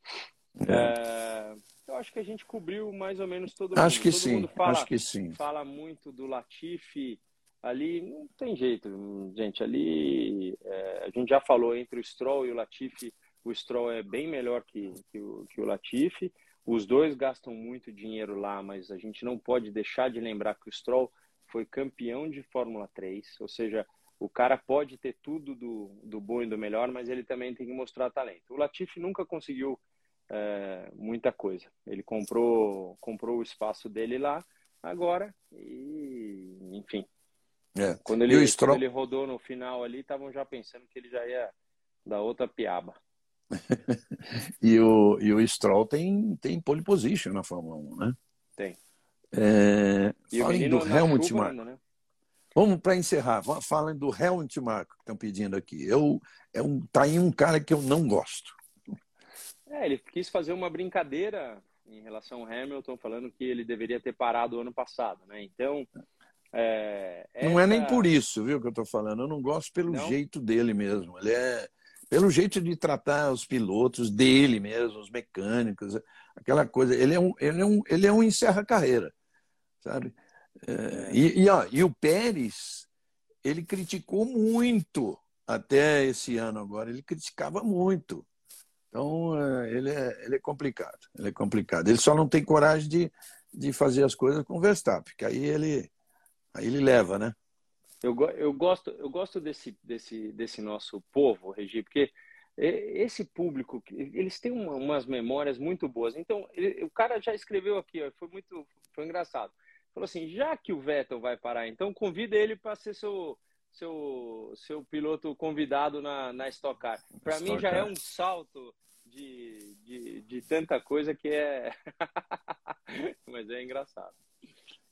É. 0.67 0.73
é 0.73 1.55
eu 1.87 1.95
acho 1.95 2.11
que 2.11 2.19
a 2.19 2.23
gente 2.23 2.45
cobriu 2.45 2.91
mais 2.91 3.19
ou 3.19 3.27
menos 3.27 3.53
todo 3.53 3.69
mundo. 3.69 3.79
Acho 3.79 4.01
que 4.01 4.11
todo 4.11 4.19
sim, 4.19 4.47
fala, 4.47 4.71
acho 4.71 4.85
que 4.85 4.99
sim. 4.99 5.31
Fala 5.31 5.63
muito 5.63 6.11
do 6.11 6.27
Latifi, 6.27 7.17
ali 7.63 8.01
não 8.01 8.27
tem 8.37 8.55
jeito, 8.55 9.31
gente. 9.35 9.63
Ali 9.63 10.57
é, 10.61 11.05
a 11.05 11.09
gente 11.09 11.29
já 11.29 11.39
falou 11.39 11.75
entre 11.75 11.99
o 11.99 12.03
Stroll 12.03 12.45
e 12.45 12.51
o 12.51 12.55
Latifi, 12.55 13.13
o 13.43 13.55
Stroll 13.55 13.91
é 13.91 14.03
bem 14.03 14.27
melhor 14.27 14.63
que, 14.65 14.93
que, 15.09 15.19
o, 15.19 15.45
que 15.49 15.61
o 15.61 15.65
Latifi. 15.65 16.31
Os 16.67 16.85
dois 16.85 17.15
gastam 17.15 17.53
muito 17.53 17.93
dinheiro 17.93 18.35
lá, 18.35 18.61
mas 18.61 18.91
a 18.91 18.97
gente 18.97 19.23
não 19.23 19.39
pode 19.39 19.71
deixar 19.71 20.11
de 20.11 20.19
lembrar 20.19 20.53
que 20.55 20.67
o 20.67 20.71
Stroll 20.71 21.09
foi 21.45 21.65
campeão 21.65 22.29
de 22.29 22.43
Fórmula 22.43 22.89
3, 22.93 23.39
ou 23.39 23.47
seja, 23.47 23.87
o 24.19 24.27
cara 24.27 24.57
pode 24.57 24.97
ter 24.97 25.15
tudo 25.23 25.55
do, 25.55 25.97
do 26.03 26.19
bom 26.19 26.41
e 26.41 26.45
do 26.45 26.57
melhor, 26.57 26.91
mas 26.91 27.07
ele 27.07 27.23
também 27.23 27.55
tem 27.55 27.65
que 27.65 27.71
mostrar 27.71 28.11
talento. 28.11 28.53
O 28.53 28.57
Latifi 28.57 28.99
nunca 28.99 29.25
conseguiu 29.25 29.79
é, 30.29 30.91
muita 30.93 31.31
coisa. 31.31 31.71
Ele 31.85 32.03
comprou, 32.03 32.97
comprou 32.99 33.37
o 33.37 33.43
espaço 33.43 33.87
dele 33.87 34.17
lá 34.17 34.43
agora 34.83 35.33
e, 35.53 36.57
enfim. 36.73 37.05
É. 37.77 37.97
Quando, 38.03 38.23
ele, 38.23 38.45
Stroll... 38.45 38.73
quando 38.73 38.83
ele 38.83 38.91
rodou 38.91 39.25
no 39.25 39.39
final 39.39 39.85
ali, 39.85 39.99
estavam 39.99 40.33
já 40.33 40.43
pensando 40.43 40.85
que 40.89 40.99
ele 40.99 41.09
já 41.09 41.25
ia 41.25 41.49
dar 42.05 42.19
outra 42.19 42.45
piaba. 42.45 42.93
e, 44.61 44.79
o, 44.79 45.19
e 45.19 45.33
o 45.33 45.47
Stroll 45.47 45.85
tem, 45.85 46.35
tem 46.37 46.59
pole 46.59 46.83
position 46.83 47.33
na 47.33 47.43
Fórmula 47.43 47.75
1, 47.75 47.95
né? 47.97 48.13
Tem. 48.55 48.77
É, 49.31 50.13
falem 50.39 50.69
do 50.69 50.87
Helmut 50.87 51.33
Marko. 51.33 51.63
Né? 51.63 51.77
Vamos 52.55 52.79
para 52.79 52.95
encerrar. 52.95 53.43
Falem 53.61 53.95
do 53.95 54.09
Helmut 54.13 54.59
Marko 54.61 54.95
que 54.95 55.01
estão 55.01 55.15
pedindo 55.15 55.55
aqui. 55.55 55.85
Eu, 55.85 56.19
é 56.53 56.61
um, 56.61 56.85
tá 56.87 57.03
aí 57.03 57.19
um 57.19 57.31
cara 57.31 57.59
que 57.59 57.73
eu 57.73 57.81
não 57.81 58.07
gosto. 58.07 58.55
É, 59.69 59.85
ele 59.85 59.97
quis 59.97 60.29
fazer 60.29 60.53
uma 60.53 60.69
brincadeira 60.69 61.61
em 61.85 62.01
relação 62.01 62.41
ao 62.41 62.45
Hamilton, 62.45 62.97
falando 62.97 63.31
que 63.31 63.43
ele 63.43 63.63
deveria 63.63 63.99
ter 63.99 64.13
parado 64.13 64.57
o 64.57 64.61
ano 64.61 64.73
passado, 64.73 65.25
né? 65.27 65.43
Então. 65.43 65.87
É, 66.53 67.27
essa... 67.33 67.49
Não 67.49 67.59
é 67.59 67.67
nem 67.67 67.85
por 67.85 68.05
isso, 68.05 68.43
viu, 68.43 68.59
que 68.59 68.67
eu 68.67 68.71
estou 68.71 68.85
falando. 68.85 69.23
Eu 69.23 69.27
não 69.27 69.41
gosto 69.41 69.71
pelo 69.73 69.91
não? 69.91 70.07
jeito 70.07 70.39
dele 70.39 70.73
mesmo. 70.73 71.17
Ele 71.19 71.31
é. 71.31 71.67
Pelo 72.09 72.31
jeito 72.31 72.61
de 72.61 72.75
tratar 72.75 73.31
os 73.31 73.45
pilotos 73.45 74.09
dele 74.09 74.59
mesmo, 74.59 74.99
os 74.99 75.09
mecânicos, 75.09 75.99
aquela 76.35 76.65
coisa. 76.65 76.95
Ele 76.95 77.13
é 77.13 77.19
um, 77.19 77.33
ele 77.39 77.61
é 77.61 77.65
um, 77.65 77.81
ele 77.87 78.07
é 78.07 78.11
um 78.11 78.23
encerra-carreira, 78.23 79.13
sabe? 79.81 80.13
É, 80.65 81.11
e, 81.13 81.43
e, 81.43 81.49
ó, 81.49 81.67
e 81.71 81.83
o 81.83 81.93
Pérez, 81.93 82.87
ele 83.43 83.63
criticou 83.63 84.25
muito 84.25 85.17
até 85.45 86.05
esse 86.05 86.37
ano 86.37 86.59
agora. 86.59 86.89
Ele 86.89 87.03
criticava 87.03 87.61
muito. 87.61 88.25
Então, 88.89 89.37
é, 89.37 89.71
ele 89.73 89.89
é, 89.89 90.25
ele 90.25 90.35
é 90.35 90.39
complicado. 90.39 90.99
Ele 91.17 91.29
é 91.29 91.31
complicado. 91.31 91.87
Ele 91.89 91.97
só 91.97 92.15
não 92.15 92.27
tem 92.27 92.43
coragem 92.43 92.89
de, 92.89 93.11
de 93.53 93.73
fazer 93.73 94.03
as 94.03 94.15
coisas 94.15 94.43
com 94.43 94.57
o 94.57 94.61
Verstappen, 94.61 95.13
que 95.17 95.25
aí 95.25 95.43
ele, 95.43 95.91
aí 96.53 96.67
ele 96.67 96.79
leva, 96.79 97.19
né? 97.19 97.33
Eu, 98.03 98.15
eu, 98.31 98.53
gosto, 98.53 98.91
eu 98.91 99.09
gosto 99.09 99.41
desse, 99.41 99.77
desse, 99.83 100.31
desse 100.31 100.61
nosso 100.61 101.01
povo, 101.11 101.51
Regi, 101.51 101.81
porque 101.81 102.11
esse 102.57 103.23
público, 103.23 103.83
eles 103.91 104.39
têm 104.39 104.51
uma, 104.51 104.73
umas 104.73 105.05
memórias 105.05 105.59
muito 105.59 105.87
boas. 105.87 106.15
Então, 106.15 106.47
ele, 106.53 106.83
o 106.83 106.89
cara 106.89 107.19
já 107.19 107.33
escreveu 107.33 107.77
aqui, 107.77 108.01
ó, 108.01 108.11
foi 108.11 108.27
muito 108.29 108.67
foi 108.93 109.05
engraçado. 109.05 109.53
Falou 109.93 110.05
assim: 110.05 110.27
já 110.27 110.57
que 110.57 110.73
o 110.73 110.79
Vettel 110.79 111.19
vai 111.19 111.37
parar, 111.37 111.67
então 111.67 111.93
convida 111.93 112.35
ele 112.35 112.55
para 112.55 112.75
ser 112.75 112.95
seu, 112.95 113.37
seu, 113.71 114.53
seu 114.55 114.83
piloto 114.85 115.35
convidado 115.35 116.01
na, 116.01 116.33
na 116.33 116.49
Stock 116.49 116.79
Car. 116.79 116.99
Para 117.23 117.39
mim 117.39 117.59
já 117.59 117.69
é 117.69 117.83
um 117.83 117.95
salto 117.95 118.73
de, 119.05 119.75
de, 119.83 120.21
de 120.21 120.41
tanta 120.41 120.81
coisa 120.81 121.13
que 121.13 121.29
é. 121.29 121.71
Mas 123.27 123.47
é 123.51 123.63
engraçado. 123.63 124.13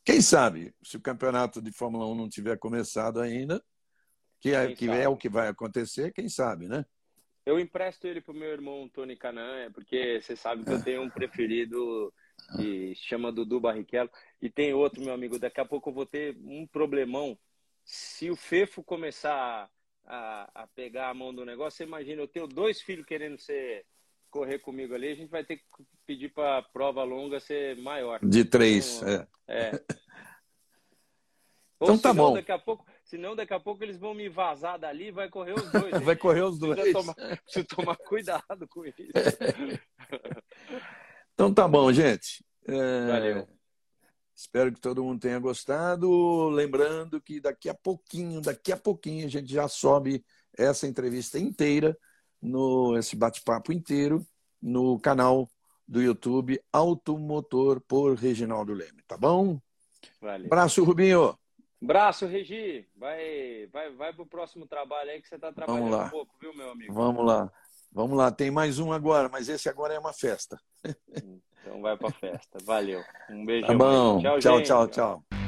Quem 0.05 0.21
sabe, 0.21 0.71
se 0.83 0.97
o 0.97 1.01
campeonato 1.01 1.59
de 1.59 1.71
Fórmula 1.71 2.05
1 2.05 2.15
não 2.15 2.29
tiver 2.29 2.59
começado 2.59 3.19
ainda, 3.19 3.59
que 4.39 4.51
é, 4.51 4.71
que 4.75 4.87
é 4.87 5.09
o 5.09 5.17
que 5.17 5.27
vai 5.27 5.47
acontecer, 5.47 6.13
quem 6.13 6.29
sabe, 6.29 6.67
né? 6.67 6.85
Eu 7.43 7.59
empresto 7.59 8.07
ele 8.07 8.21
pro 8.21 8.33
meu 8.33 8.49
irmão 8.49 8.87
Tony 8.87 9.15
Canan, 9.15 9.71
porque 9.71 10.21
você 10.21 10.35
sabe 10.35 10.63
que 10.63 10.71
eu 10.71 10.83
tenho 10.83 11.01
um 11.01 11.09
preferido 11.09 12.13
que 12.55 12.93
chama 12.95 13.31
Dudu 13.31 13.59
Barrichello. 13.59 14.09
E 14.39 14.49
tem 14.49 14.73
outro, 14.73 15.03
meu 15.03 15.13
amigo, 15.13 15.39
daqui 15.39 15.59
a 15.59 15.65
pouco 15.65 15.89
eu 15.89 15.93
vou 15.93 16.05
ter 16.05 16.37
um 16.43 16.67
problemão. 16.67 17.37
Se 17.83 18.29
o 18.29 18.35
Fefo 18.35 18.83
começar 18.83 19.69
a, 20.05 20.63
a 20.63 20.67
pegar 20.67 21.09
a 21.09 21.13
mão 21.13 21.33
do 21.33 21.45
negócio, 21.45 21.77
você 21.77 21.83
imagina, 21.83 22.21
eu 22.21 22.27
tenho 22.27 22.47
dois 22.47 22.81
filhos 22.81 23.05
querendo 23.05 23.39
ser 23.39 23.85
correr 24.35 24.59
comigo 24.59 24.93
ali, 24.93 25.07
a 25.07 25.15
gente 25.15 25.29
vai 25.29 25.45
ter 25.45 25.55
que 25.55 25.63
pedir 26.05 26.27
para 26.27 26.57
a 26.57 26.61
prova 26.61 27.05
longa 27.05 27.39
ser 27.39 27.77
maior. 27.77 28.19
De 28.21 28.43
três, 28.43 28.97
então, 28.97 29.27
é. 29.47 29.47
é. 29.47 29.71
então 31.81 31.97
tá 31.97 32.13
bom. 32.13 32.33
Daqui 32.33 32.51
a 32.51 32.59
pouco, 32.59 32.85
senão 33.05 33.33
daqui 33.33 33.53
a 33.53 33.59
pouco 33.61 33.81
eles 33.81 33.97
vão 33.97 34.13
me 34.13 34.27
vazar 34.27 34.77
dali 34.77 35.07
e 35.07 35.11
vai 35.11 35.29
correr 35.29 35.53
os 35.53 35.71
dois. 35.71 35.91
vai 36.03 36.17
correr 36.17 36.41
os 36.41 36.59
dois. 36.59 36.75
Preciso 36.75 36.99
tomar, 36.99 37.15
preciso 37.15 37.67
tomar 37.67 37.95
cuidado 37.95 38.67
com 38.67 38.85
isso. 38.85 38.97
então 41.33 41.53
tá 41.53 41.65
bom, 41.65 41.93
gente. 41.93 42.45
É... 42.67 43.07
Valeu. 43.07 43.47
Espero 44.35 44.73
que 44.73 44.81
todo 44.81 45.01
mundo 45.01 45.21
tenha 45.21 45.39
gostado. 45.39 46.49
Lembrando 46.49 47.21
que 47.21 47.39
daqui 47.39 47.69
a 47.69 47.73
pouquinho, 47.73 48.41
daqui 48.41 48.73
a 48.73 48.77
pouquinho, 48.77 49.25
a 49.25 49.29
gente 49.29 49.53
já 49.53 49.69
sobe 49.69 50.25
essa 50.57 50.85
entrevista 50.85 51.39
inteira 51.39 51.97
no 52.45 52.97
esse 52.97 53.15
bate-papo 53.15 53.73
inteiro 53.73 54.25
no 54.61 54.99
canal 54.99 55.49
do 55.87 56.01
YouTube 56.01 56.59
Automotor 56.71 57.81
por 57.81 58.15
Reginaldo 58.15 58.73
Leme, 58.73 59.01
tá 59.07 59.17
bom? 59.17 59.59
Valeu. 60.21 60.49
Braço, 60.49 60.83
Rubinho. 60.83 61.37
Braço, 61.81 62.25
Regi. 62.25 62.87
Vai, 62.95 63.67
vai, 63.71 63.91
vai 63.91 64.13
pro 64.13 64.25
próximo 64.25 64.65
trabalho 64.67 65.11
aí 65.11 65.21
que 65.21 65.27
você 65.27 65.37
tá 65.37 65.51
trabalhando 65.51 65.83
Vamos 65.83 65.97
lá. 65.97 66.05
um 66.07 66.09
pouco, 66.09 66.35
viu, 66.39 66.55
meu 66.55 66.71
amigo? 66.71 66.93
Vamos 66.93 67.25
lá. 67.25 67.51
Vamos 67.91 68.17
lá, 68.17 68.31
tem 68.31 68.51
mais 68.51 68.77
um 68.77 68.91
agora, 68.91 69.29
mas 69.29 69.47
esse 69.47 69.69
agora 69.69 69.93
é 69.93 69.99
uma 69.99 70.11
festa. 70.11 70.59
Então 71.61 71.81
vai 71.81 71.97
pra 71.97 72.11
festa. 72.11 72.59
Valeu. 72.63 73.01
Um 73.29 73.45
beijo. 73.45 73.67
Tá 73.67 73.73
bom. 73.73 74.21
Tchau, 74.21 74.39
tchau, 74.39 74.61
tchau, 74.61 74.87
tchau. 74.87 75.44